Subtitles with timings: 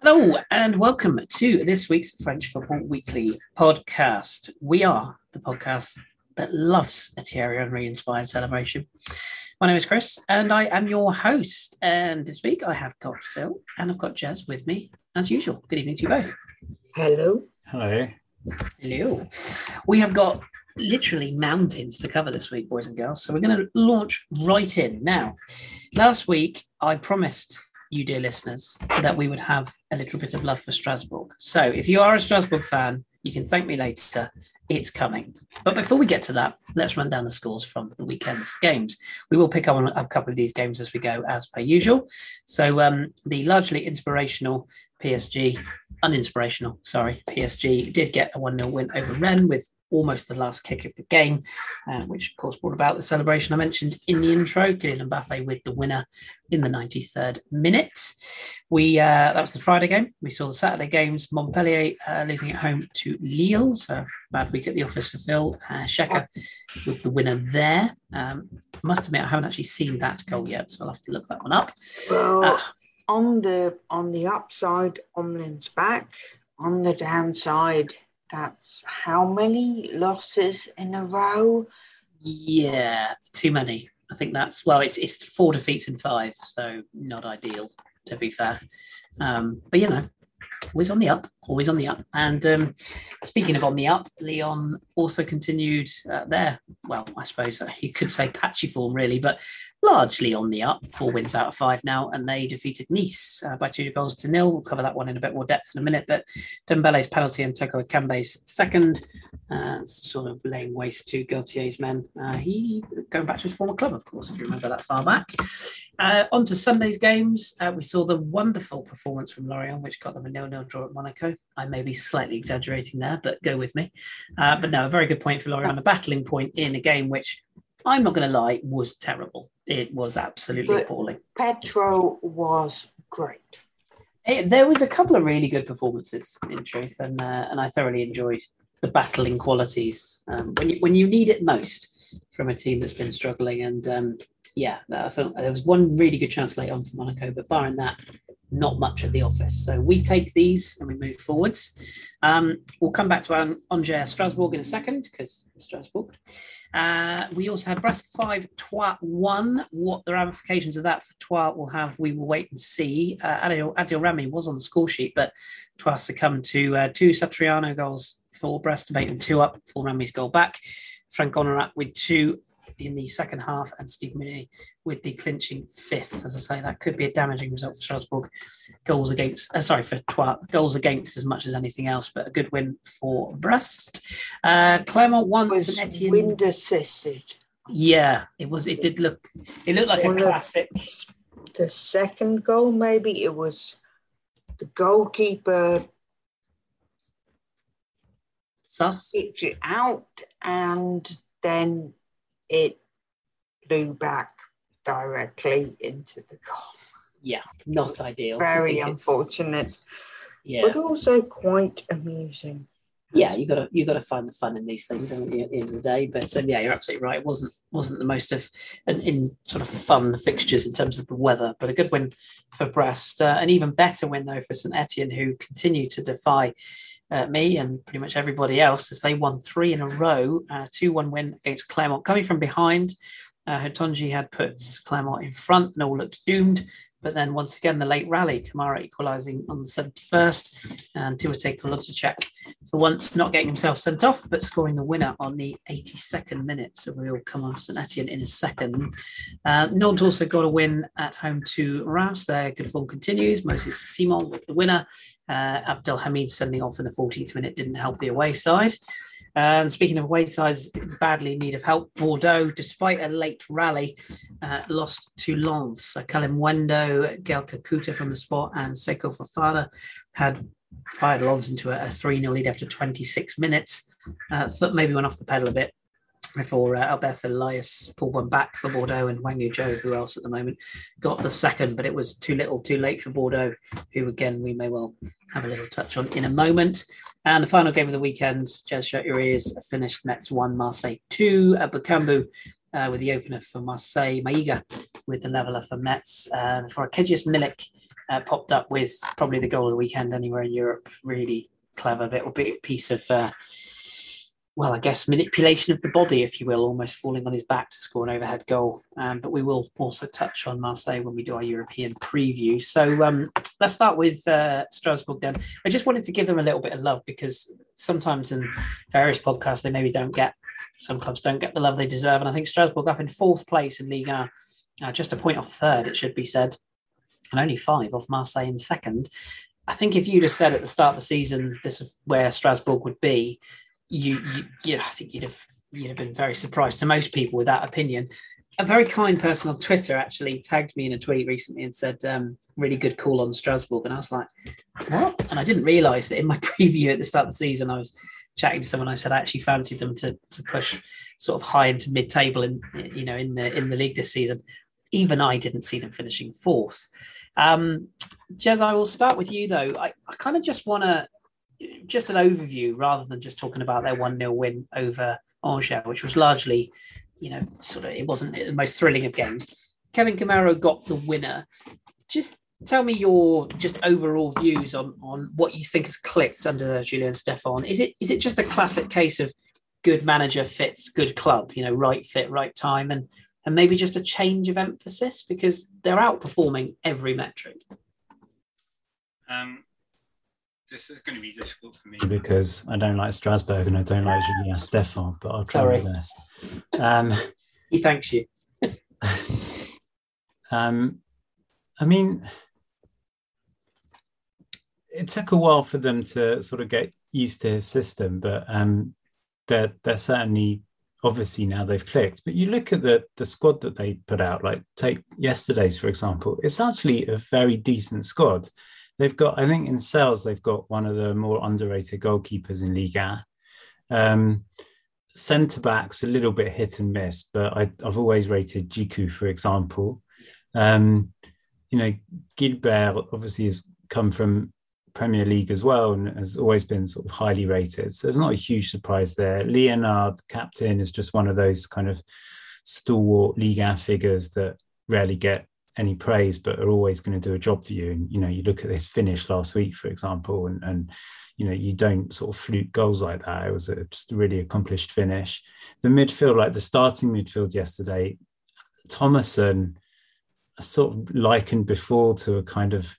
[0.00, 4.48] Hello, and welcome to this week's French Football Weekly podcast.
[4.60, 5.98] We are the podcast
[6.36, 8.86] that loves a Thierry Henry inspired celebration.
[9.60, 11.76] My name is Chris, and I am your host.
[11.82, 15.64] And this week I have got Phil and I've got Jazz with me as usual.
[15.66, 16.32] Good evening to you both.
[16.94, 17.42] Hello.
[17.66, 18.06] Hello.
[18.78, 19.26] Hello.
[19.88, 20.40] We have got
[20.76, 23.24] literally mountains to cover this week, boys and girls.
[23.24, 25.02] So we're going to launch right in.
[25.02, 25.34] Now,
[25.96, 27.58] last week I promised
[27.90, 31.28] you, dear listeners, that we would have a little bit of love for Strasbourg.
[31.38, 34.32] So if you are a Strasbourg fan, you can thank me later.
[34.70, 35.34] It's coming.
[35.64, 38.96] But before we get to that, let's run down the scores from the weekend's games.
[39.30, 41.60] We will pick up on a couple of these games as we go, as per
[41.60, 42.08] usual.
[42.46, 44.66] So um, the largely inspirational
[45.02, 45.58] PSG,
[46.02, 50.62] uninspirational, sorry, PSG did get a 1 0 win over Rennes with almost the last
[50.64, 51.42] kick of the game,
[51.90, 54.72] uh, which of course brought about the celebration I mentioned in the intro.
[54.72, 56.04] Kylian Mbappe with the winner
[56.50, 58.14] in the 93rd minute.
[58.70, 60.14] We uh, that was the Friday game.
[60.20, 61.32] We saw the Saturday games.
[61.32, 65.58] Montpellier uh, losing at home to Lille, so bad week at the office for Phil.
[65.68, 65.86] Uh,
[66.86, 67.94] with the winner there.
[68.12, 71.12] Um, I must admit I haven't actually seen that goal yet, so I'll have to
[71.12, 71.72] look that one up.
[72.10, 72.58] Well, Uh,
[73.08, 76.12] on the on the upside, Omlin's back.
[76.60, 77.94] On the downside,
[78.30, 81.66] that's how many losses in a row?
[82.20, 83.88] Yeah, too many.
[84.10, 87.70] I think that's well, it's it's four defeats in five, so not ideal
[88.06, 88.60] to be fair.
[89.20, 90.08] Um, but you know,
[90.74, 92.04] always on the up, always on the up.
[92.14, 92.74] And um,
[93.24, 96.60] speaking of on the up, Lyon also continued uh, there.
[96.86, 99.40] Well, I suppose uh, you could say patchy form really, but
[99.82, 100.80] largely on the up.
[100.92, 104.28] Four wins out of five now, and they defeated Nice uh, by two goals to
[104.28, 104.52] nil.
[104.52, 106.04] We'll cover that one in a bit more depth in a minute.
[106.06, 106.24] But
[106.68, 109.00] Dembele's penalty and Toko Ekambi's second,
[109.50, 112.04] uh, sort of laying waste to Galtier's men.
[112.22, 115.02] Uh, he going back to his former club, of course, if you remember that far
[115.02, 115.34] back.
[115.98, 117.56] Uh, on to Sunday's games.
[117.74, 121.34] We saw the wonderful performance from Lorient, which got them a nil-nil draw at Monaco.
[121.56, 123.92] I may be slightly exaggerating there, but go with me.
[124.38, 127.08] Uh, but no, a very good point for Lorient, a battling point in a game
[127.08, 127.42] which
[127.84, 129.50] I'm not going to lie was terrible.
[129.66, 131.18] It was absolutely But- appalling.
[131.36, 133.60] Petro was great.
[134.26, 137.70] It, there was a couple of really good performances, in truth, and uh, and I
[137.70, 138.40] thoroughly enjoyed
[138.82, 141.96] the battling qualities um, when you when you need it most
[142.30, 143.62] from a team that's been struggling.
[143.62, 144.18] And um,
[144.54, 147.76] yeah, I thought there was one really good chance late on for Monaco, but barring
[147.76, 148.04] that,
[148.50, 149.64] not much at the office.
[149.64, 151.72] So we take these and we move forwards.
[152.22, 156.16] Um, we'll come back to Angers Strasbourg in a second because Strasbourg.
[156.74, 159.66] Uh, we also had Brest 5, Troyes 1.
[159.70, 163.18] What the ramifications of that for Troyes will have, we will wait and see.
[163.22, 165.32] Uh, Adil, Adil Rami was on the score sheet, but
[165.78, 169.84] Troyes succumbed to uh, two Satriano goals for Brest to make them two up, for
[169.84, 170.58] Rami's goal back.
[171.10, 172.40] Franck Honorat with two
[172.78, 174.48] in the second half, and Steve Mounié
[174.84, 176.24] with the clinching fifth.
[176.24, 178.30] As I say, that could be a damaging result for Strasbourg.
[178.84, 182.30] Goals against, uh, sorry, for Troyes, goals against as much as anything else, but a
[182.30, 184.00] good win for Brest.
[184.44, 186.10] Uh, Clermont won Was St Etienne.
[186.10, 187.22] wind assisted.
[187.68, 188.66] Yeah, it was.
[188.66, 189.28] It did look.
[189.66, 190.70] It looked like a One of- classic.
[191.54, 193.74] The second goal, maybe it was
[194.58, 195.84] the goalkeeper
[198.64, 199.10] Sus.
[199.10, 201.08] kicked it out and
[201.42, 201.94] then
[202.48, 202.78] it
[203.66, 204.30] flew back
[204.84, 206.64] directly into the goal.
[207.22, 208.38] Yeah, not ideal.
[208.38, 209.78] Very it's- unfortunate,
[210.44, 212.66] Yeah, but also quite amusing.
[213.12, 213.34] yeah.
[213.34, 215.64] You got to you got to find the fun in these things at the end
[215.64, 216.06] of the day.
[216.06, 217.18] But um, yeah, you're absolutely right.
[217.18, 218.48] It wasn't wasn't the most of
[218.86, 222.12] an in sort of fun fixtures in terms of the weather, but a good win
[222.52, 223.20] for Brest.
[223.20, 226.54] Uh, an even better win though for St Etienne, who continue to defy.
[227.10, 230.66] Uh, me and pretty much everybody else as they won three in a row, uh,
[230.70, 232.04] 2 1 win against Clermont.
[232.04, 232.94] Coming from behind,
[233.46, 236.66] uh, Hitonji had put Clermont in front and all looked doomed.
[237.00, 242.16] But then once again, the late rally, Kamara equalising on the 71st, and Timothée Kolodziejczak
[242.68, 246.76] for once not getting himself sent off, but scoring the winner on the 82nd minute.
[246.76, 248.94] So we'll come on St Etienne in a second.
[249.44, 252.26] Uh, Nantes also got a win at home to Reims.
[252.26, 253.44] Their good form continues.
[253.44, 254.86] Moses Simon with the winner.
[255.28, 258.74] Uh, Abdel Hamid sending off in the 14th minute didn't help the away side.
[259.34, 260.70] And speaking of away sides,
[261.00, 263.96] badly in need of help, Bordeaux, despite a late rally,
[264.42, 265.84] uh, lost to Lens.
[265.84, 269.68] So Wendo, Gael Kakuta from the spot, and Seko Fofana
[270.12, 270.48] had
[270.90, 273.84] fired Lens into a 3 0 lead after 26 minutes.
[274.30, 275.72] Uh, foot maybe went off the pedal a bit
[276.34, 280.28] before uh, Elias pulled one back for Bordeaux and Hwang Ui-jo, who else at the
[280.28, 280.56] moment,
[281.00, 283.54] got the second, but it was too little too late for Bordeaux,
[283.92, 284.94] who again we may well
[285.32, 286.84] have a little touch on in a moment.
[287.24, 290.96] And the final game of the weekend, Jazz Shut Your Ears, finished Metz 1, Marseille
[291.10, 291.56] 2.
[291.58, 292.26] at Bakambu
[292.72, 294.62] uh, with the opener for Marseille, Maiga
[295.06, 296.28] with the leveler for Metz.
[296.32, 297.66] Uh, for Arkadiusz Milik
[298.08, 300.88] uh, popped up with probably the goal of the weekend anywhere in Europe.
[301.04, 303.30] Really clever little bit piece of uh,
[304.58, 307.70] well, I guess manipulation of the body, if you will, almost falling on his back
[307.70, 308.82] to score an overhead goal.
[308.96, 312.60] Um, but we will also touch on Marseille when we do our European preview.
[312.60, 315.36] So um, let's start with uh, Strasbourg then.
[315.64, 318.52] I just wanted to give them a little bit of love because sometimes in
[318.90, 320.34] various podcasts they maybe don't get,
[320.76, 322.20] some clubs don't get the love they deserve.
[322.20, 324.28] And I think Strasbourg up in fourth place in Liga,
[324.82, 326.56] uh, just a point off third, it should be said,
[327.30, 329.08] and only five off Marseille in second.
[329.68, 332.28] I think if you'd have said at the start of the season this is where
[332.32, 333.38] Strasbourg would be,
[333.88, 335.40] you, you, you I think you'd have
[335.72, 338.08] you'd have been very surprised to most people with that opinion.
[338.58, 342.04] A very kind person on Twitter actually tagged me in a tweet recently and said,
[342.04, 344.26] um, "Really good call on Strasbourg," and I was like,
[344.88, 347.70] "What?" And I didn't realise that in my preview at the start of the season,
[347.70, 347.96] I was
[348.36, 348.88] chatting to someone.
[348.88, 350.82] I said I actually fancied them to to push
[351.18, 354.12] sort of high into mid table in you know in the in the league this
[354.12, 354.42] season.
[354.90, 356.88] Even I didn't see them finishing fourth.
[357.36, 357.88] Um,
[358.36, 359.74] Jez, I will start with you though.
[359.78, 361.06] I, I kind of just want to
[361.86, 366.02] just an overview rather than just talking about their 1 0 win over Angers, which
[366.02, 366.72] was largely,
[367.18, 369.54] you know, sort of, it wasn't the most thrilling of games.
[369.92, 371.46] Kevin Gameiro got the winner.
[372.08, 376.82] Just tell me your just overall views on on what you think has clicked under
[376.82, 377.66] Julien Stéphan.
[377.66, 379.32] Is it is it just a classic case of
[379.84, 383.08] good manager fits good club, you know, right fit, right time, and
[383.46, 387.56] and maybe just a change of emphasis because they're outperforming every metric.
[389.28, 389.64] Um,
[390.70, 393.82] this is going to be difficult for me because I don't like Strasbourg and I
[393.82, 395.82] don't like Julien Stéphan, but I'll try Sorry.
[395.82, 396.14] my best.
[396.78, 397.14] Um,
[397.70, 398.26] he thanks you.
[400.50, 400.98] um,
[401.80, 402.28] I mean,
[404.94, 408.44] it took a while for them to sort of get used to his system, but
[408.48, 408.94] um,
[409.46, 410.62] they're they're certainly
[411.04, 412.24] obviously now they've clicked.
[412.24, 415.88] But you look at the the squad that they put out, like take yesterday's for
[415.88, 418.48] example, it's actually a very decent squad
[418.98, 422.74] they've got, I think in Sels, they've got one of the more underrated goalkeepers in
[422.74, 423.24] Liga.
[423.90, 424.44] Um,
[425.14, 429.26] Centre backs a little bit hit and miss, but I, have always rated Djiku, for
[429.26, 430.02] example.
[430.54, 431.12] Um,
[431.70, 431.92] you know,
[432.36, 434.52] Guilbert obviously has come from
[434.94, 437.92] Premier League as well and has always been sort of highly rated.
[437.92, 439.42] So there's not a huge surprise there.
[439.42, 442.00] Liénard, captain, is just one of those kind of
[442.64, 444.56] stalwart Liga figures that
[444.88, 445.47] rarely get
[445.78, 447.92] any praise, but are always going to do a job for you.
[447.92, 450.90] And you know, you look at this finish last week, for example, and and
[451.36, 453.46] you know, you don't sort of fluke goals like that.
[453.46, 455.40] It was a, just a really accomplished finish.
[455.82, 458.18] The midfield, like the starting midfield yesterday,
[458.88, 459.78] Thomasson,
[460.60, 462.96] sort of likened before to a kind of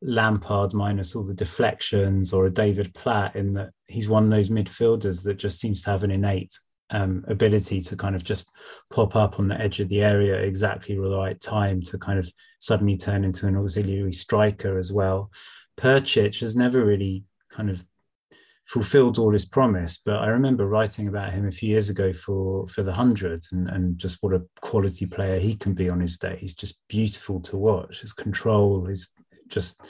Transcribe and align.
Lampard 0.00 0.72
minus 0.72 1.14
all 1.14 1.22
the 1.22 1.34
deflections, 1.34 2.32
or 2.32 2.46
a 2.46 2.50
David 2.50 2.94
Platt, 2.94 3.36
in 3.36 3.52
that 3.54 3.70
he's 3.86 4.08
one 4.08 4.24
of 4.24 4.30
those 4.30 4.48
midfielders 4.48 5.22
that 5.24 5.34
just 5.34 5.60
seems 5.60 5.82
to 5.82 5.90
have 5.90 6.02
an 6.02 6.10
innate 6.10 6.58
um, 6.90 7.24
ability 7.28 7.80
to 7.80 7.96
kind 7.96 8.14
of 8.14 8.24
just 8.24 8.50
pop 8.90 9.16
up 9.16 9.38
on 9.38 9.48
the 9.48 9.60
edge 9.60 9.80
of 9.80 9.88
the 9.88 10.02
area 10.02 10.34
exactly 10.34 10.94
the 10.94 11.16
right 11.16 11.40
time 11.40 11.80
to 11.82 11.98
kind 11.98 12.18
of 12.18 12.30
suddenly 12.58 12.96
turn 12.96 13.24
into 13.24 13.46
an 13.46 13.56
auxiliary 13.56 14.12
striker 14.12 14.78
as 14.78 14.92
well. 14.92 15.30
Prcic 15.78 16.40
has 16.40 16.54
never 16.54 16.84
really 16.84 17.24
kind 17.50 17.70
of 17.70 17.84
fulfilled 18.66 19.18
all 19.18 19.32
his 19.32 19.44
promise, 19.44 19.98
but 19.98 20.16
I 20.16 20.28
remember 20.28 20.66
writing 20.66 21.08
about 21.08 21.32
him 21.32 21.46
a 21.46 21.50
few 21.50 21.70
years 21.70 21.90
ago 21.90 22.12
for 22.12 22.66
for 22.68 22.82
the 22.82 22.92
hundred 22.92 23.44
and, 23.52 23.68
and 23.68 23.98
just 23.98 24.18
what 24.20 24.34
a 24.34 24.42
quality 24.60 25.06
player 25.06 25.38
he 25.38 25.56
can 25.56 25.74
be 25.74 25.88
on 25.88 26.00
his 26.00 26.18
day. 26.18 26.36
He's 26.40 26.54
just 26.54 26.80
beautiful 26.88 27.40
to 27.40 27.56
watch. 27.56 28.00
His 28.00 28.12
control, 28.12 28.84
his 28.84 29.10
just 29.48 29.80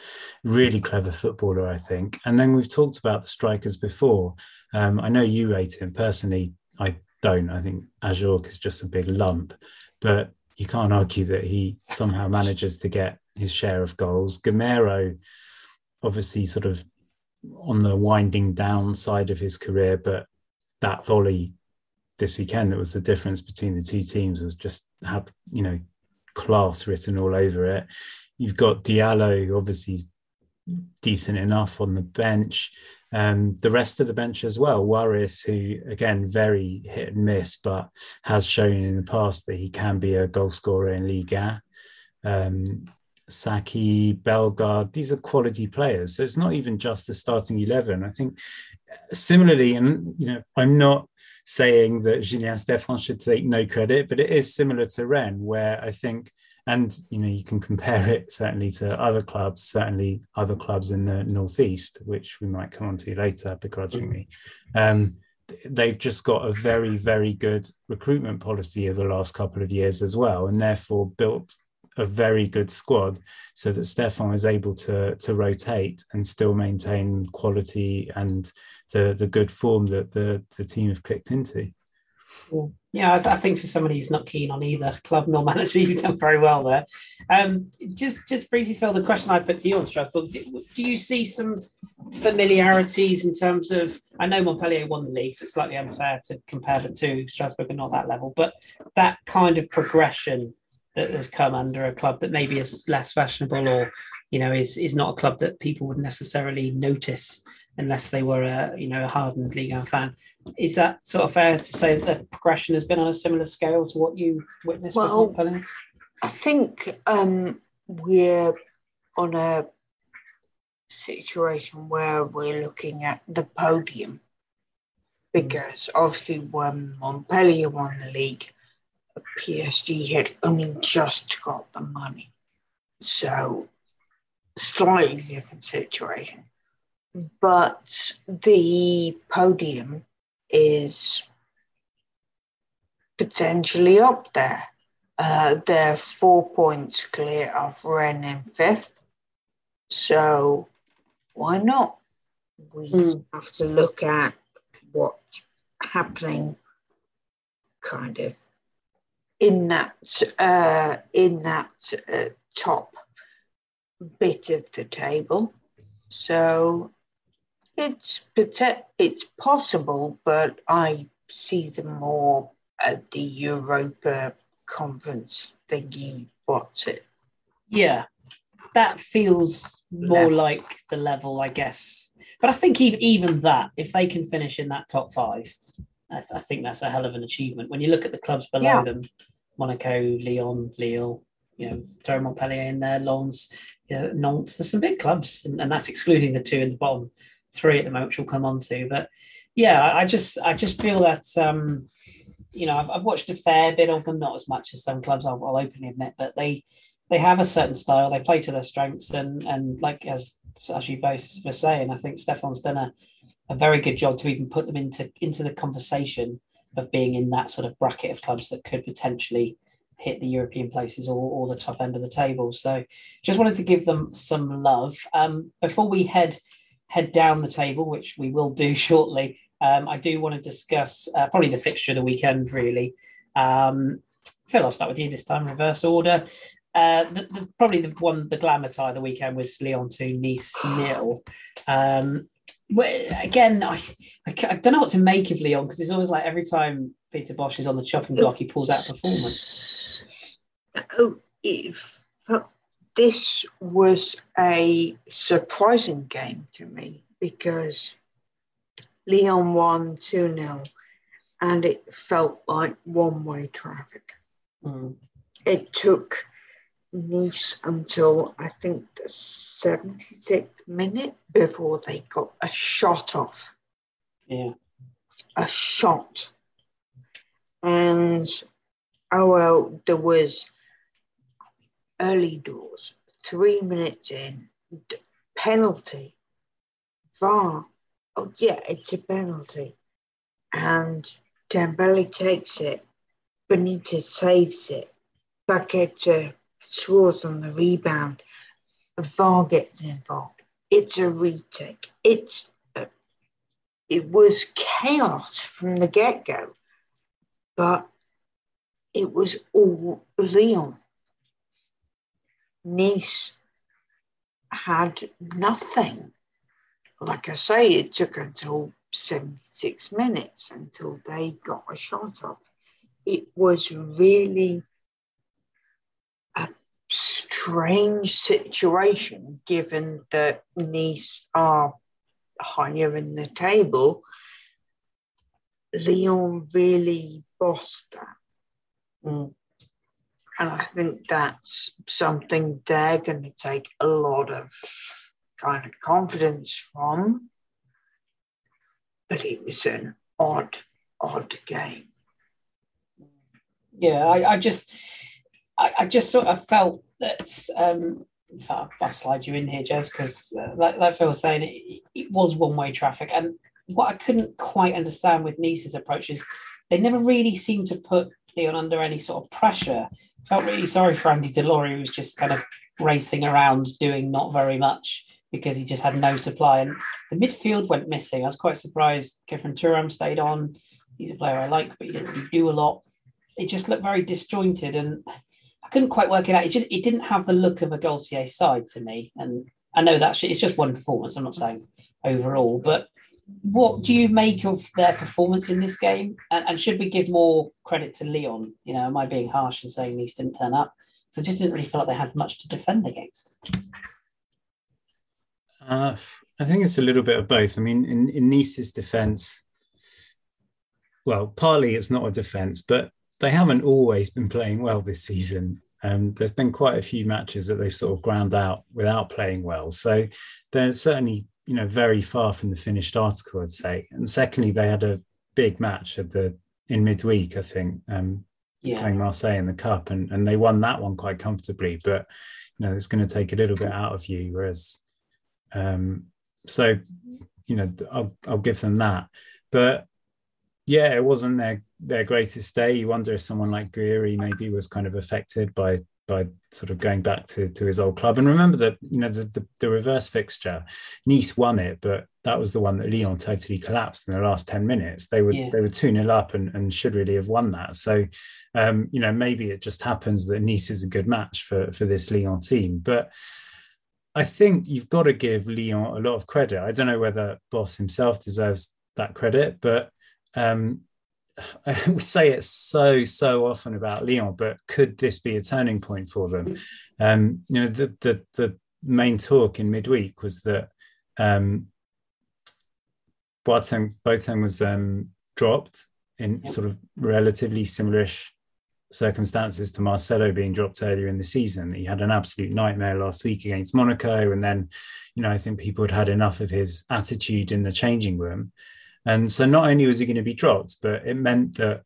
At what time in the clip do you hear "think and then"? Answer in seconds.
1.79-2.55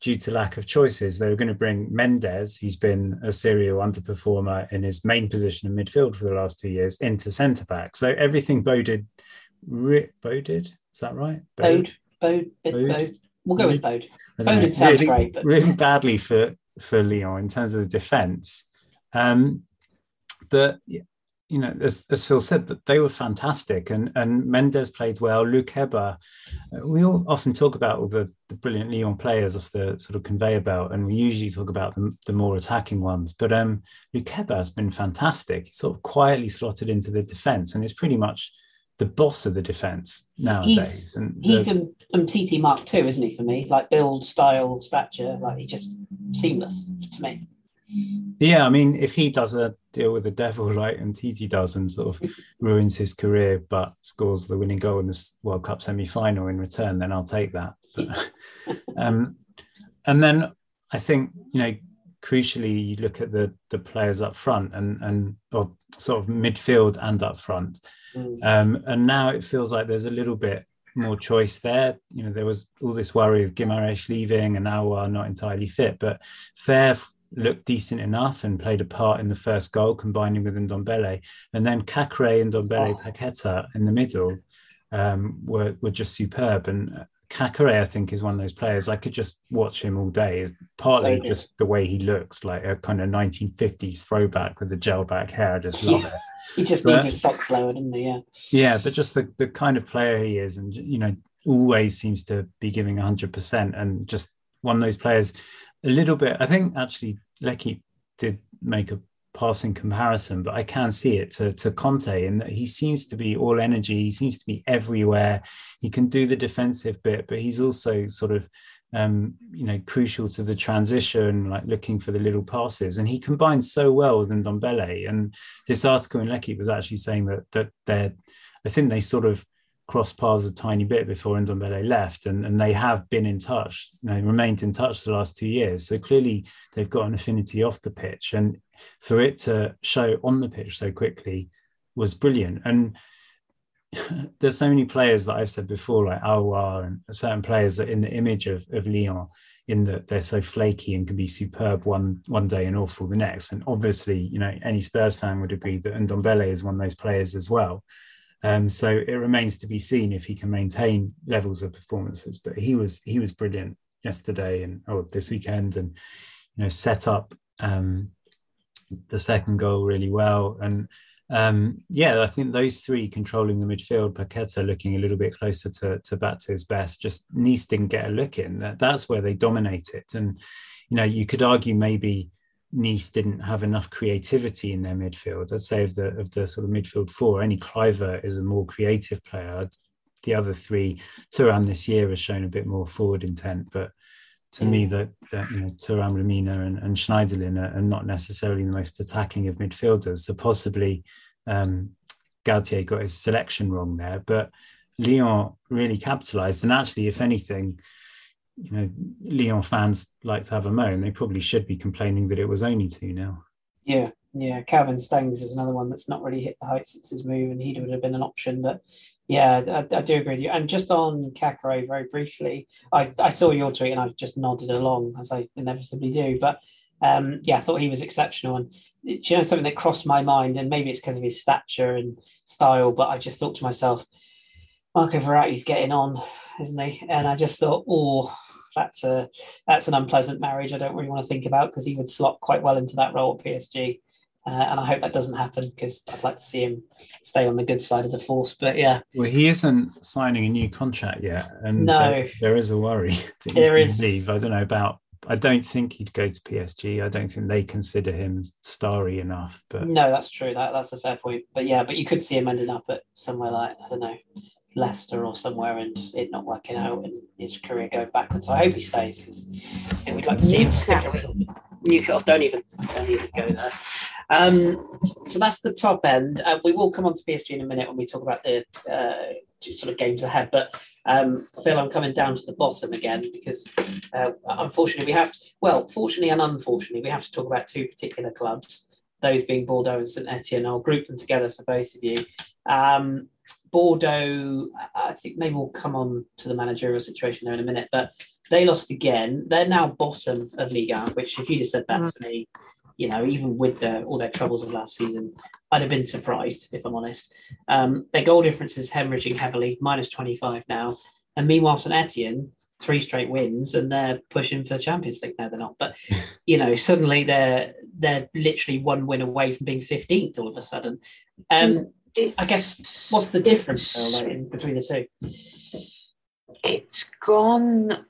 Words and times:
due 0.00 0.16
to 0.16 0.30
lack 0.30 0.56
of 0.56 0.66
choices, 0.66 1.18
they 1.18 1.28
were 1.28 1.36
going 1.36 1.48
to 1.48 1.54
bring 1.54 1.88
Mendes, 1.90 2.58
who's 2.58 2.76
been 2.76 3.20
a 3.22 3.32
serial 3.32 3.78
underperformer 3.78 4.70
in 4.72 4.82
his 4.82 5.04
main 5.04 5.28
position 5.28 5.70
in 5.70 5.84
midfield 5.84 6.16
for 6.16 6.24
the 6.24 6.34
last 6.34 6.58
two 6.58 6.68
years, 6.68 6.96
into 6.96 7.30
centre 7.30 7.64
back. 7.64 7.96
So 7.96 8.08
everything 8.08 8.62
boded, 8.62 9.06
re- 9.66 10.10
boded, 10.22 10.66
is 10.66 11.00
that 11.00 11.14
right? 11.14 11.40
Bode, 11.56 11.94
bode, 12.20 12.50
bode. 12.64 12.88
bode. 12.88 13.18
We'll 13.44 13.58
go 13.58 13.68
with 13.68 13.82
bode. 13.82 14.08
Boded 14.38 14.74
sounds 14.74 15.00
really, 15.00 15.06
great, 15.06 15.32
but 15.32 15.44
really 15.44 15.72
badly 15.72 16.16
for 16.16 16.56
for 16.80 17.02
Lyon 17.02 17.44
in 17.44 17.48
terms 17.48 17.72
of 17.74 17.80
the 17.80 17.88
defence. 17.88 18.64
Um, 19.12 19.62
but 20.50 20.78
you 21.48 21.58
know, 21.58 21.74
as, 21.80 22.04
as 22.10 22.26
Phil 22.26 22.40
said, 22.40 22.66
that 22.66 22.84
they 22.86 22.98
were 22.98 23.08
fantastic, 23.08 23.90
and 23.90 24.10
and 24.16 24.44
Mendes 24.46 24.90
played 24.90 25.20
well. 25.20 25.44
Lukeba, 25.44 26.16
uh, 26.16 26.86
we 26.86 27.04
all 27.04 27.24
often 27.28 27.52
talk 27.52 27.74
about 27.76 27.98
all 27.98 28.08
the, 28.08 28.30
the 28.48 28.56
brilliant 28.56 28.90
Lyon 28.90 29.16
players 29.16 29.54
off 29.54 29.70
the 29.70 29.96
sort 29.98 30.16
of 30.16 30.24
conveyor 30.24 30.60
belt, 30.60 30.92
and 30.92 31.06
we 31.06 31.14
usually 31.14 31.50
talk 31.50 31.70
about 31.70 31.94
the, 31.94 32.14
the 32.26 32.32
more 32.32 32.56
attacking 32.56 33.00
ones. 33.00 33.32
But 33.32 33.52
um, 33.52 33.82
Lukeba 34.14 34.56
has 34.56 34.70
been 34.70 34.90
fantastic. 34.90 35.66
He's 35.66 35.76
sort 35.76 35.96
of 35.96 36.02
quietly 36.02 36.48
slotted 36.48 36.88
into 36.88 37.10
the 37.10 37.22
defence, 37.22 37.74
and 37.74 37.84
is 37.84 37.92
pretty 37.92 38.16
much 38.16 38.52
the 38.98 39.06
boss 39.06 39.46
of 39.46 39.54
the 39.54 39.62
defence 39.62 40.26
nowadays. 40.38 40.76
He's, 40.76 41.16
and 41.16 41.36
he's 41.44 41.66
the, 41.66 41.92
a 42.12 42.16
Umtiti 42.16 42.60
Mark 42.60 42.92
II, 42.92 43.08
isn't 43.08 43.22
he? 43.22 43.36
For 43.36 43.44
me, 43.44 43.66
like 43.68 43.90
build, 43.90 44.24
style, 44.24 44.80
stature, 44.80 45.38
like 45.40 45.58
he 45.58 45.66
just 45.66 45.94
seamless 46.32 46.86
to 47.12 47.22
me. 47.22 47.46
Yeah, 47.88 48.66
I 48.66 48.68
mean, 48.68 48.96
if 48.96 49.14
he 49.14 49.30
does 49.30 49.54
a 49.54 49.74
deal 49.92 50.12
with 50.12 50.24
the 50.24 50.30
devil 50.30 50.72
right, 50.72 50.98
and 50.98 51.14
Umtiti 51.14 51.48
does 51.48 51.76
and 51.76 51.90
sort 51.90 52.16
of 52.16 52.30
ruins 52.60 52.96
his 52.96 53.14
career, 53.14 53.64
but 53.68 53.94
scores 54.02 54.46
the 54.46 54.58
winning 54.58 54.78
goal 54.78 54.98
in 54.98 55.06
the 55.06 55.30
World 55.42 55.64
Cup 55.64 55.82
semi-final 55.82 56.48
in 56.48 56.58
return, 56.58 56.98
then 56.98 57.12
I'll 57.12 57.24
take 57.24 57.52
that. 57.52 57.74
But, 57.94 58.30
um, 58.96 59.36
and 60.04 60.20
then 60.20 60.52
I 60.92 60.98
think 60.98 61.30
you 61.52 61.60
know, 61.60 61.74
crucially, 62.22 62.88
you 62.88 62.96
look 62.96 63.20
at 63.20 63.32
the 63.32 63.54
the 63.70 63.78
players 63.78 64.20
up 64.20 64.34
front 64.34 64.74
and 64.74 65.00
and 65.02 65.36
or 65.52 65.72
sort 65.96 66.18
of 66.18 66.26
midfield 66.26 66.98
and 67.00 67.22
up 67.22 67.38
front, 67.38 67.80
mm. 68.14 68.38
um, 68.42 68.82
and 68.86 69.06
now 69.06 69.30
it 69.30 69.44
feels 69.44 69.72
like 69.72 69.86
there's 69.86 70.06
a 70.06 70.10
little 70.10 70.36
bit 70.36 70.66
more 70.96 71.16
choice 71.16 71.58
there. 71.60 71.98
You 72.12 72.24
know, 72.24 72.32
there 72.32 72.46
was 72.46 72.66
all 72.80 72.92
this 72.92 73.14
worry 73.14 73.44
of 73.44 73.54
Guimaraes 73.54 74.08
leaving 74.08 74.56
and 74.56 74.64
now 74.64 74.92
are 74.92 75.08
not 75.08 75.26
entirely 75.26 75.66
fit, 75.66 75.98
but 75.98 76.22
Fair 76.54 76.96
looked 77.32 77.64
decent 77.64 78.00
enough 78.00 78.44
and 78.44 78.60
played 78.60 78.80
a 78.80 78.84
part 78.84 79.20
in 79.20 79.28
the 79.28 79.34
first 79.34 79.72
goal, 79.72 79.94
combining 79.94 80.44
with 80.44 80.56
Ndombele. 80.56 81.22
And 81.52 81.66
then 81.66 81.82
Caqueret 81.82 82.42
and 82.42 82.52
Ndombele 82.52 82.94
oh. 82.94 83.00
Paqueta 83.02 83.66
in 83.74 83.84
the 83.84 83.92
middle 83.92 84.38
um, 84.92 85.38
were, 85.44 85.76
were 85.80 85.90
just 85.90 86.14
superb. 86.14 86.68
And 86.68 87.06
Caqueret, 87.28 87.80
I 87.80 87.84
think, 87.84 88.12
is 88.12 88.22
one 88.22 88.34
of 88.34 88.40
those 88.40 88.52
players 88.52 88.88
I 88.88 88.96
could 88.96 89.12
just 89.12 89.40
watch 89.50 89.82
him 89.82 89.98
all 89.98 90.10
day. 90.10 90.46
Partly 90.78 91.18
so 91.18 91.26
just 91.26 91.58
the 91.58 91.66
way 91.66 91.86
he 91.86 91.98
looks, 91.98 92.44
like 92.44 92.64
a 92.64 92.76
kind 92.76 93.00
of 93.00 93.08
1950s 93.10 94.04
throwback 94.04 94.60
with 94.60 94.68
the 94.68 94.76
gel 94.76 95.04
back 95.04 95.30
hair. 95.30 95.56
I 95.56 95.58
just 95.58 95.84
love 95.84 96.02
yeah. 96.02 96.08
it. 96.08 96.14
He 96.54 96.64
just 96.64 96.84
but, 96.84 96.94
needs 96.94 97.06
his 97.06 97.20
socks 97.20 97.50
lower, 97.50 97.72
doesn't 97.72 97.92
he? 97.92 98.04
Yeah. 98.04 98.20
Yeah, 98.50 98.78
but 98.78 98.92
just 98.92 99.14
the, 99.14 99.32
the 99.36 99.48
kind 99.48 99.76
of 99.76 99.86
player 99.86 100.22
he 100.22 100.38
is, 100.38 100.58
and 100.58 100.74
you 100.74 100.98
know, 100.98 101.16
always 101.44 101.98
seems 101.98 102.24
to 102.24 102.48
be 102.60 102.70
giving 102.70 102.96
100%, 102.96 103.80
and 103.80 104.06
just 104.06 104.30
one 104.62 104.76
of 104.76 104.82
those 104.82 104.96
players 104.96 105.32
a 105.86 105.90
little 105.90 106.16
bit. 106.16 106.36
I 106.40 106.46
think 106.46 106.76
actually 106.76 107.18
L'Equipe 107.40 107.82
did 108.18 108.38
make 108.60 108.90
a 108.90 109.00
passing 109.32 109.74
comparison, 109.74 110.42
but 110.42 110.54
I 110.54 110.62
can 110.62 110.90
see 110.90 111.18
it 111.18 111.30
to, 111.32 111.52
to 111.52 111.70
Kanté 111.70 112.26
in 112.26 112.38
that 112.38 112.48
he 112.50 112.66
seems 112.66 113.06
to 113.06 113.16
be 113.16 113.36
all 113.36 113.60
energy. 113.60 114.02
He 114.02 114.10
seems 114.10 114.38
to 114.38 114.46
be 114.46 114.64
everywhere. 114.66 115.42
He 115.80 115.90
can 115.90 116.06
do 116.08 116.26
the 116.26 116.36
defensive 116.36 117.02
bit, 117.02 117.26
but 117.28 117.38
he's 117.38 117.60
also 117.60 118.06
sort 118.06 118.32
of, 118.32 118.48
um, 118.94 119.34
you 119.52 119.64
know, 119.64 119.80
crucial 119.86 120.28
to 120.30 120.42
the 120.42 120.54
transition, 120.54 121.50
like 121.50 121.64
looking 121.66 121.98
for 121.98 122.12
the 122.12 122.18
little 122.18 122.42
passes. 122.42 122.98
And 122.98 123.06
he 123.06 123.20
combines 123.20 123.72
so 123.72 123.92
well 123.92 124.18
with 124.18 124.30
Ndombele. 124.30 125.08
And 125.08 125.34
this 125.66 125.84
article 125.84 126.20
in 126.20 126.30
L'Equipe 126.30 126.58
was 126.58 126.68
actually 126.68 126.96
saying 126.98 127.26
that 127.26 127.44
that 127.52 127.70
they're, 127.86 128.14
I 128.64 128.68
think 128.70 128.88
they 128.88 129.00
sort 129.00 129.26
of 129.26 129.44
crossed 129.88 130.18
paths 130.18 130.46
a 130.46 130.54
tiny 130.54 130.84
bit 130.84 131.06
before 131.06 131.36
Ndombele 131.36 131.86
left, 131.86 132.26
and, 132.26 132.44
and 132.44 132.60
they 132.60 132.72
have 132.72 133.08
been 133.08 133.26
in 133.26 133.38
touch, 133.38 133.90
you 134.02 134.10
know, 134.10 134.20
remained 134.20 134.62
in 134.62 134.72
touch 134.72 135.04
the 135.04 135.12
last 135.12 135.36
two 135.36 135.46
years. 135.46 135.86
So 135.86 135.98
clearly 135.98 136.46
they've 136.74 136.90
got 136.90 137.06
an 137.06 137.14
affinity 137.14 137.62
off 137.62 137.80
the 137.82 137.90
pitch, 137.90 138.34
and 138.34 138.58
for 139.00 139.20
it 139.20 139.38
to 139.38 139.76
show 139.82 140.18
on 140.24 140.40
the 140.40 140.48
pitch 140.48 140.78
so 140.78 140.90
quickly 140.90 141.50
was 141.94 142.14
brilliant. 142.14 142.62
And 142.64 142.96
there's 144.40 144.58
so 144.58 144.68
many 144.68 144.84
players 144.84 145.24
that 145.26 145.36
I've 145.36 145.50
said 145.50 145.66
before, 145.66 146.06
like 146.06 146.22
Aouar 146.22 146.86
and 146.86 147.00
certain 147.12 147.42
players 147.42 147.76
that 147.76 147.88
in 147.88 148.00
the 148.00 148.10
image 148.10 148.46
of, 148.46 148.66
of 148.72 148.86
Lyon, 148.86 149.28
in 149.68 149.84
that 149.84 150.06
they're 150.06 150.22
so 150.22 150.40
flaky 150.40 150.94
and 150.94 151.06
can 151.06 151.16
be 151.16 151.26
superb 151.26 151.84
one 151.84 152.22
one 152.28 152.46
day 152.46 152.66
and 152.66 152.76
awful 152.76 153.06
the 153.06 153.16
next. 153.16 153.52
And 153.52 153.64
obviously, 153.66 154.18
you 154.18 154.38
know, 154.38 154.56
any 154.62 154.80
Spurs 154.80 155.16
fan 155.16 155.40
would 155.40 155.52
agree 155.52 155.78
that 155.78 155.94
Ndombele 155.94 156.46
is 156.46 156.62
one 156.62 156.74
of 156.74 156.80
those 156.80 156.94
players 156.94 157.34
as 157.34 157.50
well. 157.50 157.82
Um, 158.46 158.68
so 158.68 158.88
it 158.88 159.14
remains 159.14 159.58
to 159.58 159.66
be 159.66 159.80
seen 159.80 160.12
if 160.12 160.24
he 160.24 160.36
can 160.36 160.50
maintain 160.50 161.14
levels 161.26 161.64
of 161.64 161.72
performances. 161.72 162.38
But 162.38 162.56
he 162.56 162.76
was 162.76 163.00
he 163.04 163.18
was 163.18 163.32
brilliant 163.32 163.76
yesterday 164.04 164.62
and 164.62 164.82
oh 164.86 165.02
this 165.12 165.30
weekend, 165.30 165.76
and 165.76 165.98
you 166.56 166.62
know 166.62 166.68
set 166.68 167.08
up 167.08 167.34
um, 167.58 168.12
the 169.08 169.18
second 169.18 169.56
goal 169.56 169.84
really 169.84 170.10
well. 170.10 170.58
And 170.60 170.88
um, 171.28 171.82
yeah, 171.88 172.22
I 172.22 172.28
think 172.28 172.52
those 172.52 172.82
three 172.82 173.08
controlling 173.08 173.58
the 173.58 173.66
midfield, 173.66 174.12
Paqueta 174.12 174.64
looking 174.64 174.94
a 174.94 175.00
little 175.00 175.16
bit 175.16 175.36
closer 175.36 175.68
to, 175.70 175.98
to 176.04 176.16
back 176.16 176.38
to 176.40 176.52
his 176.52 176.64
best, 176.64 177.02
just 177.02 177.26
Nice 177.32 177.66
didn't 177.66 177.88
get 177.88 178.06
a 178.06 178.10
look 178.10 178.38
in. 178.38 178.60
That, 178.60 178.78
that's 178.78 179.08
where 179.08 179.20
they 179.20 179.34
dominate 179.34 179.90
it. 179.92 180.14
And, 180.14 180.40
you 180.88 180.96
know, 180.96 181.02
you 181.02 181.26
could 181.26 181.42
argue 181.42 181.74
maybe 181.74 182.30
Nice 182.72 183.10
didn't 183.10 183.40
have 183.40 183.62
enough 183.62 183.90
creativity 183.90 184.72
in 184.72 184.82
their 184.82 184.94
midfield. 184.94 185.52
I'd 185.52 185.60
say 185.60 185.84
of 185.84 185.94
the 185.94 186.08
of 186.18 186.30
the 186.32 186.46
sort 186.46 186.64
of 186.64 186.70
midfield 186.70 187.10
four, 187.10 187.42
only 187.42 187.56
Kluivert 187.56 188.24
is 188.24 188.38
a 188.38 188.42
more 188.42 188.66
creative 188.66 189.22
player. 189.24 189.68
The 190.24 190.34
other 190.34 190.52
three, 190.52 191.00
Thuram 191.34 191.66
this 191.66 191.88
year 191.88 192.08
has 192.08 192.18
shown 192.18 192.44
a 192.44 192.48
bit 192.48 192.66
more 192.66 192.86
forward 192.86 193.22
intent, 193.22 193.68
but 193.70 193.92
to 194.52 194.64
mm. 194.64 194.68
me 194.68 194.86
that, 194.86 195.10
that 195.30 195.50
you 195.50 195.60
know 195.60 195.68
Lemina 195.68 196.66
and, 196.66 196.78
and 196.78 196.96
Schneiderlin 196.96 197.58
are, 197.58 197.78
are, 197.78 197.82
not 197.82 198.06
necessarily 198.06 198.64
the 198.64 198.72
most 198.72 198.98
attacking 199.00 199.48
of 199.48 199.58
midfielders. 199.58 200.18
So 200.18 200.34
possibly 200.34 201.04
um, 201.46 201.90
Galtier 202.44 202.84
got 202.84 203.02
his 203.02 203.14
selection 203.14 203.70
wrong 203.70 203.96
there, 203.96 204.22
but 204.24 204.50
Lyon 204.98 205.52
really 205.68 205.98
capitalized. 205.98 206.64
And 206.64 206.72
actually, 206.72 207.06
if 207.06 207.20
anything, 207.20 207.80
you 208.56 208.70
know, 208.70 208.90
Lyon 209.22 209.62
fans 209.62 210.10
like 210.24 210.44
to 210.44 210.54
have 210.54 210.66
a 210.66 210.72
moan. 210.72 211.00
They 211.00 211.10
probably 211.10 211.40
should 211.40 211.66
be 211.66 211.76
complaining 211.76 212.26
that 212.28 212.38
it 212.38 212.48
was 212.48 212.62
only 212.62 212.88
2 212.88 213.14
0. 213.14 213.44
Yeah, 213.84 214.10
yeah. 214.32 214.62
Calvin 214.62 214.96
Stengs 214.96 215.42
is 215.42 215.52
another 215.52 215.72
one 215.72 215.90
that's 215.90 216.08
not 216.08 216.22
really 216.22 216.42
hit 216.42 216.56
the 216.60 216.66
heights 216.66 216.92
since 216.92 217.10
his 217.10 217.24
move, 217.24 217.50
and 217.50 217.60
he 217.60 217.78
would 217.78 217.90
have 217.90 218.02
been 218.02 218.14
an 218.14 218.22
option. 218.22 218.62
But 218.62 218.80
yeah, 219.28 219.62
I, 219.66 219.96
I, 219.96 220.02
do 220.02 220.16
agree 220.16 220.34
with 220.34 220.42
you. 220.42 220.50
And 220.50 220.68
just 220.68 220.90
on 220.90 221.32
Caqueret, 221.32 221.86
very 221.86 222.04
briefly, 222.10 222.68
I, 222.92 223.12
I 223.18 223.30
saw 223.30 223.50
your 223.50 223.72
tweet 223.72 223.92
and 223.92 224.00
I 224.00 224.08
just 224.16 224.38
nodded 224.38 224.70
along 224.70 225.14
as 225.20 225.32
I 225.32 225.48
inevitably 225.56 226.10
do. 226.10 226.38
But 226.40 226.60
um, 227.02 227.40
yeah, 227.42 227.58
I 227.58 227.60
thought 227.60 227.80
he 227.80 227.88
was 227.88 228.02
exceptional. 228.02 228.56
And 228.56 228.74
you 229.02 229.36
know 229.36 229.42
something 229.42 229.64
that 229.64 229.76
crossed 229.76 230.06
my 230.06 230.22
mind, 230.22 230.56
and 230.56 230.70
maybe 230.70 230.90
it's 230.90 231.00
because 231.00 231.16
of 231.16 231.22
his 231.22 231.40
stature 231.40 231.94
and 231.94 232.18
style, 232.44 232.92
but 232.92 233.08
I 233.08 233.18
just 233.18 233.38
thought 233.38 233.56
to 233.56 233.64
myself, 233.64 234.04
Marco 234.94 235.20
Verratti's 235.20 235.64
getting 235.64 235.92
on, 235.92 236.20
isn't 236.60 236.80
he? 236.80 237.06
And 237.08 237.28
I 237.28 237.36
just 237.36 237.60
thought, 237.60 237.84
oh, 237.88 238.34
that's 238.76 239.02
a 239.02 239.28
that's 239.66 239.88
an 239.88 239.94
unpleasant 239.94 240.40
marriage. 240.40 240.72
I 240.72 240.78
don't 240.78 240.94
really 240.94 241.08
want 241.08 241.22
to 241.22 241.26
think 241.26 241.46
about 241.46 241.70
because 241.70 241.84
he 241.84 241.96
would 241.96 242.08
slot 242.08 242.38
quite 242.40 242.62
well 242.62 242.76
into 242.76 242.94
that 242.96 243.14
role 243.14 243.36
at 243.36 243.44
PSG. 243.44 244.00
Uh, 244.46 244.50
and 244.50 244.78
I 244.78 244.86
hope 244.86 245.00
that 245.00 245.12
doesn't 245.12 245.34
happen 245.34 245.72
because 245.74 246.04
I'd 246.08 246.22
like 246.22 246.36
to 246.36 246.42
see 246.42 246.62
him 246.62 246.84
stay 247.20 247.48
on 247.48 247.56
the 247.56 247.64
good 247.64 247.82
side 247.82 248.04
of 248.04 248.12
the 248.12 248.20
force. 248.20 248.54
But 248.54 248.76
yeah, 248.76 249.00
well, 249.12 249.28
he 249.28 249.48
isn't 249.48 250.04
signing 250.04 250.44
a 250.44 250.48
new 250.48 250.70
contract 250.70 251.24
yet, 251.24 251.44
and 251.64 251.84
no, 251.84 251.98
there, 251.98 252.30
there 252.40 252.56
is 252.56 252.70
a 252.70 252.78
worry 252.78 253.10
that 253.44 253.54
there 253.54 253.76
is. 253.76 253.98
Leave. 253.98 254.28
I 254.28 254.38
don't 254.38 254.52
know 254.52 254.62
about. 254.62 255.00
I 255.26 255.34
don't 255.34 255.64
think 255.64 255.94
he'd 255.94 256.12
go 256.12 256.28
to 256.28 256.40
PSG. 256.40 257.02
I 257.02 257.08
don't 257.08 257.26
think 257.26 257.48
they 257.48 257.64
consider 257.64 258.12
him 258.12 258.44
starry 258.62 259.18
enough. 259.18 259.60
But 259.68 259.88
no, 259.88 260.12
that's 260.12 260.30
true. 260.30 260.54
That 260.54 260.72
that's 260.72 260.92
a 260.92 260.98
fair 260.98 261.16
point. 261.16 261.46
But 261.52 261.66
yeah, 261.66 261.82
but 261.82 261.96
you 261.96 262.04
could 262.04 262.22
see 262.22 262.36
him 262.36 262.46
ending 262.46 262.70
up 262.70 262.84
at 262.88 263.02
somewhere 263.14 263.50
like 263.50 263.76
I 263.84 263.88
don't 263.88 263.98
know 263.98 264.16
Leicester 264.76 265.24
or 265.24 265.34
somewhere 265.34 265.78
and 265.78 265.96
it 266.14 266.30
not 266.30 266.44
working 266.44 266.76
out 266.76 267.02
and 267.02 267.14
his 267.38 267.58
career 267.58 267.88
go 267.90 268.06
backwards. 268.12 268.46
So 268.46 268.52
I 268.52 268.58
hope 268.58 268.74
he 268.74 268.80
stays 268.82 269.18
because 269.18 269.50
we'd 270.06 270.26
like 270.26 270.38
to 270.38 270.44
see 270.44 270.64
him 270.64 270.72
stick 270.72 271.04
around. 271.04 271.48
Newcastle, 271.82 272.20
don't 272.20 272.42
even 272.42 272.62
don't 272.94 273.08
even 273.08 273.30
go 273.36 273.48
there. 273.52 273.72
Um, 274.28 274.98
so 275.24 275.38
that's 275.38 275.60
the 275.60 275.72
top 275.72 276.04
end. 276.04 276.40
Uh, 276.44 276.58
we 276.64 276.72
will 276.72 276.90
come 276.90 277.06
on 277.06 277.14
to 277.14 277.22
PSG 277.24 277.50
in 277.50 277.60
a 277.60 277.66
minute 277.66 277.88
when 277.88 277.96
we 277.96 278.06
talk 278.06 278.22
about 278.22 278.42
the 278.42 278.64
uh, 278.90 279.34
sort 279.60 279.90
of 279.90 279.96
games 279.96 280.22
ahead. 280.22 280.50
But 280.50 280.74
um, 281.06 281.46
Phil, 281.62 281.78
I'm 281.78 281.90
coming 281.90 282.12
down 282.12 282.34
to 282.34 282.44
the 282.44 282.52
bottom 282.52 282.92
again 282.92 283.24
because 283.32 283.72
uh, 284.12 284.32
unfortunately 284.46 285.06
we 285.06 285.12
have 285.12 285.32
to, 285.32 285.38
well, 285.60 285.88
fortunately 285.88 286.30
and 286.30 286.42
unfortunately, 286.42 287.02
we 287.02 287.10
have 287.10 287.24
to 287.24 287.32
talk 287.32 287.46
about 287.46 287.68
two 287.68 287.86
particular 287.86 288.30
clubs, 288.30 288.86
those 289.22 289.44
being 289.44 289.64
Bordeaux 289.64 289.98
and 289.98 290.08
St 290.08 290.28
Etienne. 290.28 290.66
I'll 290.66 290.80
group 290.80 291.06
them 291.06 291.16
together 291.16 291.48
for 291.48 291.62
both 291.62 291.94
of 291.94 292.02
you. 292.02 292.24
Um, 292.68 293.28
Bordeaux, 293.76 294.68
I 294.94 295.12
think 295.12 295.36
maybe 295.36 295.54
we'll 295.54 295.68
come 295.68 295.94
on 295.94 296.24
to 296.38 296.48
the 296.48 296.54
managerial 296.54 296.98
situation 296.98 297.44
there 297.44 297.52
in 297.52 297.60
a 297.60 297.62
minute, 297.62 297.90
but 297.92 298.10
they 298.50 298.64
lost 298.64 298.90
again. 298.90 299.44
They're 299.48 299.68
now 299.68 299.88
bottom 299.88 300.48
of 300.56 300.72
Liga, 300.72 301.00
which 301.12 301.38
if 301.38 301.50
you'd 301.50 301.58
have 301.58 301.68
said 301.68 301.84
that 301.86 302.00
mm. 302.00 302.14
to 302.14 302.26
me, 302.26 302.48
you 302.96 303.10
know, 303.10 303.26
even 303.26 303.58
with 303.58 303.80
the, 303.80 304.02
all 304.04 304.16
their 304.16 304.30
troubles 304.30 304.62
of 304.62 304.72
last 304.72 304.96
season, 304.96 305.34
I'd 305.70 305.82
have 305.82 305.90
been 305.90 306.06
surprised, 306.06 306.70
if 306.72 306.86
I'm 306.86 306.94
honest. 306.94 307.34
Um, 307.68 308.06
their 308.14 308.24
goal 308.24 308.40
difference 308.40 308.78
is 308.78 308.90
hemorrhaging 308.90 309.36
heavily, 309.36 309.76
minus 309.82 310.08
25 310.08 310.64
now. 310.70 310.96
And 311.36 311.46
meanwhile, 311.46 311.76
St 311.76 311.94
Etienne, 311.94 312.52
three 312.80 313.00
straight 313.00 313.28
wins 313.28 313.74
and 313.74 313.92
they're 313.92 314.20
pushing 314.30 314.64
for 314.64 314.78
Champions 314.78 315.20
League. 315.22 315.34
No, 315.38 315.50
they're 315.50 315.58
not. 315.58 315.76
But, 315.78 315.98
you 316.46 316.56
know, 316.56 316.74
suddenly 316.76 317.24
they're 317.24 317.74
they're 317.98 318.30
literally 318.34 318.78
one 318.78 319.06
win 319.06 319.20
away 319.20 319.52
from 319.52 319.66
being 319.66 319.80
15th 319.80 320.38
all 320.38 320.48
of 320.48 320.56
a 320.56 320.62
sudden. 320.62 321.00
Um, 321.50 321.92
mm. 322.18 322.34
I 322.38 322.44
guess 322.44 323.10
what's 323.12 323.30
the 323.30 323.40
difference 323.40 323.92
though, 323.92 324.18
like, 324.18 324.28
in, 324.28 324.48
between 324.48 324.74
the 324.74 324.82
two? 324.82 325.06
It's 326.64 327.04
gone 327.20 328.06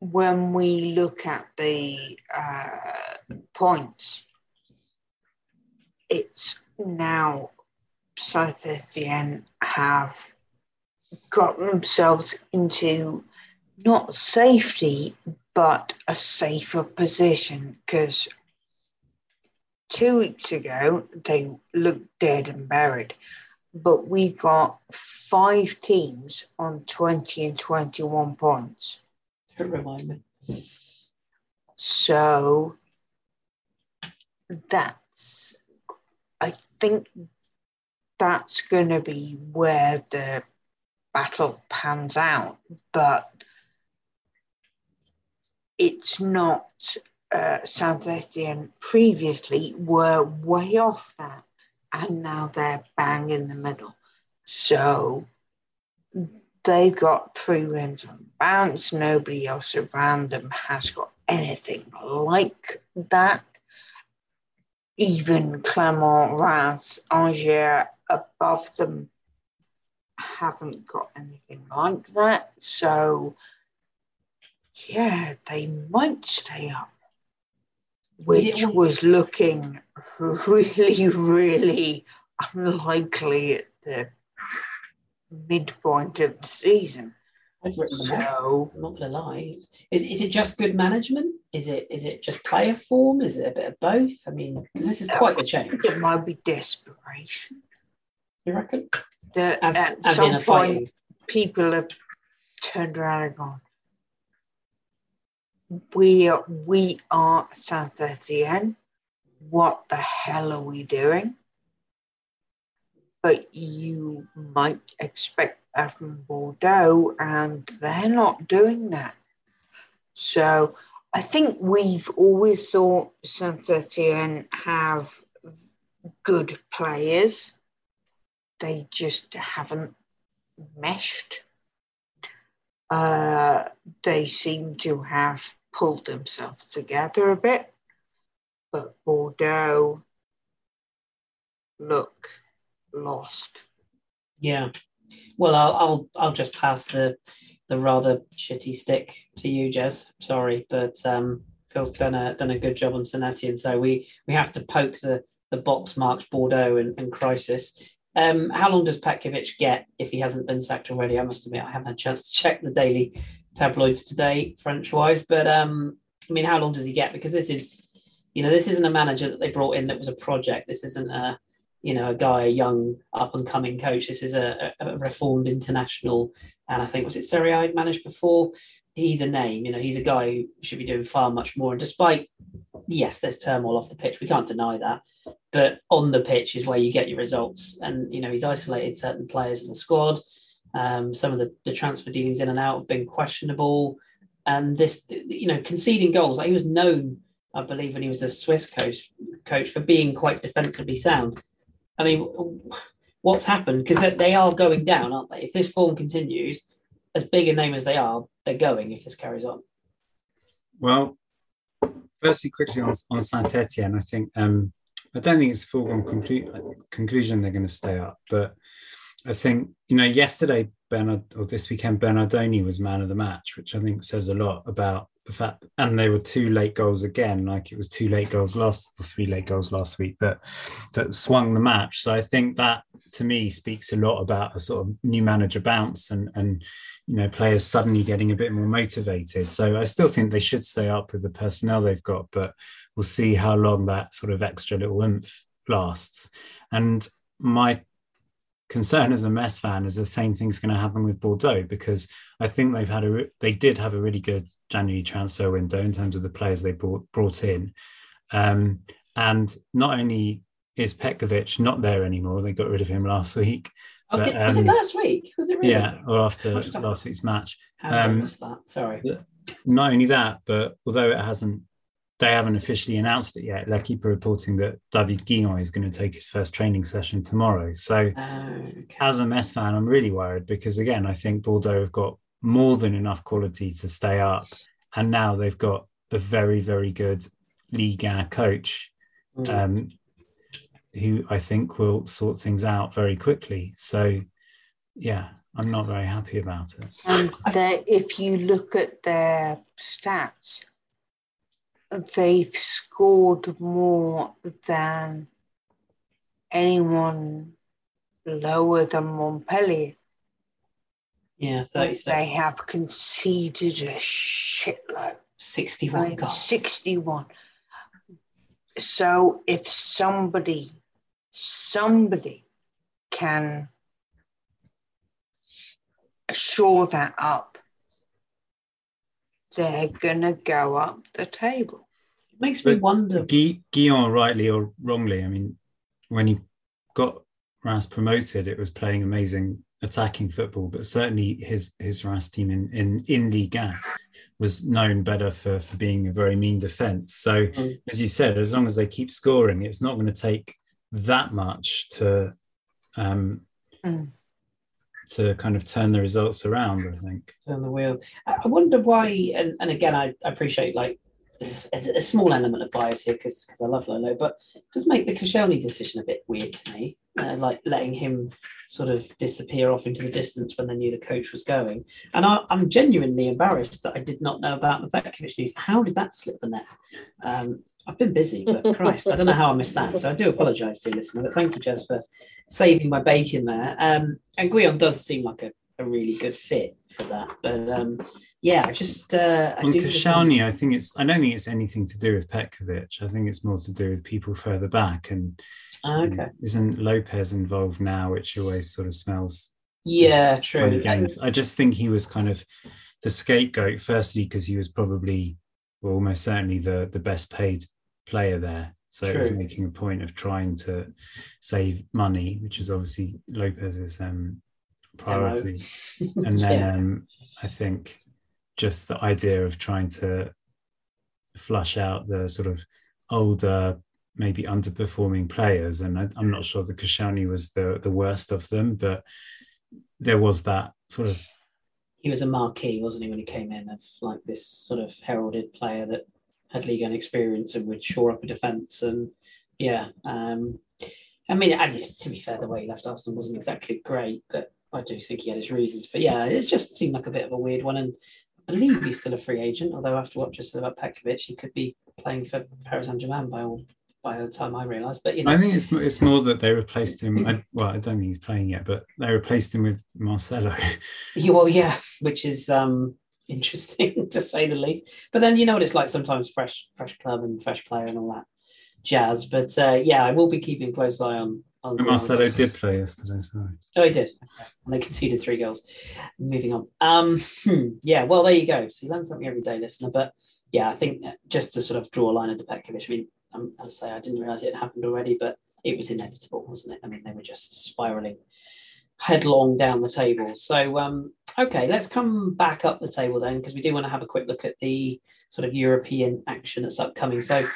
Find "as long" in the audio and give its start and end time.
348.38-348.66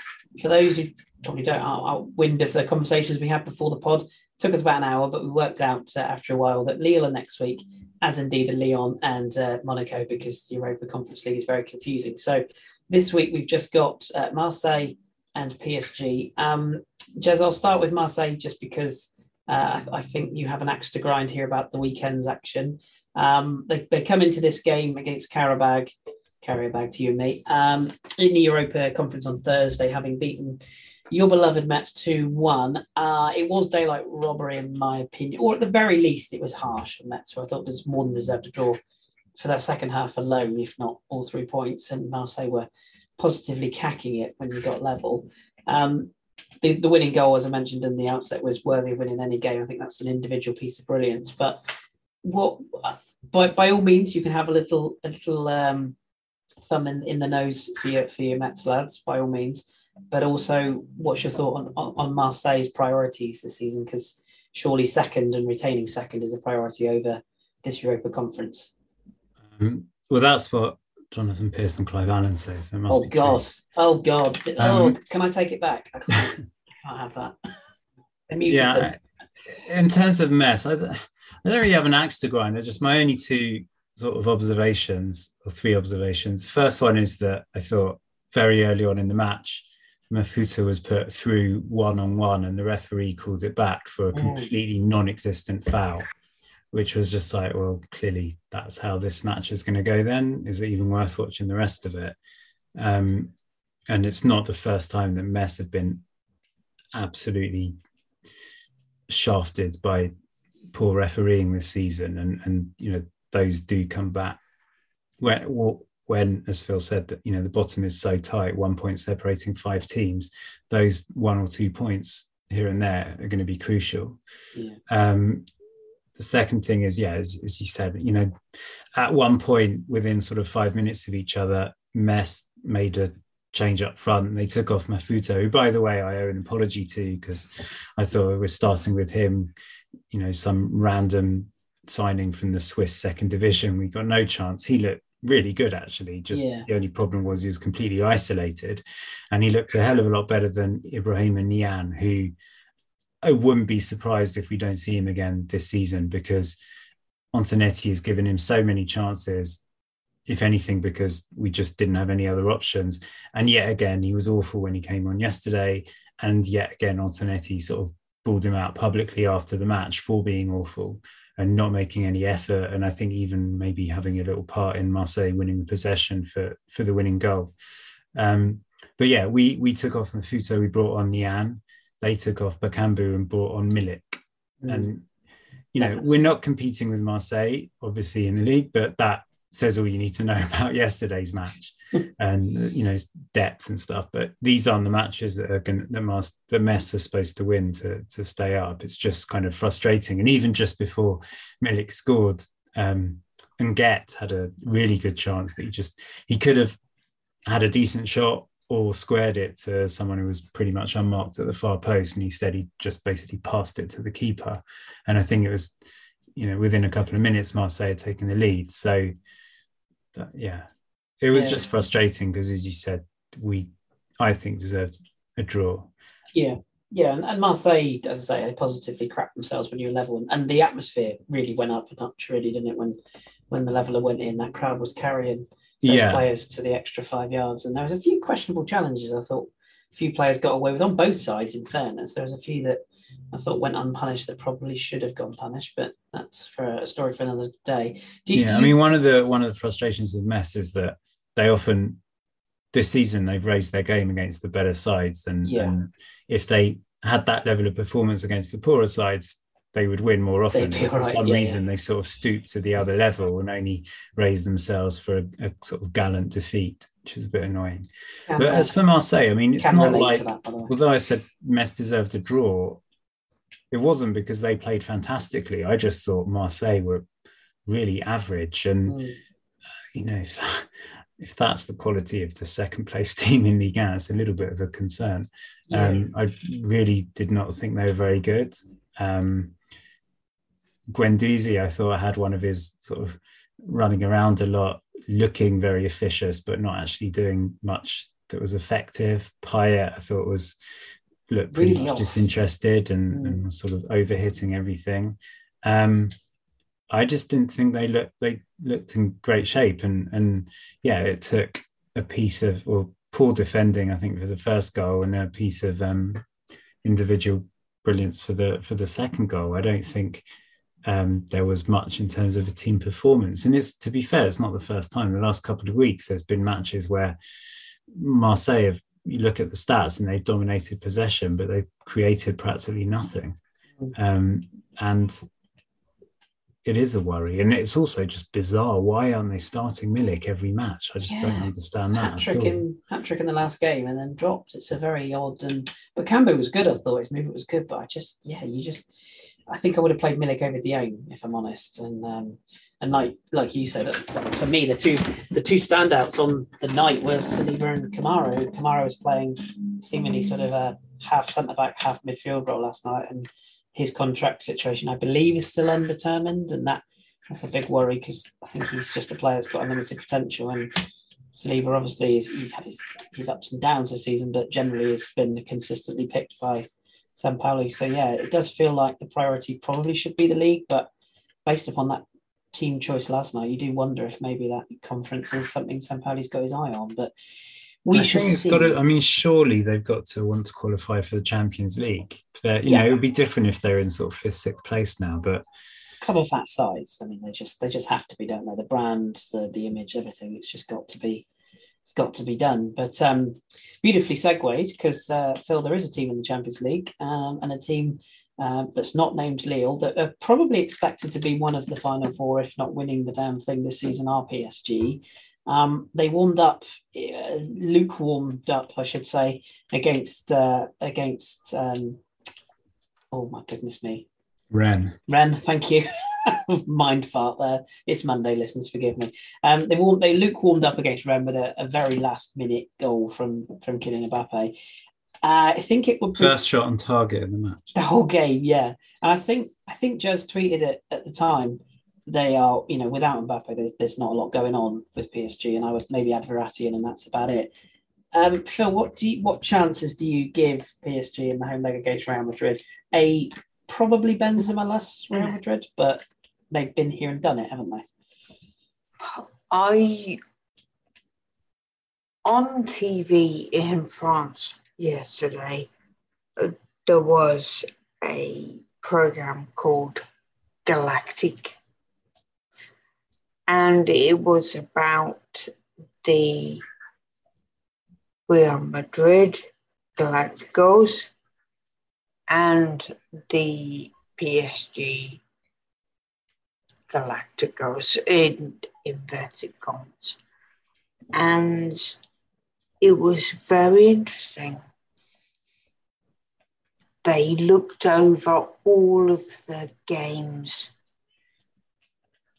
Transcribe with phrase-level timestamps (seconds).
[0.40, 0.88] for those who
[1.24, 4.04] probably don't our wind of the conversations we had before the pod,
[4.38, 7.06] took us about an hour, but we worked out uh, after a while that Lille
[7.06, 7.62] are next week,
[8.00, 12.16] as indeed are Lyon and uh, Monaco, because the Europa Conference League is very confusing.
[12.16, 12.44] So,
[12.88, 14.94] this week we've just got uh, Marseille
[15.34, 16.32] and PSG.
[16.36, 16.82] Um,
[17.18, 19.12] Jez, I'll start with Marseille just because
[19.50, 22.78] uh, I, I, think you have an axe to grind here about the weekend's action.
[23.16, 25.90] Um, they, they come into this game against Qarabag,
[26.46, 30.60] Qarabag to you, mate, um, in the Europa Conference on Thursday, having beaten
[31.10, 32.86] your beloved Metz 2 1.
[32.94, 36.54] Uh, it was daylight robbery, in my opinion, or at the very least, it was
[36.54, 37.00] harsh.
[37.04, 38.74] Metz, so I thought was more than deserved a draw
[39.36, 41.90] for that second half alone, if not all three points.
[41.90, 42.68] And Marseille were
[43.18, 45.28] positively cacking it when you got level.
[45.66, 46.10] Um,
[46.62, 49.38] the, the winning goal, as I mentioned in the outset, was worthy of winning any
[49.38, 49.62] game.
[49.62, 51.32] I think that's an individual piece of brilliance.
[51.32, 51.64] But
[52.22, 52.58] what
[53.30, 55.96] by by all means, you can have a little a little um,
[56.68, 59.72] thumb in, in the nose for your for your Metz lads, by all means.
[60.10, 63.84] But also, what's your thought on on, Marseille's priorities this season?
[63.84, 67.22] Because surely second and retaining second is a priority over
[67.64, 68.72] this Europa Conference.
[69.60, 70.78] Um, well, that's what
[71.10, 72.70] Jonathan Pearson Clive Allen says.
[72.74, 73.46] oh God!
[73.76, 74.38] Oh God!
[74.58, 75.90] Oh, um, can I take it back?
[75.94, 77.34] I can't, I can't have that.
[78.30, 78.74] yeah.
[78.74, 78.94] Them.
[79.70, 80.96] In terms of Metz, I, I don't
[81.60, 82.54] really have an axe to grind.
[82.54, 83.64] They're just my only two
[83.96, 86.48] sort of observations or three observations.
[86.48, 88.00] First one is that I thought
[88.32, 89.64] very early on in the match,
[90.12, 94.12] Mafouta was put through one on one, and the referee called it back for a
[94.12, 94.18] mm.
[94.18, 96.02] completely non-existent foul
[96.70, 100.02] which was just like, well, clearly that's how this match is going to go.
[100.02, 102.14] Then is it even worth watching the rest of it?
[102.78, 103.30] Um,
[103.90, 106.02] and it's not the first time that Metz have been
[106.94, 107.74] absolutely
[109.08, 110.12] shafted by
[110.72, 114.38] poor refereeing this season, and and you know those do come back
[115.18, 115.42] when
[116.06, 119.56] when as Phil said that you know the bottom is so tight, one point separating
[119.56, 120.30] five teams,
[120.70, 124.18] those one or two points here and there are going to be crucial.
[124.56, 124.74] Yeah.
[124.90, 125.46] Um,
[126.16, 128.30] the second thing is, yeah, as, as you said, you know,
[128.96, 133.12] at one point within sort of five minutes of each other, Metz made a
[133.52, 134.28] change up front.
[134.28, 137.48] And they took off Mafouta, who, by the way, I owe an apology to because
[137.96, 139.54] I thought we were starting with him,
[140.10, 141.52] you know, some random
[141.86, 143.78] signing from the Swiss second division.
[143.78, 144.64] We got no chance.
[144.64, 146.20] He looked really good, actually.
[146.20, 146.62] Just yeah.
[146.66, 148.82] the only problem was he was completely isolated.
[149.30, 152.30] And he looked a hell of a lot better than Ibrahima Niane, who
[153.22, 156.56] I wouldn't be surprised if we don't see him again this season because
[157.34, 159.64] Antonetti has given him so many chances,
[160.26, 163.00] if anything, because we just didn't have any other options.
[163.34, 165.84] And yet again, he was awful when he came on yesterday.
[166.22, 170.50] And yet again, Antonetti sort of pulled him out publicly after the match for being
[170.50, 171.00] awful
[171.38, 172.72] and not making any effort.
[172.72, 176.58] And I think even maybe having a little part in Marseille winning the possession for,
[176.68, 177.54] for the winning goal.
[178.16, 178.60] Um,
[178.98, 181.60] but yeah, we we took off Mafouta, we brought on Niane
[182.00, 184.02] they took off Bakambu and brought on Milik.
[184.64, 184.74] Mm.
[184.74, 185.02] And,
[185.72, 189.86] you know, we're not competing with Marseille, obviously, in the league, but that says all
[189.86, 191.74] you need to know about yesterday's match
[192.18, 192.96] and, you know,
[193.34, 194.08] depth and stuff.
[194.12, 197.44] But these aren't the matches that are going that, Mas- the Metz are supposed to
[197.44, 198.84] win to, to stay up.
[198.84, 200.20] It's just kind of frustrating.
[200.20, 201.20] And even just before
[201.64, 202.44] Milik scored,
[202.76, 203.18] um,
[203.60, 206.78] Nguette had a really good chance that he just, he could have
[207.46, 211.46] had a decent shot or squared it to someone who was pretty much unmarked at
[211.46, 214.62] the far post, and he said he just basically passed it to the keeper.
[215.08, 215.76] And I think it was,
[216.34, 218.70] you know, within a couple of minutes, Marseille had taken the lead.
[218.70, 219.10] So,
[220.34, 220.62] yeah,
[221.20, 221.50] it was yeah.
[221.50, 223.04] just frustrating because, as you said,
[223.38, 223.68] we,
[224.18, 224.98] I think, deserved
[225.36, 225.84] a draw.
[226.34, 226.56] Yeah,
[226.90, 230.16] yeah, and, and Marseille, as I say, they positively cracked themselves when you were level,
[230.16, 232.76] and, and the atmosphere really went up a notch, really, didn't it?
[232.76, 232.98] When
[233.50, 235.46] when the leveler went in, that crowd was carrying
[235.82, 236.12] those yeah.
[236.12, 237.66] players to the extra five yards.
[237.66, 239.12] And there was a few questionable challenges.
[239.12, 239.48] I thought
[239.92, 241.54] a few players got away with on both sides.
[241.54, 242.78] In fairness, there was a few that
[243.32, 247.12] I thought went unpunished that probably should have gone punished, but that's for a story
[247.12, 248.02] for another day.
[248.26, 248.58] Do you, yeah, do you...
[248.58, 250.96] I mean, one of the one of the frustrations of Metz is that
[251.36, 252.00] they often
[252.72, 255.64] this season they've raised their game against the better sides, and, yeah.
[255.64, 255.94] and
[256.28, 259.40] if they had that level of performance against the poorer sides,
[259.72, 260.72] they would win more often.
[260.72, 261.70] For some yeah, reason, yeah.
[261.70, 263.86] they sort of stoop to the other level and only
[264.16, 267.88] raise themselves for a, a sort of gallant defeat, which is a bit annoying.
[268.28, 272.18] but as for Marseille, I mean, it's not like, although I said Metz deserved a
[272.18, 272.78] draw,
[273.72, 275.64] it wasn't because they played fantastically.
[275.64, 277.04] I just thought Marseille were
[277.66, 278.66] really average.
[278.66, 279.14] And, mm.
[279.94, 280.66] you know, if,
[281.18, 284.34] if, that's the quality of the second place team in Ligue 1, it's a little
[284.34, 285.28] bit of a concern.
[285.68, 285.88] Yeah.
[285.88, 288.54] Um, I really did not think they were very good.
[288.98, 289.52] Um,
[290.90, 293.18] Guendouzi, I thought had one of his sort of
[293.64, 299.30] running around a lot, looking very officious, but not actually doing much that was effective.
[299.42, 300.56] Payet, I thought was
[301.30, 301.98] looked pretty really much off.
[301.98, 303.26] disinterested and, mm.
[303.26, 305.18] and sort of overhitting everything.
[305.62, 306.10] Um,
[306.90, 310.48] I just didn't think they looked they looked in great shape, and and
[310.82, 311.62] yeah, it took
[311.94, 315.62] a piece of or poor defending, I think, for the first goal, and a piece
[315.62, 316.24] of um,
[316.84, 317.44] individual
[317.84, 319.56] brilliance for the for the second goal.
[319.56, 320.24] I don't think
[320.86, 323.44] um, there was much in terms of a team performance.
[323.44, 325.12] And it's to be fair, it's not the first time.
[325.12, 327.18] The last couple of weeks, there's been matches where
[327.96, 328.82] Marseille have.
[329.04, 333.36] You look at the stats and they've dominated possession, but they've created practically nothing.
[333.96, 334.42] Um,
[334.78, 335.18] and
[336.64, 338.80] it is a worry, and it's also just bizarre.
[338.80, 340.90] Why aren't they starting Milik every match?
[340.94, 342.12] I just yeah, don't understand that.
[342.12, 344.54] Hat trick in hat trick in the last game, and then dropped.
[344.54, 346.68] It's a very odd and Bakambu was good.
[346.68, 348.84] I thought his movement was good, but I just yeah, you just
[349.48, 351.80] I think I would have played Milik over De Jong if I'm honest.
[351.80, 352.38] And um,
[352.80, 354.96] and like like you said, for me the two
[355.30, 358.54] the two standouts on the night were Saliba and Kamara.
[358.54, 359.36] Kamara was playing
[359.80, 363.28] seemingly sort of a half centre back, half midfield role last night, and
[363.72, 366.82] his contract situation I believe is still undetermined, and that
[367.28, 370.50] that's a big worry because I think he's just a player that's got unlimited potential
[370.50, 370.72] and.
[371.32, 372.80] Saliba obviously is, he's had his,
[373.14, 376.66] his ups and downs this season, but generally has been consistently picked by
[377.16, 377.70] Sampaoli.
[377.72, 380.90] So yeah, it does feel like the priority probably should be the league, but
[381.46, 382.02] based upon that
[382.52, 386.42] team choice last night, you do wonder if maybe that conference is something Sampaoli's got
[386.42, 386.94] his eye on.
[386.94, 387.12] But
[387.84, 388.50] we I should think it's see.
[388.50, 392.18] got to, I mean, surely they've got to want to qualify for the Champions League.
[392.44, 392.80] you yeah.
[392.80, 395.44] know, it would be different if they're in sort of fifth, sixth place now, but
[396.18, 398.56] of that size, I mean, they just they just have to be, don't they?
[398.56, 400.34] The brand, the the image, everything.
[400.34, 401.26] It's just got to be
[401.82, 402.72] it's got to be done.
[402.76, 403.40] But um,
[403.82, 407.52] beautifully segued because uh, Phil, there is a team in the Champions League um, and
[407.52, 408.00] a team
[408.40, 412.10] uh, that's not named Lille that are probably expected to be one of the final
[412.10, 414.08] four, if not winning the damn thing this season.
[414.08, 415.04] Are PSG?
[415.46, 416.64] Um, they warmed up,
[416.96, 421.52] uh, Luke warmed up, I should say, against uh, against.
[421.52, 421.98] Um,
[423.12, 424.08] oh my goodness me,
[424.50, 424.92] Rennes.
[425.08, 425.84] Rennes, thank you.
[426.66, 427.60] mind fart there.
[427.86, 429.12] It's Monday, listeners, forgive me.
[429.42, 432.68] Um, they warmed, they Luke warmed up against Rennes with a, a very last minute
[432.78, 434.56] goal from from Kylian Mbappe.
[435.22, 437.74] Uh, I think it would be first shot on target in the match.
[437.74, 438.74] The whole game, yeah.
[439.02, 441.60] And I think I think Jez tweeted it at the time.
[442.06, 445.56] They are, you know, without Mbappe, there's there's not a lot going on with PSG,
[445.56, 447.52] and I would maybe add Verratti in, and that's about it.
[448.12, 451.76] Um, Phil, what do you, what chances do you give PSG in the home leg
[451.76, 452.60] against Real Madrid?
[452.94, 453.30] A
[453.68, 456.02] probably Benzema less Real Madrid, but
[456.50, 457.84] they've been here and done it, haven't they?
[459.50, 460.18] I
[462.24, 465.68] on TV in France yesterday,
[466.42, 466.48] uh,
[466.86, 467.64] there was
[468.02, 470.00] a program called
[470.64, 471.56] Galactic,
[473.46, 475.46] and it was about
[476.04, 476.60] the
[478.28, 479.36] Real Madrid
[479.98, 481.10] Galacticos
[482.28, 482.96] and
[483.28, 485.20] the PSG
[486.88, 488.54] Galacticos in
[488.84, 490.16] inverted commas.
[491.12, 491.72] And
[492.80, 494.60] it was very interesting.
[497.04, 500.70] They looked over all of the games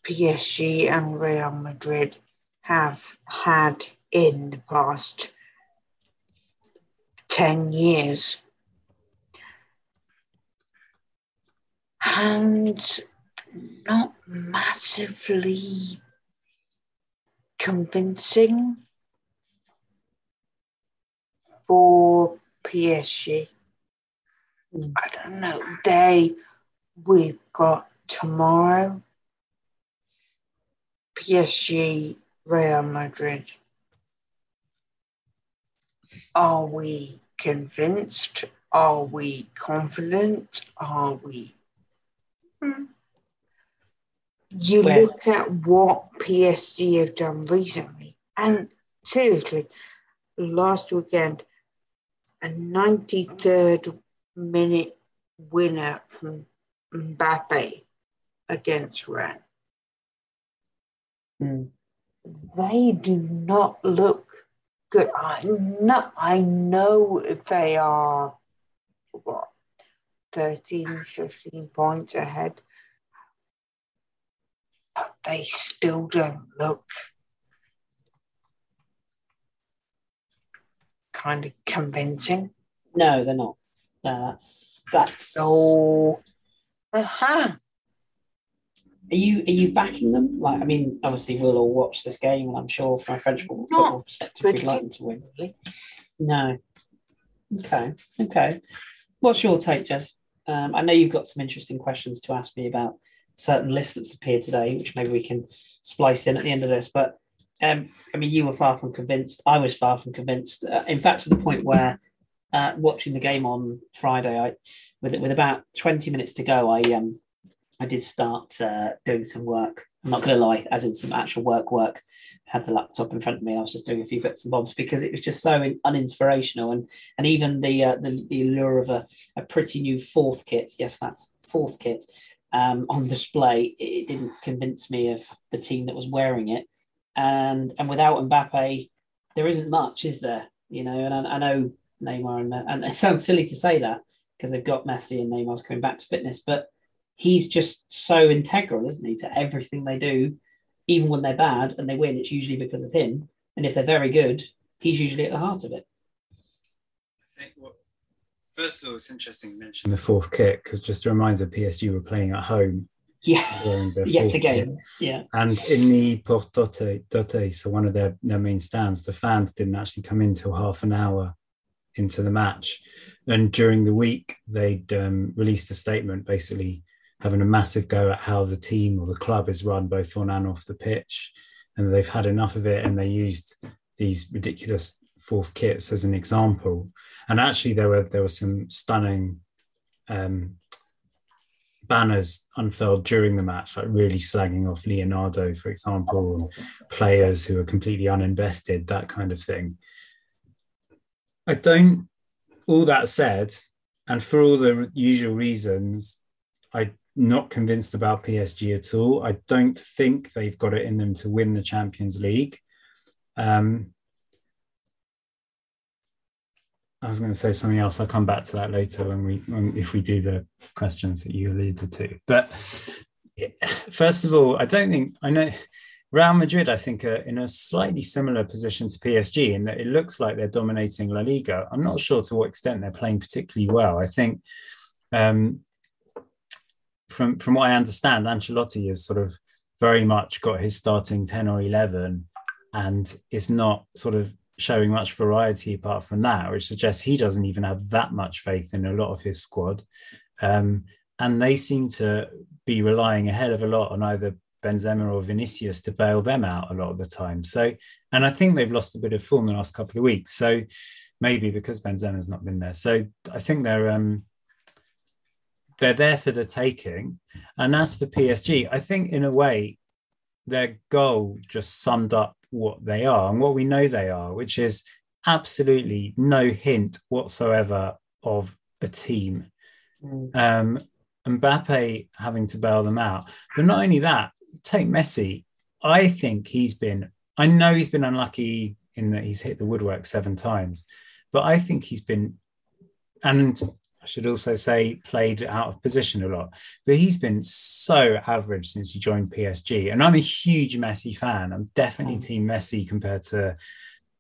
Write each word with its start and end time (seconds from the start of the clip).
PSG 0.04 0.88
and 0.90 1.20
Real 1.20 1.52
Madrid 1.52 2.18
have 2.62 3.18
had 3.26 3.86
in 4.12 4.52
the 4.52 4.58
past 4.58 5.32
10 7.30 7.72
years. 7.72 8.42
and 12.04 13.00
not 13.86 14.14
massively 14.28 16.02
convincing 17.58 18.76
for 21.68 22.40
PSG. 22.64 23.48
I 24.74 25.08
don't 25.14 25.40
know. 25.40 25.62
day 25.84 26.36
we've 27.06 27.40
got 27.54 27.88
tomorrow 28.08 29.02
PSG 31.18 32.16
Real 32.46 32.84
Madrid. 32.84 33.52
Are 36.36 36.66
we 36.66 37.20
convinced 37.38 38.46
Are 38.72 39.04
we 39.04 39.48
confident? 39.56 40.62
Are 40.78 41.14
we? 41.16 41.56
Hmm. 42.62 42.86
You 44.50 44.84
Where- 44.84 45.02
look 45.02 45.28
at 45.28 45.52
what 45.52 46.14
PSG 46.20 46.96
have 47.00 47.16
done 47.16 47.46
recently, 47.46 48.16
and 48.38 48.70
seriously, 49.04 49.68
last 50.38 50.92
weekend, 50.92 51.44
a 52.42 52.50
93rd 52.50 54.00
minute 54.42 54.98
winner 55.38 56.02
from 56.08 56.46
Mbappe 56.94 57.84
against 58.50 59.08
Rennes. 59.08 59.42
Mm. 61.42 61.70
They 62.58 62.92
do 62.92 63.18
not 63.18 63.84
look 63.84 64.32
good. 64.90 65.10
I 65.16 65.42
know, 65.44 66.12
I 66.18 66.42
know 66.42 67.22
they 67.50 67.78
are 67.78 68.38
what 69.12 69.48
13, 70.34 71.04
15 71.06 71.68
points 71.68 72.16
ahead. 72.16 72.62
But 74.96 75.16
they 75.24 75.44
still 75.44 76.08
don't 76.08 76.50
look 76.60 76.84
kind 81.14 81.46
of 81.46 81.54
convincing. 81.66 82.52
No, 82.96 83.24
they're 83.24 83.36
not. 83.36 83.56
No, 84.04 84.28
that's 84.32 84.84
that's. 84.92 85.34
So, 85.34 86.20
uh-huh. 86.94 87.56
Are 89.12 89.16
you 89.16 89.40
are 89.40 89.52
you 89.52 89.74
backing 89.74 90.14
them? 90.14 90.40
Like, 90.40 90.62
I 90.62 90.66
mean, 90.66 91.00
obviously 91.04 91.38
we'll 91.38 91.58
all 91.58 91.74
watch 91.74 92.04
this 92.04 92.18
game, 92.18 92.50
and 92.50 92.58
I'm 92.58 92.68
sure 92.68 92.98
from 92.98 93.16
a 93.16 93.20
French 93.20 93.42
football, 93.42 93.68
football 93.70 94.02
perspective, 94.04 94.54
we'd 94.54 94.64
like 94.64 94.82
them 94.82 94.90
to 94.90 95.04
win. 95.04 95.24
No. 96.18 96.58
Okay. 97.60 97.94
Okay. 98.20 98.62
What's 99.20 99.44
your 99.44 99.60
take, 99.60 99.86
Jez? 99.86 100.14
Um, 100.48 100.74
I 100.74 100.82
know 100.82 100.94
you've 100.94 101.12
got 101.12 101.28
some 101.28 101.42
interesting 101.42 101.78
questions 101.78 102.22
to 102.22 102.34
ask 102.34 102.56
me 102.56 102.68
about 102.68 102.96
certain 103.36 103.70
lists 103.70 103.96
that's 103.96 104.14
appeared 104.14 104.44
today, 104.44 104.76
which 104.76 104.96
maybe 104.96 105.12
we 105.12 105.24
can 105.24 105.48
splice 105.82 106.28
in 106.28 106.38
at 106.38 106.44
the 106.44 106.52
end 106.52 106.64
of 106.64 106.70
this. 106.70 106.90
But 106.94 107.18
um, 107.62 107.90
I 108.14 108.18
mean, 108.18 108.32
you 108.32 108.46
were 108.46 108.54
far 108.54 108.78
from 108.78 108.94
convinced. 108.94 109.42
I 109.46 109.58
was 109.58 109.76
far 109.76 109.98
from 109.98 110.14
convinced. 110.14 110.64
Uh, 110.64 110.84
in 110.88 111.00
fact, 111.00 111.24
to 111.24 111.30
the 111.30 111.36
point 111.36 111.64
where 111.64 112.00
uh, 112.54 112.74
watching 112.78 113.14
the 113.14 113.20
game 113.20 113.46
on 113.46 113.80
Friday, 113.94 114.38
I 114.40 114.54
with 115.02 115.16
with 115.16 115.32
about 115.32 115.64
twenty 115.78 116.12
minutes 116.12 116.34
to 116.34 116.44
go, 116.44 116.70
I 116.70 116.82
um 116.94 117.20
I 117.82 117.86
did 117.86 118.04
start 118.04 118.62
uh, 118.62 118.92
doing 119.06 119.26
some 119.26 119.44
work. 119.44 119.86
I'm 120.04 120.12
not 120.12 120.22
going 120.22 120.36
to 120.38 120.46
lie, 120.46 120.68
as 120.72 120.84
in 120.84 120.94
some 120.94 121.14
actual 121.14 121.44
work 121.44 121.72
work. 121.72 122.04
Had 122.46 122.66
the 122.66 122.74
laptop 122.74 123.12
in 123.12 123.22
front 123.22 123.38
of 123.38 123.44
me. 123.44 123.54
and 123.54 123.60
I 123.60 123.62
was 123.62 123.72
just 123.72 123.88
doing 123.88 124.02
a 124.02 124.06
few 124.06 124.22
bits 124.22 124.46
and 124.46 124.52
bobs 124.52 124.74
because 124.74 125.02
it 125.02 125.12
was 125.12 125.22
just 125.22 125.42
so 125.42 125.62
in- 125.62 125.80
uninspirational, 125.86 126.74
and 126.74 126.90
and 127.18 127.26
even 127.26 127.62
the 127.62 127.84
uh, 127.84 127.96
the, 127.96 128.26
the 128.30 128.42
allure 128.44 128.78
of 128.78 128.90
a, 128.90 129.08
a 129.36 129.42
pretty 129.42 129.82
new 129.82 129.98
fourth 129.98 130.46
kit. 130.46 130.74
Yes, 130.78 131.00
that's 131.00 131.32
fourth 131.48 131.80
kit 131.80 132.04
um, 132.54 132.86
on 132.90 133.08
display. 133.08 133.76
It, 133.80 134.08
didn't 134.08 134.34
convince 134.44 134.92
me 134.92 135.12
of 135.12 135.24
the 135.52 135.58
team 135.58 135.86
that 135.88 135.96
was 135.96 136.08
wearing 136.08 136.50
it, 136.50 136.68
and 137.16 137.74
and 137.80 137.90
without 137.90 138.22
Mbappe, 138.28 138.90
there 139.36 139.48
isn't 139.48 139.70
much, 139.70 140.06
is 140.06 140.20
there? 140.20 140.48
You 140.70 140.84
know, 140.84 141.00
and 141.00 141.14
I, 141.14 141.36
I 141.36 141.38
know 141.40 141.72
Neymar 142.02 142.42
and 142.42 142.54
uh, 142.54 142.64
and 142.68 142.86
it 142.86 142.96
sounds 142.96 143.26
silly 143.26 143.46
to 143.46 143.56
say 143.56 143.80
that 143.80 144.02
because 144.42 144.52
they've 144.52 144.64
got 144.64 144.88
Messi 144.88 145.22
and 145.22 145.32
Neymar's 145.32 145.62
coming 145.62 145.82
back 145.82 146.00
to 146.00 146.06
fitness, 146.06 146.42
but 146.42 146.72
he's 147.16 147.48
just 147.48 147.84
so 147.88 148.28
integral, 148.28 148.88
isn't 148.88 149.06
he, 149.06 149.16
to 149.18 149.38
everything 149.38 149.86
they 149.86 150.00
do, 150.00 150.38
even 150.88 151.10
when 151.10 151.22
they're 151.22 151.36
bad 151.36 151.76
and 151.78 151.88
they 151.88 151.96
win, 151.96 152.18
it's 152.18 152.32
usually 152.32 152.58
because 152.58 152.82
of 152.82 152.92
him. 152.92 153.30
And 153.56 153.68
if 153.68 153.76
they're 153.76 153.84
very 153.84 154.10
good, 154.10 154.42
he's 154.80 155.00
usually 155.00 155.26
at 155.26 155.32
the 155.32 155.38
heart 155.38 155.64
of 155.64 155.72
it. 155.72 155.86
I 157.38 157.42
think 157.42 157.54
what, 157.58 157.74
first 158.52 158.82
of 158.82 158.90
all, 158.90 158.96
it's 158.96 159.12
interesting 159.12 159.52
you 159.52 159.58
in 159.58 159.60
mentioned 159.60 159.94
the 159.94 159.98
fourth 159.98 160.32
kick 160.32 160.64
because 160.64 160.82
just 160.82 161.06
a 161.06 161.10
reminder, 161.10 161.46
PSG 161.46 161.94
were 161.94 162.02
playing 162.02 162.32
at 162.32 162.46
home. 162.46 162.90
Yeah. 163.22 163.46
wearing 163.66 163.94
Yet 164.08 164.34
again. 164.34 164.80
kit. 164.98 165.08
Yeah. 165.08 165.24
And 165.34 165.62
in 165.66 165.88
the 165.92 166.18
Porte 166.18 166.52
Dote, 166.52 167.08
Dote, 167.12 167.54
so 167.54 167.70
one 167.70 167.86
of 167.86 167.94
their, 167.94 168.18
their 168.24 168.40
main 168.40 168.60
stands, 168.60 169.04
the 169.04 169.14
fans 169.14 169.54
didn't 169.54 169.76
actually 169.76 170.02
come 170.02 170.24
in 170.24 170.34
till 170.34 170.56
half 170.56 170.82
an 170.82 170.94
hour 170.94 171.36
into 171.96 172.22
the 172.22 172.32
match. 172.32 172.82
And 173.28 173.52
during 173.52 173.84
the 173.84 173.94
week, 173.94 174.38
they'd 174.48 174.92
um, 174.94 175.34
released 175.36 175.72
a 175.72 175.76
statement 175.76 176.26
basically 176.26 176.84
having 177.22 177.42
a 177.42 177.46
massive 177.46 177.88
go 177.88 178.12
at 178.12 178.20
how 178.20 178.44
the 178.44 178.58
team 178.58 179.00
or 179.00 179.06
the 179.06 179.16
club 179.16 179.48
is 179.48 179.64
run 179.64 179.88
both 179.88 180.18
on 180.18 180.30
and 180.30 180.48
off 180.48 180.66
the 180.66 180.74
pitch. 180.74 181.32
And 181.78 181.94
they've 181.94 182.08
had 182.08 182.26
enough 182.26 182.56
of 182.56 182.66
it 182.66 182.84
and 182.86 182.98
they 182.98 183.08
used 183.08 183.56
these 183.98 184.28
ridiculous 184.32 184.98
fourth 185.20 185.54
kits 185.54 185.92
as 185.92 186.04
an 186.04 186.14
example. 186.14 186.90
And 187.30 187.40
actually 187.40 187.74
there 187.74 187.90
were 187.90 188.04
there 188.04 188.24
were 188.24 188.28
some 188.28 188.70
stunning 188.70 189.40
um, 190.10 190.58
banners 191.84 192.48
unfurled 192.58 193.04
during 193.04 193.36
the 193.36 193.44
match, 193.44 193.78
like 193.78 193.86
really 193.90 194.18
slagging 194.18 194.70
off 194.70 194.86
Leonardo, 194.86 195.54
for 195.54 195.70
example, 195.70 196.52
players 196.90 197.46
who 197.46 197.60
are 197.60 197.66
completely 197.66 198.06
uninvested, 198.06 198.88
that 198.88 199.08
kind 199.08 199.32
of 199.32 199.42
thing. 199.42 199.78
I 201.52 201.56
don't, 201.56 202.08
all 202.66 202.86
that 202.86 203.10
said, 203.10 203.54
and 204.08 204.24
for 204.24 204.42
all 204.42 204.58
the 204.58 204.90
usual 204.94 205.36
reasons, 205.36 206.18
I'm 206.74 206.98
not 207.14 207.50
convinced 207.50 207.94
about 207.94 208.24
PSG 208.24 208.74
at 208.74 208.94
all. 208.94 209.22
I 209.22 209.36
don't 209.50 209.78
think 209.78 210.32
they've 210.32 210.58
got 210.58 210.74
it 210.74 210.86
in 210.86 210.96
them 210.96 211.14
to 211.16 211.30
win 211.30 211.54
the 211.54 211.62
Champions 211.62 212.22
League. 212.22 212.58
Um, 213.36 213.88
I 217.02 217.10
was 217.10 217.20
going 217.20 217.34
to 217.34 217.38
say 217.38 217.52
something 217.52 217.80
else. 217.80 218.00
I'll 218.00 218.08
come 218.08 218.26
back 218.26 218.46
to 218.46 218.54
that 218.54 218.72
later 218.72 219.04
when 219.04 219.26
we, 219.26 219.44
when, 219.48 219.76
if 219.76 219.92
we 219.92 220.00
do 220.00 220.22
the 220.22 220.48
questions 220.78 221.26
that 221.26 221.36
you 221.36 221.52
alluded 221.52 221.92
to. 221.92 222.18
But 222.28 222.48
first 223.90 224.24
of 224.24 224.34
all, 224.34 224.56
I 224.56 224.64
don't 224.64 224.90
think 224.90 225.18
I 225.22 225.32
know 225.32 225.52
Real 226.12 226.34
Madrid. 226.34 226.68
I 226.68 226.76
think 226.76 227.06
are 227.06 227.16
in 227.16 227.38
a 227.38 227.48
slightly 227.48 228.02
similar 228.02 228.44
position 228.44 228.90
to 228.90 229.00
PSG 229.00 229.54
in 229.54 229.64
that 229.66 229.80
it 229.80 229.88
looks 229.88 230.20
like 230.20 230.36
they're 230.36 230.48
dominating 230.48 231.10
La 231.10 231.22
Liga. 231.22 231.68
I'm 231.72 231.84
not 231.84 232.00
sure 232.00 232.22
to 232.24 232.36
what 232.36 232.50
extent 232.50 232.82
they're 232.82 232.92
playing 232.92 233.20
particularly 233.20 233.72
well. 233.72 233.98
I 233.98 234.08
think 234.08 234.42
um, 235.14 235.62
from 237.10 237.40
from 237.40 237.54
what 237.54 237.70
I 237.70 237.76
understand, 237.76 238.26
Ancelotti 238.26 238.88
has 238.90 239.06
sort 239.06 239.20
of 239.20 239.38
very 239.80 240.06
much 240.06 240.42
got 240.42 240.60
his 240.60 240.76
starting 240.76 241.26
ten 241.26 241.48
or 241.48 241.62
eleven, 241.62 242.28
and 242.74 243.14
is 243.32 243.50
not 243.50 243.86
sort 243.96 244.16
of 244.16 244.34
showing 244.58 244.92
much 244.92 245.14
variety 245.14 245.74
apart 245.74 246.04
from 246.04 246.22
that, 246.22 246.52
which 246.52 246.68
suggests 246.68 247.02
he 247.02 247.18
doesn't 247.18 247.46
even 247.46 247.64
have 247.64 247.90
that 247.90 248.14
much 248.14 248.42
faith 248.42 248.74
in 248.74 248.86
a 248.86 248.94
lot 248.94 249.12
of 249.12 249.22
his 249.22 249.42
squad. 249.42 249.82
Um, 250.42 250.86
and 251.20 251.42
they 251.42 251.56
seem 251.56 251.88
to 251.90 252.30
be 252.66 252.82
relying 252.82 253.30
a 253.30 253.32
hell 253.32 253.54
of 253.54 253.64
a 253.64 253.68
lot 253.68 253.92
on 253.92 254.04
either 254.04 254.36
Benzema 254.62 255.12
or 255.12 255.22
Vinicius 255.22 255.82
to 255.82 255.92
bail 255.92 256.22
them 256.22 256.44
out 256.44 256.72
a 256.72 256.74
lot 256.74 256.92
of 256.92 256.98
the 256.98 257.06
time. 257.06 257.44
So, 257.44 257.74
and 258.12 258.26
I 258.26 258.30
think 258.30 258.56
they've 258.56 258.72
lost 258.72 258.96
a 258.96 259.00
bit 259.00 259.14
of 259.14 259.24
form 259.24 259.48
the 259.48 259.54
last 259.54 259.74
couple 259.74 260.00
of 260.00 260.04
weeks. 260.04 260.34
So 260.34 260.62
maybe 261.20 261.52
because 261.52 261.82
Benzema's 261.82 262.30
not 262.30 262.46
been 262.46 262.60
there. 262.60 262.74
So 262.74 263.06
I 263.32 263.40
think 263.40 263.64
they're 263.64 263.92
um, 263.92 264.24
they're 265.80 265.94
there 265.94 266.18
for 266.18 266.32
the 266.32 266.46
taking. 266.46 267.20
And 267.58 267.76
as 267.76 267.96
for 267.96 268.06
PSG, 268.06 268.70
I 268.72 268.80
think 268.80 269.12
in 269.12 269.24
a 269.24 269.32
way 269.32 269.78
their 270.48 270.80
goal 270.90 271.40
just 271.48 271.82
summed 271.82 272.14
up 272.14 272.36
what 272.50 272.84
they 272.84 273.06
are 273.06 273.30
and 273.30 273.40
what 273.40 273.54
we 273.54 273.64
know 273.64 273.88
they 273.88 274.10
are, 274.10 274.34
which 274.34 274.60
is 274.60 274.84
absolutely 275.26 276.14
no 276.18 276.50
hint 276.50 276.98
whatsoever 277.10 277.96
of 278.24 278.56
a 278.82 278.88
team. 278.88 279.48
Mm. 280.04 280.36
Um, 280.36 280.80
Mbappe 281.28 282.08
having 282.16 282.48
to 282.48 282.58
bail 282.58 282.84
them 282.84 282.98
out. 282.98 283.30
But 283.56 283.66
not 283.66 283.84
only 283.84 284.00
that, 284.00 284.32
take 284.64 284.88
Messi. 284.88 285.46
I 285.84 286.08
think 286.08 286.48
he's 286.48 286.74
been, 286.74 287.12
I 287.38 287.48
know 287.48 287.74
he's 287.74 287.90
been 287.90 288.04
unlucky 288.04 288.78
in 288.96 289.12
that 289.12 289.24
he's 289.24 289.42
hit 289.42 289.58
the 289.58 289.66
woodwork 289.66 290.06
seven 290.06 290.36
times, 290.36 290.86
but 291.32 291.44
I 291.44 291.58
think 291.58 291.84
he's 291.84 292.02
been, 292.02 292.38
and 293.24 293.62
I 294.02 294.06
should 294.06 294.26
also 294.26 294.56
say 294.56 294.96
played 294.96 295.44
out 295.44 295.68
of 295.68 295.82
position 295.82 296.24
a 296.24 296.28
lot, 296.28 296.54
but 296.86 296.96
he's 296.96 297.18
been 297.18 297.44
so 297.44 298.18
average 298.26 298.68
since 298.68 298.92
he 298.92 299.00
joined 299.00 299.30
PSG. 299.30 299.92
And 299.92 300.02
I'm 300.02 300.16
a 300.16 300.20
huge 300.20 300.78
Messi 300.78 301.16
fan. 301.16 301.54
I'm 301.54 301.70
definitely 301.76 302.18
team 302.18 302.48
Messi 302.48 302.88
compared 302.88 303.24
to 303.24 303.56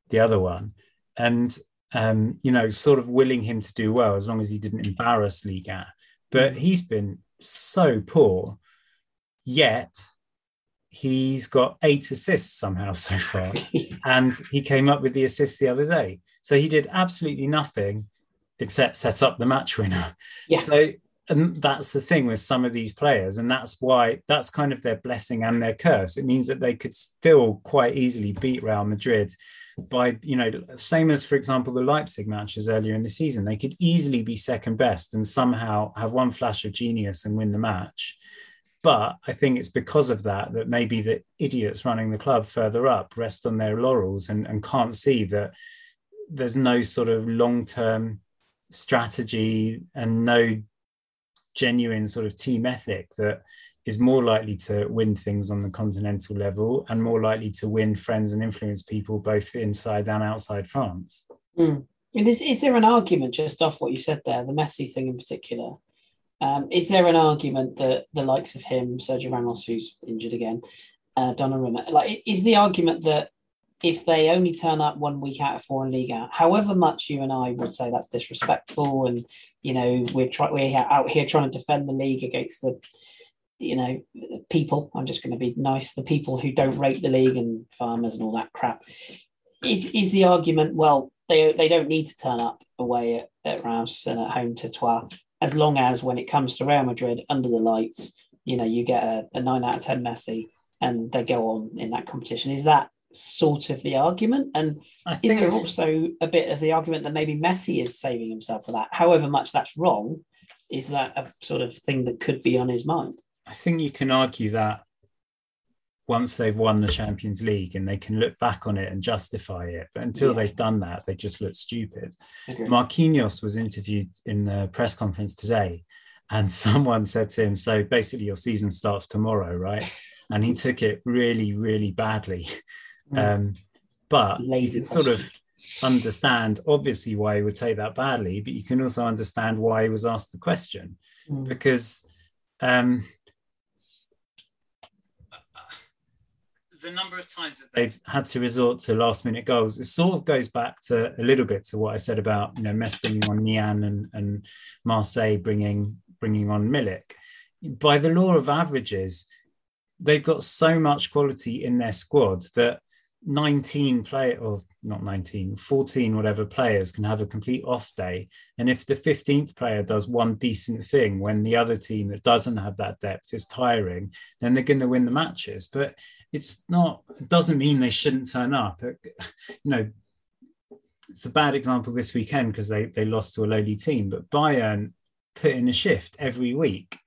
the 0.09 0.19
other 0.19 0.39
one. 0.39 0.73
And, 1.17 1.57
um, 1.93 2.37
you 2.43 2.51
know, 2.51 2.69
sort 2.69 2.99
of 2.99 3.09
willing 3.09 3.41
him 3.41 3.59
to 3.61 3.73
do 3.73 3.91
well 3.91 4.15
as 4.15 4.27
long 4.27 4.39
as 4.39 4.49
he 4.49 4.59
didn't 4.59 4.85
embarrass 4.85 5.45
Liga. 5.45 5.87
But 6.29 6.55
he's 6.55 6.83
been 6.83 7.19
so 7.39 8.01
poor, 8.01 8.59
yet 9.43 9.97
he's 10.91 11.47
got 11.47 11.77
eight 11.81 12.11
assists 12.11 12.59
somehow 12.59 12.93
so 13.07 13.17
far. 13.17 13.51
and 14.05 14.33
he 14.51 14.61
came 14.61 14.89
up 14.89 15.01
with 15.01 15.13
the 15.13 15.23
assist 15.25 15.59
the 15.59 15.69
other 15.69 15.85
day. 15.85 16.19
So 16.43 16.55
he 16.55 16.67
did 16.67 16.87
absolutely 16.91 17.47
nothing 17.47 18.07
except 18.59 18.97
set 18.97 19.23
up 19.23 19.39
the 19.39 19.45
match 19.45 19.77
winner. 19.77 20.15
Yeah. 20.47 20.59
So 20.59 20.91
and 21.29 21.61
that's 21.61 21.91
the 21.91 22.01
thing 22.01 22.25
with 22.25 22.39
some 22.39 22.65
of 22.65 22.73
these 22.73 22.93
players, 22.93 23.37
and 23.37 23.49
that's 23.49 23.77
why 23.79 24.19
that's 24.27 24.49
kind 24.49 24.73
of 24.73 24.81
their 24.81 24.97
blessing 24.97 25.43
and 25.43 25.61
their 25.61 25.75
curse. 25.75 26.17
It 26.17 26.25
means 26.25 26.47
that 26.47 26.59
they 26.59 26.75
could 26.75 26.93
still 26.93 27.61
quite 27.63 27.95
easily 27.95 28.33
beat 28.33 28.63
Real 28.63 28.83
Madrid 28.83 29.33
by 29.77 30.17
you 30.21 30.35
know 30.35 30.51
same 30.75 31.09
as 31.09 31.25
for 31.25 31.35
example 31.35 31.73
the 31.73 31.81
Leipzig 31.81 32.27
matches 32.27 32.67
earlier 32.69 32.93
in 32.93 33.03
the 33.03 33.09
season 33.09 33.45
they 33.45 33.55
could 33.55 33.75
easily 33.79 34.21
be 34.21 34.35
second 34.35 34.75
best 34.75 35.13
and 35.13 35.25
somehow 35.25 35.91
have 35.95 36.11
one 36.11 36.29
flash 36.29 36.65
of 36.65 36.71
genius 36.73 37.25
and 37.25 37.35
win 37.35 37.51
the 37.51 37.57
match 37.57 38.17
but 38.83 39.17
I 39.27 39.33
think 39.33 39.59
it's 39.59 39.69
because 39.69 40.09
of 40.09 40.23
that 40.23 40.53
that 40.53 40.67
maybe 40.67 41.01
the 41.01 41.21
idiots 41.39 41.85
running 41.85 42.09
the 42.09 42.17
club 42.17 42.45
further 42.45 42.87
up 42.87 43.15
rest 43.15 43.45
on 43.45 43.57
their 43.57 43.79
laurels 43.79 44.29
and, 44.29 44.47
and 44.47 44.63
can't 44.63 44.95
see 44.95 45.23
that 45.25 45.53
there's 46.29 46.55
no 46.55 46.81
sort 46.81 47.09
of 47.09 47.27
long 47.27 47.65
term 47.65 48.21
strategy 48.71 49.81
and 49.93 50.25
no 50.25 50.61
genuine 51.53 52.07
sort 52.07 52.25
of 52.25 52.35
team 52.35 52.65
ethic 52.65 53.09
that 53.17 53.41
is 53.85 53.99
more 53.99 54.23
likely 54.23 54.55
to 54.55 54.85
win 54.87 55.15
things 55.15 55.51
on 55.51 55.61
the 55.61 55.69
continental 55.69 56.35
level 56.35 56.85
and 56.89 57.01
more 57.01 57.21
likely 57.21 57.49
to 57.49 57.67
win 57.67 57.95
friends 57.95 58.31
and 58.31 58.43
influence 58.43 58.83
people 58.83 59.19
both 59.19 59.55
inside 59.55 60.07
and 60.07 60.23
outside 60.23 60.67
France. 60.67 61.25
Mm. 61.57 61.85
And 62.13 62.27
is, 62.27 62.41
is 62.41 62.61
there 62.61 62.75
an 62.75 62.85
argument 62.85 63.33
just 63.33 63.61
off 63.61 63.81
what 63.81 63.91
you 63.91 63.97
said 63.97 64.21
there, 64.25 64.43
the 64.43 64.53
Messi 64.53 64.91
thing 64.91 65.07
in 65.07 65.17
particular? 65.17 65.75
Um, 66.41 66.67
is 66.71 66.89
there 66.89 67.07
an 67.07 67.15
argument 67.15 67.77
that 67.77 68.05
the 68.13 68.23
likes 68.23 68.55
of 68.55 68.63
him, 68.63 68.97
Sergio 68.97 69.31
Ramos, 69.31 69.63
who's 69.63 69.97
injured 70.05 70.33
again, 70.33 70.61
uh, 71.15 71.33
Donnarumma, 71.33 71.91
like 71.91 72.23
is 72.25 72.43
the 72.43 72.55
argument 72.55 73.03
that 73.03 73.29
if 73.83 74.05
they 74.05 74.29
only 74.29 74.53
turn 74.53 74.79
up 74.79 74.97
one 74.97 75.21
week 75.21 75.41
out 75.41 75.55
of 75.55 75.63
four 75.63 75.85
in 75.85 75.91
Liga, 75.91 76.29
however 76.31 76.75
much 76.75 77.09
you 77.09 77.21
and 77.21 77.31
I 77.31 77.51
would 77.51 77.73
say 77.73 77.91
that's 77.91 78.07
disrespectful, 78.07 79.07
and 79.07 79.25
you 79.61 79.73
know 79.73 80.03
we're 80.13 80.29
try- 80.29 80.51
we're 80.51 80.75
out 80.75 81.09
here 81.09 81.25
trying 81.25 81.49
to 81.49 81.57
defend 81.57 81.87
the 81.87 81.93
league 81.93 82.23
against 82.23 82.61
the 82.61 82.79
you 83.61 83.75
know, 83.75 84.01
people, 84.49 84.89
I'm 84.95 85.05
just 85.05 85.21
going 85.21 85.31
to 85.31 85.37
be 85.37 85.53
nice, 85.55 85.93
the 85.93 86.03
people 86.03 86.39
who 86.39 86.51
don't 86.51 86.77
rate 86.77 87.01
the 87.01 87.09
league 87.09 87.37
and 87.37 87.65
farmers 87.71 88.15
and 88.15 88.23
all 88.23 88.35
that 88.35 88.51
crap. 88.53 88.83
Is, 89.63 89.91
is 89.93 90.11
the 90.11 90.23
argument, 90.25 90.73
well, 90.73 91.11
they, 91.29 91.53
they 91.53 91.67
don't 91.67 91.87
need 91.87 92.07
to 92.07 92.17
turn 92.17 92.41
up 92.41 92.63
away 92.79 93.19
at, 93.19 93.29
at 93.45 93.63
Reims 93.63 94.05
and 94.07 94.19
at 94.19 94.31
home 94.31 94.55
to 94.55 94.69
Troyes, 94.69 95.11
as 95.41 95.55
long 95.55 95.77
as 95.77 96.03
when 96.03 96.17
it 96.17 96.29
comes 96.29 96.57
to 96.57 96.65
Real 96.65 96.83
Madrid 96.83 97.23
under 97.29 97.49
the 97.49 97.57
lights, 97.57 98.13
you 98.45 98.57
know, 98.57 98.65
you 98.65 98.83
get 98.83 99.03
a, 99.03 99.27
a 99.33 99.41
nine 99.41 99.63
out 99.63 99.77
of 99.77 99.83
10 99.83 100.03
Messi 100.03 100.47
and 100.79 101.11
they 101.11 101.23
go 101.23 101.49
on 101.49 101.71
in 101.77 101.91
that 101.91 102.05
competition. 102.05 102.51
Is 102.51 102.63
that 102.65 102.89
sort 103.13 103.69
of 103.69 103.81
the 103.83 103.95
argument? 103.97 104.51
And 104.55 104.81
is 105.21 105.37
there 105.37 105.51
also 105.51 106.09
a 106.21 106.27
bit 106.27 106.49
of 106.49 106.59
the 106.59 106.73
argument 106.73 107.03
that 107.03 107.13
maybe 107.13 107.39
Messi 107.39 107.83
is 107.83 107.99
saving 107.99 108.29
himself 108.29 108.65
for 108.65 108.71
that? 108.73 108.89
However 108.91 109.27
much 109.27 109.51
that's 109.51 109.75
wrong, 109.77 110.23
is 110.71 110.87
that 110.89 111.17
a 111.17 111.33
sort 111.41 111.61
of 111.61 111.75
thing 111.75 112.05
that 112.05 112.19
could 112.19 112.41
be 112.41 112.57
on 112.57 112.69
his 112.69 112.85
mind? 112.85 113.19
I 113.45 113.53
think 113.53 113.81
you 113.81 113.91
can 113.91 114.11
argue 114.11 114.51
that 114.51 114.83
once 116.11 116.35
they've 116.35 116.57
won 116.57 116.81
the 116.81 116.89
Champions 116.89 117.41
League 117.41 117.73
and 117.73 117.87
they 117.87 117.95
can 117.95 118.19
look 118.19 118.37
back 118.37 118.67
on 118.67 118.75
it 118.75 118.91
and 118.91 119.01
justify 119.01 119.67
it. 119.67 119.87
But 119.95 120.03
until 120.03 120.31
yeah. 120.31 120.33
they've 120.35 120.55
done 120.57 120.81
that, 120.81 121.05
they 121.05 121.15
just 121.15 121.39
look 121.39 121.55
stupid. 121.55 122.13
Okay. 122.49 122.65
Marquinhos 122.65 123.41
was 123.41 123.55
interviewed 123.55 124.09
in 124.25 124.43
the 124.43 124.67
press 124.73 124.93
conference 124.93 125.35
today, 125.35 125.85
and 126.29 126.51
someone 126.65 127.05
said 127.05 127.29
to 127.29 127.45
him, 127.45 127.55
So 127.55 127.83
basically, 127.83 128.25
your 128.25 128.35
season 128.35 128.71
starts 128.71 129.07
tomorrow, 129.07 129.55
right? 129.55 129.89
And 130.33 130.45
he 130.45 130.53
took 130.53 130.81
it 130.81 131.01
really, 131.03 131.53
really 131.55 131.91
badly. 131.91 132.47
Mm. 133.11 133.17
Um, 133.35 133.53
but 134.07 134.39
Lazy 134.41 134.77
you 134.77 134.85
can 134.85 134.89
sort 134.89 135.07
of 135.07 135.29
understand, 135.83 136.61
obviously, 136.65 137.17
why 137.17 137.35
he 137.35 137.41
would 137.41 137.57
take 137.57 137.75
that 137.75 137.95
badly, 137.95 138.39
but 138.39 138.53
you 138.53 138.63
can 138.63 138.81
also 138.81 139.05
understand 139.05 139.57
why 139.57 139.83
he 139.83 139.89
was 139.89 140.05
asked 140.05 140.31
the 140.31 140.37
question 140.37 140.97
mm. 141.29 141.47
because. 141.47 142.05
Um, 142.61 143.03
the 146.81 146.91
number 146.91 147.17
of 147.17 147.33
times 147.33 147.59
that 147.59 147.69
they've 147.73 147.99
had 148.05 148.25
to 148.25 148.39
resort 148.39 148.79
to 148.79 148.95
last 148.95 149.25
minute 149.25 149.45
goals, 149.45 149.79
it 149.79 149.85
sort 149.85 150.15
of 150.15 150.25
goes 150.25 150.49
back 150.49 150.81
to 150.87 151.13
a 151.19 151.23
little 151.23 151.45
bit 151.45 151.63
to 151.65 151.77
what 151.77 151.93
I 151.93 151.97
said 151.97 152.19
about 152.19 152.57
you 152.57 152.63
know 152.63 152.73
Metz 152.73 152.97
bringing 152.97 153.29
on 153.29 153.39
Niane 153.39 153.85
and, 153.85 154.07
and 154.13 154.45
Marseille 154.83 155.37
bringing 155.37 155.97
bringing 156.19 156.49
on 156.49 156.69
Milik. 156.69 157.13
By 157.63 157.97
the 157.97 158.09
law 158.09 158.35
of 158.35 158.49
averages, 158.49 159.27
they've 159.99 160.23
got 160.23 160.43
so 160.43 160.79
much 160.79 161.11
quality 161.11 161.63
in 161.63 161.77
their 161.77 161.91
squad 161.91 162.43
that 162.55 162.79
19 163.23 164.03
play 164.03 164.35
or 164.37 164.59
not 164.81 165.03
19 165.03 165.55
14 165.55 166.15
whatever 166.15 166.43
players 166.43 166.91
can 166.91 167.03
have 167.03 167.21
a 167.21 167.25
complete 167.25 167.63
off 167.65 167.91
day. 167.95 168.29
And 168.57 168.67
if 168.67 168.85
the 168.85 168.95
15th 168.95 169.55
player 169.55 169.83
does 169.83 170.07
one 170.07 170.35
decent 170.35 170.83
thing 170.83 171.19
when 171.19 171.43
the 171.43 171.55
other 171.55 171.77
team 171.77 172.07
that 172.07 172.23
doesn't 172.23 172.57
have 172.57 172.77
that 172.77 172.99
depth 172.99 173.33
is 173.33 173.45
tiring 173.45 174.13
then 174.39 174.53
they're 174.55 174.63
going 174.63 174.79
to 174.79 174.87
win 174.87 175.05
the 175.05 175.11
matches. 175.11 175.67
But 175.71 175.95
it's 176.31 176.63
not 176.69 177.03
it 177.19 177.27
doesn't 177.27 177.57
mean 177.57 177.79
they 177.79 177.89
shouldn't 177.89 178.31
turn 178.31 178.53
up. 178.53 178.81
You 178.81 178.91
know 179.65 179.89
it's 181.09 181.25
a 181.25 181.29
bad 181.29 181.55
example 181.55 181.93
this 181.93 182.13
weekend 182.13 182.51
because 182.51 182.69
they 182.69 182.85
they 182.85 183.05
lost 183.05 183.35
to 183.35 183.43
a 183.43 183.45
lowly 183.45 183.75
team 183.75 184.09
but 184.09 184.29
bayern 184.29 184.93
put 185.35 185.51
in 185.51 185.67
a 185.67 185.73
shift 185.73 186.15
every 186.19 186.53
week. 186.53 186.97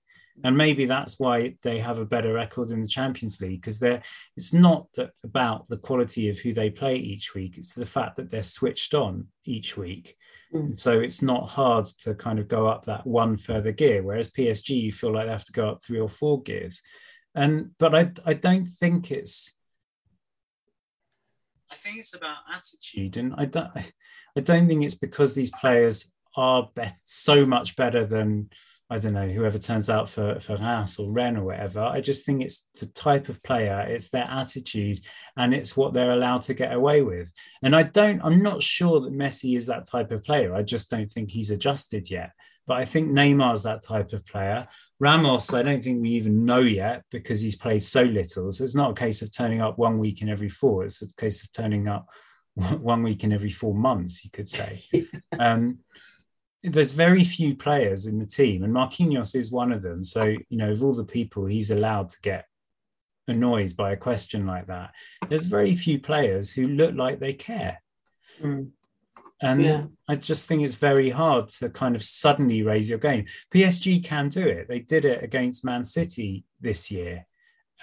And 0.42 0.56
maybe 0.56 0.86
that's 0.86 1.20
why 1.20 1.54
they 1.62 1.78
have 1.78 2.00
a 2.00 2.04
better 2.04 2.32
record 2.32 2.70
in 2.70 2.82
the 2.82 2.88
champions 2.88 3.40
league 3.40 3.60
because 3.60 3.78
they're 3.78 4.02
it's 4.36 4.52
not 4.52 4.88
that 4.96 5.12
about 5.22 5.68
the 5.68 5.76
quality 5.76 6.28
of 6.28 6.38
who 6.38 6.52
they 6.52 6.70
play 6.70 6.96
each 6.96 7.34
week 7.34 7.56
it's 7.56 7.72
the 7.72 7.86
fact 7.86 8.16
that 8.16 8.30
they're 8.30 8.42
switched 8.42 8.94
on 8.94 9.28
each 9.44 9.76
week. 9.76 10.16
Mm. 10.52 10.76
so 10.76 11.00
it's 11.00 11.22
not 11.22 11.50
hard 11.50 11.86
to 12.00 12.14
kind 12.14 12.38
of 12.38 12.48
go 12.48 12.66
up 12.66 12.84
that 12.84 13.06
one 13.06 13.36
further 13.36 13.72
gear 13.72 14.02
whereas 14.02 14.30
psg 14.30 14.68
you 14.68 14.92
feel 14.92 15.12
like 15.12 15.26
they 15.26 15.32
have 15.32 15.44
to 15.44 15.52
go 15.52 15.68
up 15.68 15.82
three 15.82 15.98
or 15.98 16.08
four 16.08 16.42
gears 16.42 16.82
and 17.34 17.70
but 17.78 17.94
I 17.94 18.12
I 18.24 18.34
don't 18.34 18.66
think 18.66 19.10
it's 19.10 19.52
I 21.70 21.74
think 21.76 21.98
it's 21.98 22.14
about 22.14 22.36
attitude, 22.52 23.16
and 23.16 23.34
I 23.36 23.46
don't 23.46 23.70
I 24.36 24.40
don't 24.40 24.68
think 24.68 24.84
it's 24.84 24.94
because 24.94 25.34
these 25.34 25.50
players 25.50 26.12
are 26.36 26.70
bet- 26.74 26.98
so 27.04 27.46
much 27.46 27.76
better 27.76 28.06
than 28.06 28.50
I 28.90 28.98
don't 28.98 29.14
know 29.14 29.28
whoever 29.28 29.58
turns 29.58 29.90
out 29.90 30.08
for 30.08 30.38
for 30.40 30.56
Haas 30.56 30.98
or 30.98 31.10
Rennes 31.10 31.38
or 31.38 31.44
whatever. 31.44 31.80
I 31.80 32.00
just 32.00 32.24
think 32.24 32.42
it's 32.42 32.68
the 32.78 32.86
type 32.86 33.28
of 33.28 33.42
player, 33.42 33.80
it's 33.88 34.10
their 34.10 34.28
attitude, 34.30 35.00
and 35.36 35.54
it's 35.54 35.76
what 35.76 35.94
they're 35.94 36.12
allowed 36.12 36.42
to 36.42 36.54
get 36.54 36.72
away 36.72 37.02
with. 37.02 37.32
And 37.62 37.74
I 37.74 37.82
don't, 37.82 38.22
I'm 38.22 38.42
not 38.42 38.62
sure 38.62 39.00
that 39.00 39.12
Messi 39.12 39.56
is 39.56 39.66
that 39.66 39.86
type 39.86 40.12
of 40.12 40.22
player. 40.22 40.54
I 40.54 40.62
just 40.62 40.90
don't 40.90 41.10
think 41.10 41.30
he's 41.30 41.50
adjusted 41.50 42.10
yet. 42.10 42.30
But 42.66 42.78
I 42.78 42.84
think 42.84 43.10
Neymar's 43.10 43.62
that 43.64 43.82
type 43.82 44.12
of 44.12 44.26
player. 44.26 44.66
Ramos, 44.98 45.52
I 45.52 45.62
don't 45.62 45.84
think 45.84 46.00
we 46.00 46.10
even 46.10 46.44
know 46.44 46.60
yet 46.60 47.02
because 47.10 47.40
he's 47.40 47.56
played 47.56 47.82
so 47.82 48.02
little. 48.02 48.50
So 48.50 48.64
it's 48.64 48.74
not 48.74 48.92
a 48.92 48.94
case 48.94 49.20
of 49.22 49.30
turning 49.30 49.60
up 49.60 49.78
one 49.78 49.98
week 49.98 50.22
in 50.22 50.28
every 50.28 50.48
four. 50.48 50.84
It's 50.84 51.02
a 51.02 51.12
case 51.14 51.42
of 51.42 51.52
turning 51.52 51.88
up 51.88 52.08
one 52.54 53.02
week 53.02 53.24
in 53.24 53.32
every 53.32 53.50
four 53.50 53.74
months, 53.74 54.24
you 54.24 54.30
could 54.30 54.48
say. 54.48 54.84
um, 55.38 55.80
there's 56.62 56.92
very 56.92 57.24
few 57.24 57.54
players 57.54 58.06
in 58.06 58.18
the 58.18 58.26
team, 58.26 58.62
and 58.62 58.72
Marquinhos 58.72 59.34
is 59.34 59.52
one 59.52 59.70
of 59.70 59.82
them. 59.82 60.02
So, 60.02 60.24
you 60.24 60.56
know, 60.56 60.70
of 60.70 60.82
all 60.82 60.94
the 60.94 61.04
people 61.04 61.44
he's 61.44 61.70
allowed 61.70 62.08
to 62.10 62.20
get 62.22 62.46
annoyed 63.28 63.76
by 63.76 63.92
a 63.92 63.96
question 63.96 64.46
like 64.46 64.68
that, 64.68 64.92
there's 65.28 65.46
very 65.46 65.76
few 65.76 65.98
players 65.98 66.50
who 66.50 66.68
look 66.68 66.94
like 66.94 67.20
they 67.20 67.34
care. 67.34 67.82
Mm. 68.40 68.70
And 69.44 69.62
yeah. 69.62 69.84
I 70.08 70.16
just 70.16 70.48
think 70.48 70.62
it's 70.62 70.74
very 70.74 71.10
hard 71.10 71.50
to 71.50 71.68
kind 71.68 71.94
of 71.94 72.02
suddenly 72.02 72.62
raise 72.62 72.88
your 72.88 72.98
game. 72.98 73.26
PSG 73.52 74.02
can 74.02 74.30
do 74.30 74.48
it. 74.48 74.68
They 74.68 74.78
did 74.78 75.04
it 75.04 75.22
against 75.22 75.66
Man 75.66 75.84
City 75.84 76.44
this 76.62 76.90
year. 76.90 77.26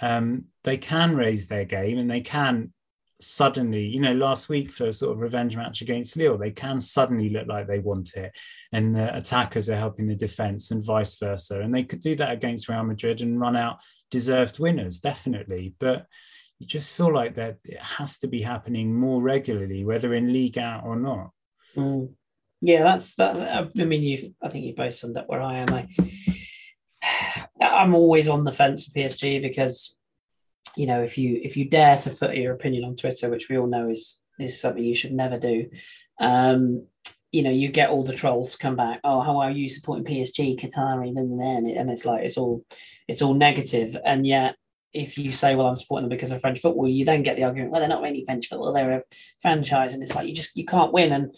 Um, 0.01 0.45
they 0.63 0.77
can 0.77 1.15
raise 1.15 1.47
their 1.47 1.65
game 1.65 1.99
and 1.99 2.09
they 2.09 2.21
can 2.21 2.73
suddenly, 3.19 3.85
you 3.85 3.99
know, 3.99 4.13
last 4.13 4.49
week 4.49 4.71
for 4.71 4.87
a 4.87 4.93
sort 4.93 5.11
of 5.11 5.19
revenge 5.19 5.55
match 5.55 5.81
against 5.81 6.17
Lille, 6.17 6.39
they 6.39 6.49
can 6.49 6.79
suddenly 6.79 7.29
look 7.29 7.45
like 7.47 7.67
they 7.67 7.77
want 7.77 8.15
it. 8.15 8.35
And 8.71 8.95
the 8.95 9.15
attackers 9.15 9.69
are 9.69 9.77
helping 9.77 10.07
the 10.07 10.15
defense 10.15 10.71
and 10.71 10.83
vice 10.83 11.19
versa. 11.19 11.61
And 11.61 11.75
they 11.75 11.83
could 11.83 12.01
do 12.01 12.15
that 12.15 12.31
against 12.31 12.69
Real 12.69 12.83
Madrid 12.83 13.21
and 13.21 13.39
run 13.39 13.55
out 13.55 13.77
deserved 14.09 14.57
winners, 14.57 14.99
definitely. 14.99 15.75
But 15.79 16.07
you 16.57 16.65
just 16.65 16.91
feel 16.91 17.13
like 17.13 17.35
that 17.35 17.57
it 17.63 17.79
has 17.79 18.17
to 18.19 18.27
be 18.27 18.41
happening 18.41 18.95
more 18.95 19.21
regularly, 19.21 19.85
whether 19.85 20.15
in 20.15 20.33
Liga 20.33 20.81
or 20.83 20.95
not. 20.95 21.29
Mm. 21.75 22.13
Yeah, 22.61 22.83
that's 22.83 23.15
that. 23.15 23.69
I 23.77 23.83
mean, 23.83 24.03
you. 24.03 24.35
I 24.41 24.49
think 24.49 24.65
you 24.65 24.75
both 24.75 24.95
summed 24.95 25.17
up 25.17 25.27
where 25.27 25.41
I 25.41 25.57
am. 25.59 25.73
I, 25.73 25.87
I'm 27.61 27.95
always 27.95 28.27
on 28.27 28.43
the 28.43 28.51
fence 28.51 28.87
with 28.87 28.95
PSG 28.95 29.41
because, 29.41 29.95
you 30.75 30.85
know, 30.85 31.01
if 31.01 31.17
you 31.17 31.39
if 31.41 31.57
you 31.57 31.69
dare 31.69 31.97
to 31.97 32.11
put 32.11 32.35
your 32.35 32.53
opinion 32.53 32.83
on 32.83 32.95
Twitter, 32.95 33.29
which 33.29 33.49
we 33.49 33.57
all 33.57 33.67
know 33.67 33.89
is 33.89 34.19
is 34.39 34.59
something 34.59 34.83
you 34.83 34.95
should 34.95 35.13
never 35.13 35.39
do, 35.39 35.69
um, 36.19 36.85
you 37.31 37.41
know, 37.41 37.51
you 37.51 37.69
get 37.69 37.89
all 37.89 38.03
the 38.03 38.15
trolls 38.15 38.55
come 38.55 38.75
back. 38.75 38.99
Oh, 39.03 39.21
how 39.21 39.37
are 39.37 39.51
you 39.51 39.67
supporting 39.67 40.05
PSG, 40.05 40.59
Qatari, 40.59 41.09
and 41.17 41.39
then 41.39 41.65
and 41.65 41.89
it's 41.89 42.05
like 42.05 42.23
it's 42.23 42.37
all 42.37 42.63
it's 43.07 43.21
all 43.23 43.33
negative. 43.33 43.93
negative, 43.93 44.01
and 44.05 44.27
yet 44.27 44.55
if 44.93 45.17
you 45.17 45.31
say, 45.31 45.55
well, 45.55 45.67
I'm 45.67 45.75
supporting 45.75 46.09
them 46.09 46.15
because 46.15 46.31
of 46.31 46.41
French 46.41 46.59
football, 46.59 46.87
you 46.87 47.05
then 47.05 47.23
get 47.23 47.37
the 47.37 47.43
argument, 47.43 47.71
well, 47.71 47.79
they're 47.79 47.89
not 47.89 48.01
really 48.01 48.25
French 48.25 48.47
football, 48.47 48.73
they're 48.73 48.91
a 48.91 49.03
franchise. 49.41 49.93
And 49.93 50.03
it's 50.03 50.13
like, 50.13 50.27
you 50.27 50.35
just, 50.35 50.55
you 50.55 50.65
can't 50.65 50.91
win. 50.91 51.13
And 51.13 51.35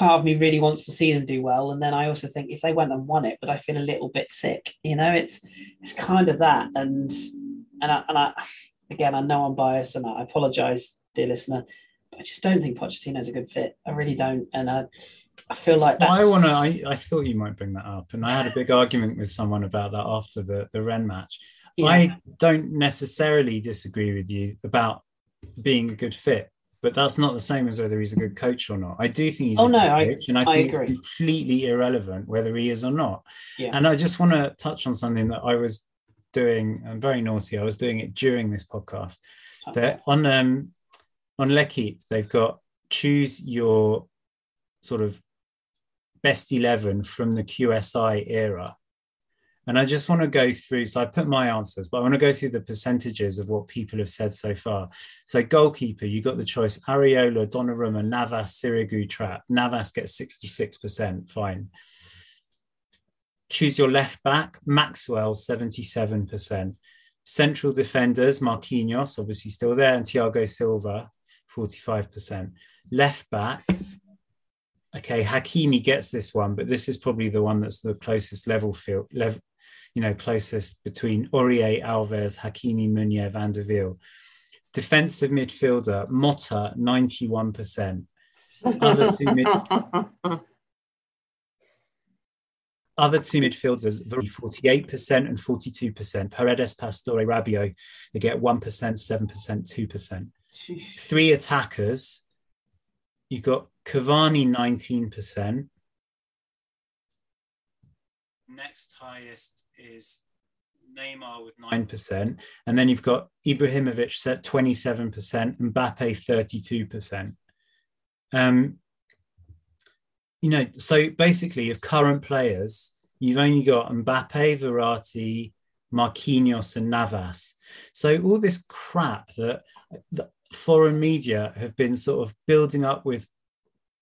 part 0.00 0.18
of 0.18 0.24
me 0.24 0.34
really 0.34 0.58
wants 0.58 0.86
to 0.86 0.92
see 0.92 1.12
them 1.12 1.26
do 1.26 1.42
well. 1.42 1.72
And 1.72 1.82
then 1.82 1.92
I 1.92 2.08
also 2.08 2.26
think 2.26 2.50
if 2.50 2.62
they 2.62 2.72
went 2.72 2.90
and 2.90 3.06
won 3.06 3.26
it, 3.26 3.36
but 3.38 3.50
I 3.50 3.58
feel 3.58 3.76
a 3.76 3.90
little 3.90 4.08
bit 4.08 4.32
sick. 4.32 4.72
You 4.82 4.96
know, 4.96 5.12
it's 5.12 5.46
it's 5.82 5.92
kind 5.92 6.30
of 6.30 6.38
that. 6.38 6.70
And 6.74 7.12
and 7.82 7.92
I, 7.92 8.04
and 8.08 8.18
I 8.18 8.32
again, 8.90 9.14
I 9.14 9.20
know 9.20 9.44
I'm 9.44 9.54
biased, 9.54 9.96
and 9.96 10.06
I 10.06 10.22
apologise, 10.22 10.98
dear 11.14 11.26
listener. 11.26 11.66
I 12.18 12.22
just 12.22 12.42
don't 12.42 12.62
think 12.62 12.78
Pochettino's 12.78 13.28
a 13.28 13.32
good 13.32 13.50
fit. 13.50 13.76
I 13.86 13.90
really 13.90 14.14
don't, 14.14 14.48
and 14.54 14.70
I 14.70 14.84
I 15.50 15.54
feel 15.54 15.78
like 15.78 15.96
So 15.96 16.06
I 16.06 16.24
want 16.24 16.44
to. 16.44 16.50
I, 16.50 16.92
I 16.92 16.96
thought 16.96 17.26
you 17.26 17.36
might 17.36 17.58
bring 17.58 17.74
that 17.74 17.84
up, 17.84 18.14
and 18.14 18.24
I 18.24 18.30
had 18.30 18.50
a 18.50 18.54
big 18.54 18.70
argument 18.80 19.18
with 19.18 19.30
someone 19.30 19.64
about 19.64 19.92
that 19.92 20.06
after 20.06 20.42
the 20.42 20.68
the 20.72 20.82
Rennes 20.82 21.08
match. 21.08 21.38
Yeah. 21.76 21.86
I 21.86 22.16
don't 22.38 22.72
necessarily 22.72 23.60
disagree 23.60 24.14
with 24.14 24.30
you 24.30 24.56
about 24.64 25.02
being 25.60 25.90
a 25.90 25.94
good 25.94 26.14
fit, 26.14 26.50
but 26.82 26.94
that's 26.94 27.18
not 27.18 27.34
the 27.34 27.40
same 27.40 27.68
as 27.68 27.80
whether 27.80 27.98
he's 27.98 28.12
a 28.14 28.16
good 28.16 28.34
coach 28.36 28.70
or 28.70 28.78
not. 28.78 28.96
I 28.98 29.06
do 29.08 29.30
think 29.30 29.50
he's 29.50 29.58
Oh, 29.58 29.66
a 29.66 29.68
no, 29.68 29.78
good 29.80 29.88
I- 29.90 30.06
coach, 30.14 30.28
and 30.28 30.38
I 30.38 30.42
I 30.42 30.44
think 30.54 30.72
agree. 30.72 30.86
it's 30.86 30.94
completely 31.16 31.66
irrelevant 31.66 32.26
whether 32.28 32.54
he 32.56 32.70
is 32.70 32.84
or 32.84 32.90
not. 32.92 33.22
Yeah. 33.58 33.70
And 33.76 33.86
I 33.86 33.96
just 33.96 34.18
want 34.18 34.32
to 34.32 34.54
touch 34.58 34.86
on 34.86 34.94
something 34.94 35.28
that 35.28 35.42
I 35.44 35.56
was 35.56 35.84
doing. 36.32 36.82
I'm 36.86 37.00
very 37.00 37.20
naughty. 37.20 37.58
I 37.58 37.62
was 37.64 37.76
doing 37.76 38.00
it 38.00 38.14
during 38.14 38.50
this 38.50 38.64
podcast. 38.66 39.18
That 39.74 40.00
on 40.06 40.24
um 40.26 40.70
on 41.38 41.50
L'Equipe, 41.54 42.00
they've 42.08 42.28
got 42.28 42.60
choose 42.88 43.40
your 43.42 44.06
sort 44.82 45.00
of 45.02 45.20
best 46.22 46.50
11 46.52 47.04
from 47.04 47.32
the 47.32 47.44
QSI 47.44 48.24
era. 48.26 48.76
And 49.66 49.78
I 49.78 49.84
just 49.84 50.08
want 50.08 50.22
to 50.22 50.28
go 50.28 50.52
through. 50.52 50.86
So 50.86 51.00
I 51.00 51.04
put 51.04 51.28
my 51.28 51.48
answers, 51.48 51.88
but 51.88 51.98
I 51.98 52.00
want 52.00 52.14
to 52.14 52.18
go 52.18 52.32
through 52.32 52.50
the 52.50 52.60
percentages 52.60 53.38
of 53.38 53.50
what 53.50 53.66
people 53.66 53.98
have 53.98 54.08
said 54.08 54.32
so 54.32 54.54
far. 54.54 54.88
So 55.26 55.42
goalkeeper, 55.42 56.06
you 56.06 56.22
got 56.22 56.38
the 56.38 56.44
choice: 56.44 56.78
Areola, 56.88 57.46
Donnarumma, 57.46 58.04
Navas, 58.04 58.60
Sirigu, 58.60 59.08
Trapp. 59.08 59.42
Navas 59.48 59.92
gets 59.92 60.18
66%. 60.18 61.30
Fine. 61.30 61.68
Choose 63.50 63.78
your 63.78 63.90
left 63.90 64.22
back: 64.22 64.58
Maxwell, 64.64 65.34
77%. 65.34 66.74
Central 67.22 67.72
defenders: 67.72 68.40
Marquinhos, 68.40 69.18
obviously 69.18 69.50
still 69.50 69.76
there, 69.76 69.94
and 69.94 70.06
Thiago 70.06 70.48
Silva, 70.48 71.10
45%. 71.54 72.52
Left 72.90 73.28
back, 73.30 73.64
okay, 74.96 75.22
Hakimi 75.22 75.82
gets 75.82 76.10
this 76.10 76.34
one, 76.34 76.54
but 76.54 76.68
this 76.68 76.88
is 76.88 76.96
probably 76.96 77.28
the 77.28 77.42
one 77.42 77.60
that's 77.60 77.80
the 77.80 77.94
closest 77.94 78.46
level 78.46 78.72
field, 78.72 79.06
level, 79.12 79.40
you 79.94 80.02
know, 80.02 80.14
closest 80.14 80.82
between 80.84 81.28
Aurier, 81.32 81.82
Alves, 81.84 82.38
Hakimi, 82.38 82.90
Meunier, 82.90 83.30
Van 83.30 83.52
der 83.52 83.64
Wiel. 83.64 83.98
Defensive 84.72 85.30
midfielder, 85.30 86.08
Motta, 86.08 86.76
91%. 86.78 88.04
Other 88.64 89.10
two 89.10 89.34
mid, 89.34 89.46
other 92.98 93.18
two 93.18 93.40
midfielders, 93.40 94.06
48% 94.06 95.16
and 95.16 95.38
42%. 95.38 96.30
Paredes, 96.30 96.74
Pastore, 96.74 97.24
Rabiot, 97.24 97.74
they 98.12 98.20
get 98.20 98.40
1%, 98.40 98.60
7%, 98.60 99.88
2%. 99.88 100.28
Three 100.98 101.32
attackers, 101.32 102.24
you've 103.28 103.42
got 103.42 103.68
Cavani 103.86 104.46
19%. 104.46 105.68
Next 108.54 108.94
highest 108.98 109.66
is 109.78 110.20
Neymar 110.98 111.44
with 111.44 111.54
9%. 111.58 112.36
And 112.66 112.78
then 112.78 112.88
you've 112.88 113.02
got 113.02 113.28
Ibrahimovic 113.46 114.12
set 114.12 114.42
27%, 114.42 115.60
Mbappe 115.60 115.96
32%. 115.96 117.36
Um, 118.32 118.78
you 120.42 120.50
know, 120.50 120.66
so 120.76 121.10
basically, 121.10 121.70
of 121.70 121.80
current 121.80 122.22
players, 122.22 122.92
you've 123.18 123.38
only 123.38 123.62
got 123.62 123.92
Mbappe, 123.92 124.58
Verratti, 124.58 125.52
Marquinhos, 125.92 126.76
and 126.76 126.90
Navas. 126.90 127.54
So 127.92 128.20
all 128.22 128.38
this 128.38 128.64
crap 128.68 129.28
that 129.36 129.62
the 130.10 130.30
foreign 130.52 130.98
media 130.98 131.52
have 131.56 131.76
been 131.76 131.94
sort 131.94 132.26
of 132.26 132.34
building 132.46 132.84
up 132.84 133.04
with 133.04 133.28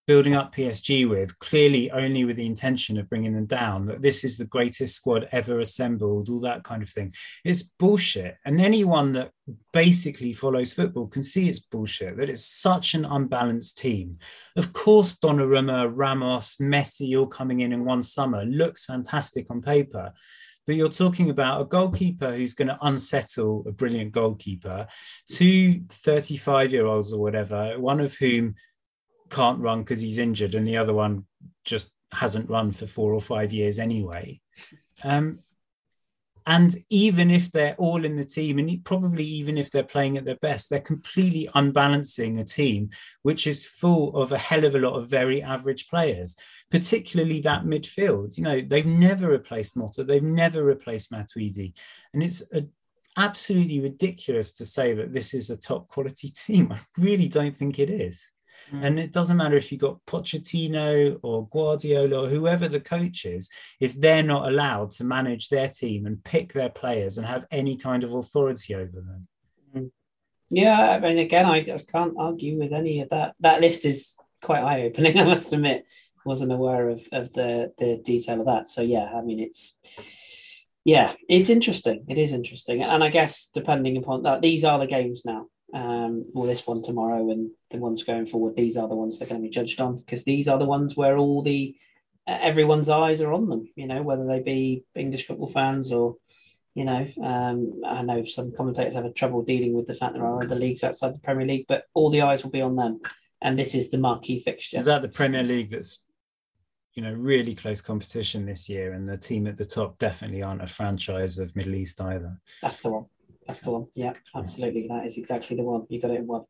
building 0.08 0.34
up 0.34 0.54
PSG 0.54 1.06
with, 1.06 1.38
clearly 1.38 1.90
only 1.90 2.24
with 2.24 2.36
the 2.36 2.46
intention 2.46 2.98
of 2.98 3.10
bringing 3.10 3.34
them 3.34 3.44
down, 3.44 3.84
that 3.84 4.00
this 4.00 4.24
is 4.24 4.38
the 4.38 4.46
greatest 4.46 4.94
squad 4.94 5.28
ever 5.32 5.60
assembled, 5.60 6.30
all 6.30 6.40
that 6.40 6.64
kind 6.64 6.82
of 6.82 6.88
thing. 6.88 7.14
It's 7.44 7.62
bullshit. 7.62 8.38
And 8.46 8.58
anyone 8.58 9.12
that 9.12 9.32
basically 9.70 10.32
follows 10.32 10.72
football 10.72 11.08
can 11.08 11.22
see 11.22 11.46
it's 11.46 11.58
bullshit, 11.58 12.16
that 12.16 12.30
it's 12.30 12.46
such 12.46 12.94
an 12.94 13.04
unbalanced 13.04 13.76
team. 13.76 14.18
Of 14.56 14.72
course, 14.72 15.14
Donnarumma, 15.16 15.92
Ramos, 15.94 16.56
Messi 16.56 17.16
all 17.18 17.26
coming 17.26 17.60
in 17.60 17.74
in 17.74 17.84
one 17.84 18.02
summer 18.02 18.46
looks 18.46 18.86
fantastic 18.86 19.50
on 19.50 19.60
paper. 19.60 20.14
But 20.66 20.76
you're 20.76 20.88
talking 20.88 21.28
about 21.28 21.60
a 21.60 21.66
goalkeeper 21.66 22.34
who's 22.34 22.54
going 22.54 22.68
to 22.68 22.78
unsettle 22.80 23.64
a 23.66 23.72
brilliant 23.72 24.12
goalkeeper, 24.12 24.86
two 25.28 25.82
35 25.90 26.72
year 26.72 26.86
olds 26.86 27.12
or 27.12 27.20
whatever, 27.20 27.78
one 27.78 28.00
of 28.00 28.14
whom 28.16 28.54
can't 29.30 29.60
run 29.60 29.80
because 29.80 30.00
he's 30.00 30.18
injured, 30.18 30.54
and 30.54 30.66
the 30.66 30.76
other 30.76 30.94
one 30.94 31.26
just 31.64 31.92
hasn't 32.12 32.50
run 32.50 32.72
for 32.72 32.86
four 32.86 33.12
or 33.12 33.20
five 33.20 33.52
years 33.52 33.78
anyway. 33.78 34.40
Um, 35.04 35.40
and 36.48 36.74
even 36.88 37.30
if 37.30 37.52
they're 37.52 37.74
all 37.76 38.06
in 38.06 38.16
the 38.16 38.24
team, 38.24 38.58
and 38.58 38.82
probably 38.82 39.22
even 39.22 39.58
if 39.58 39.70
they're 39.70 39.82
playing 39.82 40.16
at 40.16 40.24
their 40.24 40.36
best, 40.36 40.70
they're 40.70 40.80
completely 40.80 41.46
unbalancing 41.54 42.38
a 42.38 42.44
team 42.44 42.88
which 43.20 43.46
is 43.46 43.66
full 43.66 44.16
of 44.16 44.32
a 44.32 44.38
hell 44.38 44.64
of 44.64 44.74
a 44.74 44.78
lot 44.78 44.94
of 44.94 45.10
very 45.10 45.42
average 45.42 45.88
players, 45.88 46.34
particularly 46.70 47.42
that 47.42 47.64
midfield. 47.64 48.38
You 48.38 48.44
know, 48.44 48.62
they've 48.62 48.86
never 48.86 49.28
replaced 49.28 49.76
Motta, 49.76 50.06
they've 50.06 50.22
never 50.22 50.64
replaced 50.64 51.12
Matuidi. 51.12 51.74
And 52.14 52.22
it's 52.22 52.42
a, 52.50 52.64
absolutely 53.18 53.80
ridiculous 53.80 54.52
to 54.52 54.64
say 54.64 54.94
that 54.94 55.12
this 55.12 55.34
is 55.34 55.50
a 55.50 55.56
top 55.56 55.88
quality 55.88 56.30
team. 56.46 56.72
I 56.72 56.78
really 56.96 57.28
don't 57.28 57.58
think 57.58 57.78
it 57.78 57.90
is. 57.90 58.32
Mm. 58.72 58.84
And 58.84 59.00
it 59.00 59.12
doesn't 59.12 59.36
matter 59.36 59.56
if 59.56 59.72
you've 59.72 59.80
got 59.80 60.04
Pochettino 60.06 61.18
or 61.22 61.48
Guardiola 61.48 62.24
or 62.24 62.28
whoever 62.28 62.68
the 62.68 62.80
coach 62.80 63.24
is, 63.24 63.48
if 63.80 63.98
they're 63.98 64.22
not 64.22 64.48
allowed 64.48 64.90
to 64.92 65.04
manage 65.04 65.48
their 65.48 65.68
team 65.68 66.06
and 66.06 66.22
pick 66.22 66.52
their 66.52 66.68
players 66.68 67.18
and 67.18 67.26
have 67.26 67.46
any 67.50 67.76
kind 67.76 68.04
of 68.04 68.12
authority 68.12 68.74
over 68.74 69.00
them. 69.00 69.28
Yeah, 70.50 70.80
I 70.80 70.98
mean, 70.98 71.18
again, 71.18 71.44
I 71.44 71.62
just 71.62 71.90
can't 71.92 72.14
argue 72.18 72.58
with 72.58 72.72
any 72.72 73.00
of 73.00 73.10
that. 73.10 73.34
That 73.40 73.60
list 73.60 73.84
is 73.84 74.16
quite 74.42 74.62
eye 74.62 74.82
opening, 74.84 75.18
I 75.18 75.24
must 75.24 75.52
admit. 75.52 75.84
Wasn't 76.24 76.52
aware 76.52 76.88
of, 76.90 77.06
of 77.12 77.32
the, 77.32 77.72
the 77.78 77.98
detail 78.04 78.40
of 78.40 78.46
that. 78.46 78.68
So, 78.68 78.82
yeah, 78.82 79.12
I 79.14 79.22
mean, 79.22 79.40
it's, 79.40 79.76
yeah, 80.84 81.14
it's 81.28 81.48
interesting. 81.48 82.04
It 82.08 82.18
is 82.18 82.32
interesting. 82.32 82.82
And 82.82 83.02
I 83.04 83.08
guess 83.08 83.50
depending 83.52 83.96
upon 83.96 84.24
that, 84.24 84.42
these 84.42 84.64
are 84.64 84.78
the 84.78 84.86
games 84.86 85.22
now. 85.24 85.46
Um, 85.74 86.24
or 86.34 86.46
this 86.46 86.66
one 86.66 86.82
tomorrow 86.82 87.30
and 87.30 87.50
the 87.70 87.76
ones 87.76 88.02
going 88.02 88.24
forward, 88.24 88.56
these 88.56 88.78
are 88.78 88.88
the 88.88 88.94
ones 88.94 89.18
they're 89.18 89.28
going 89.28 89.42
to 89.42 89.46
be 89.46 89.52
judged 89.52 89.82
on 89.82 89.98
because 89.98 90.24
these 90.24 90.48
are 90.48 90.58
the 90.58 90.64
ones 90.64 90.96
where 90.96 91.18
all 91.18 91.42
the 91.42 91.76
uh, 92.26 92.38
everyone's 92.40 92.88
eyes 92.88 93.20
are 93.20 93.34
on 93.34 93.48
them, 93.48 93.68
you 93.76 93.86
know, 93.86 94.02
whether 94.02 94.26
they 94.26 94.40
be 94.40 94.84
English 94.94 95.26
football 95.26 95.48
fans 95.48 95.92
or 95.92 96.16
you 96.78 96.84
know, 96.84 97.06
um, 97.24 97.80
I 97.84 98.02
know 98.02 98.24
some 98.24 98.52
commentators 98.54 98.94
have 98.94 99.04
a 99.04 99.12
trouble 99.12 99.42
dealing 99.42 99.74
with 99.74 99.86
the 99.86 99.94
fact 99.94 100.14
there 100.14 100.24
are 100.24 100.44
other 100.44 100.54
leagues 100.54 100.84
outside 100.84 101.12
the 101.12 101.20
Premier 101.20 101.44
League, 101.44 101.64
but 101.66 101.86
all 101.92 102.08
the 102.08 102.22
eyes 102.22 102.44
will 102.44 102.52
be 102.52 102.60
on 102.60 102.76
them. 102.76 103.00
And 103.42 103.58
this 103.58 103.74
is 103.74 103.90
the 103.90 103.98
marquee 103.98 104.38
fixture. 104.38 104.78
Is 104.78 104.84
that 104.84 105.02
the 105.02 105.08
Premier 105.08 105.42
League 105.42 105.70
that's, 105.70 106.04
you 106.94 107.02
know, 107.02 107.12
really 107.12 107.56
close 107.56 107.80
competition 107.80 108.46
this 108.46 108.68
year? 108.68 108.92
And 108.92 109.08
the 109.08 109.16
team 109.16 109.48
at 109.48 109.56
the 109.56 109.64
top 109.64 109.98
definitely 109.98 110.44
aren't 110.44 110.62
a 110.62 110.68
franchise 110.68 111.40
of 111.40 111.56
Middle 111.56 111.74
East 111.74 112.00
either. 112.00 112.40
That's 112.62 112.80
the 112.80 112.90
one. 112.90 113.06
That's 113.48 113.62
the 113.62 113.70
one. 113.70 113.86
Yeah, 113.94 114.12
absolutely. 114.34 114.88
That 114.88 115.06
is 115.06 115.16
exactly 115.16 115.56
the 115.56 115.62
one. 115.62 115.86
You 115.88 116.02
got 116.02 116.10
it 116.10 116.20
in 116.20 116.26
one. 116.26 116.44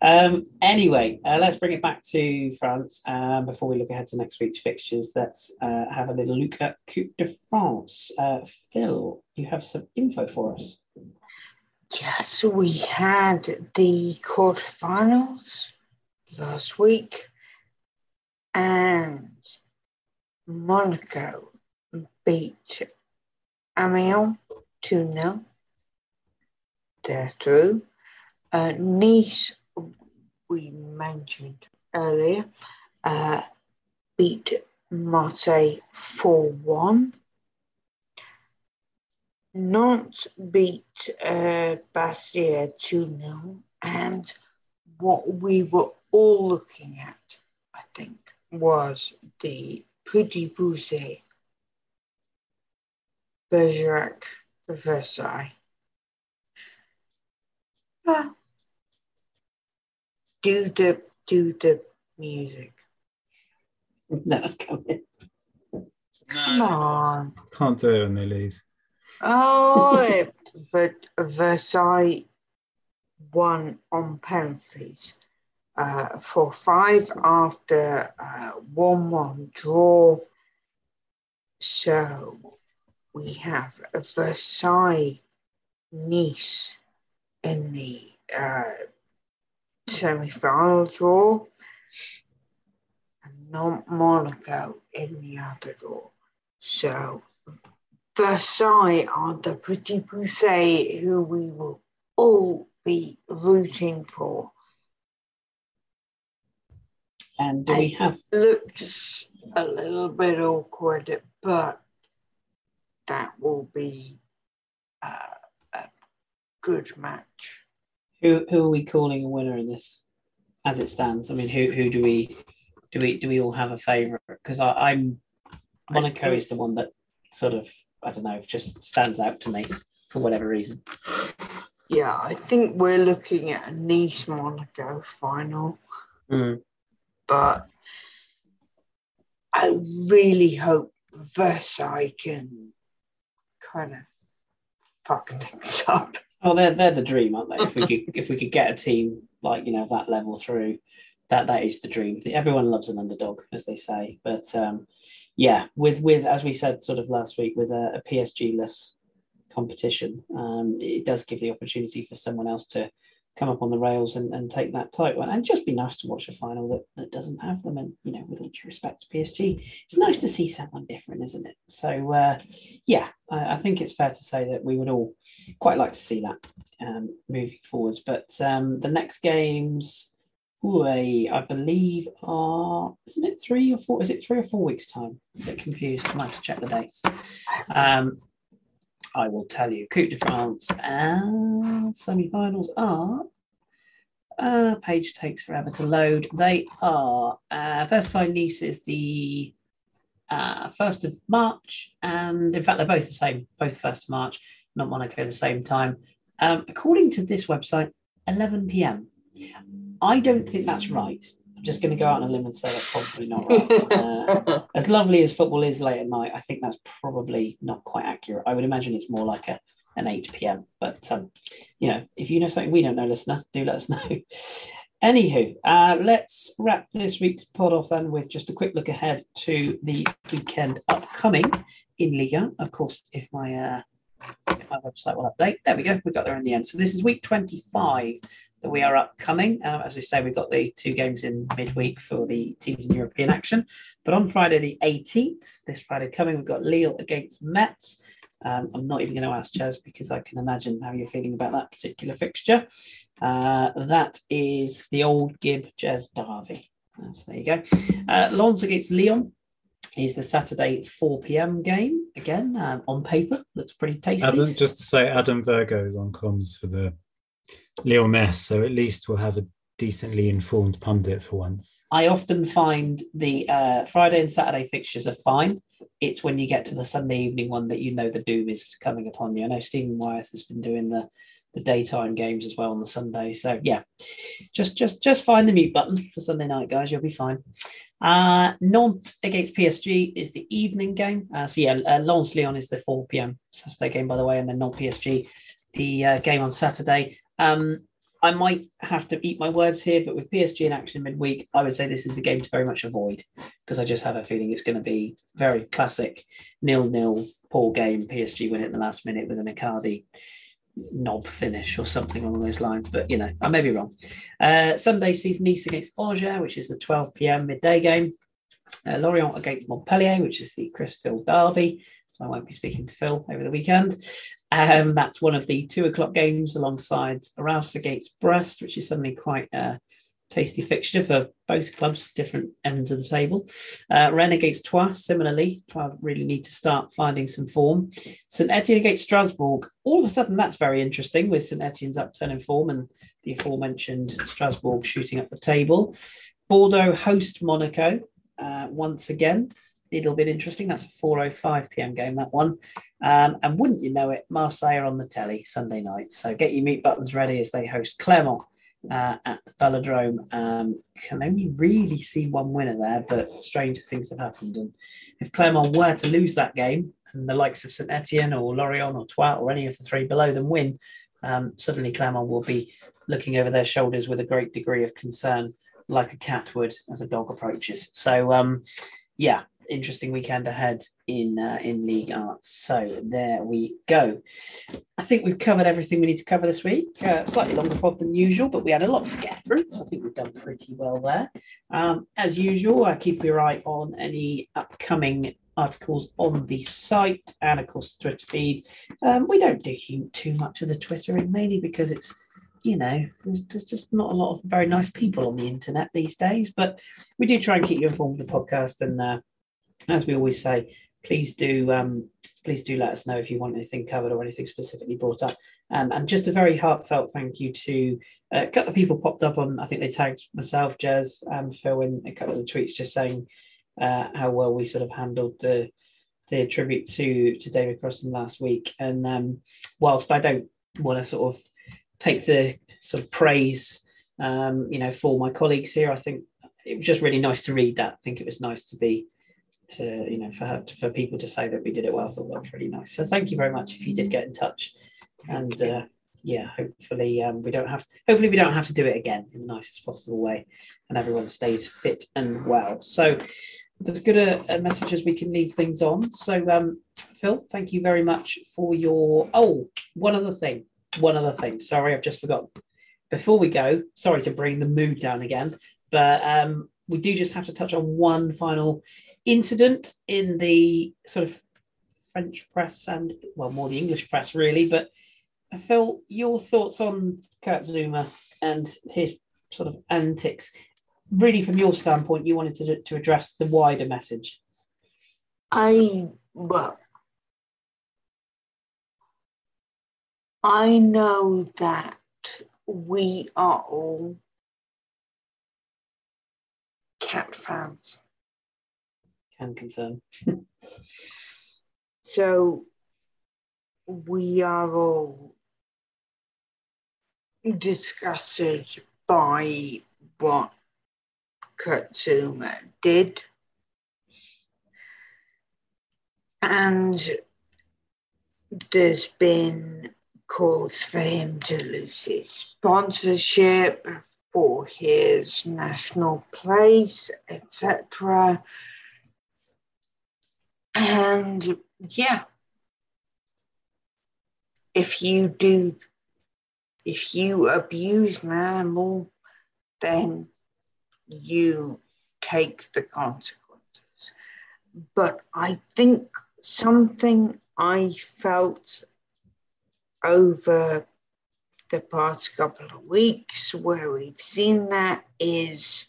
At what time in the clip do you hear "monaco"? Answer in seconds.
20.46-21.50, 93.90-94.76, 125.90-126.32, 134.28-135.02, 204.88-205.24, 347.42-348.00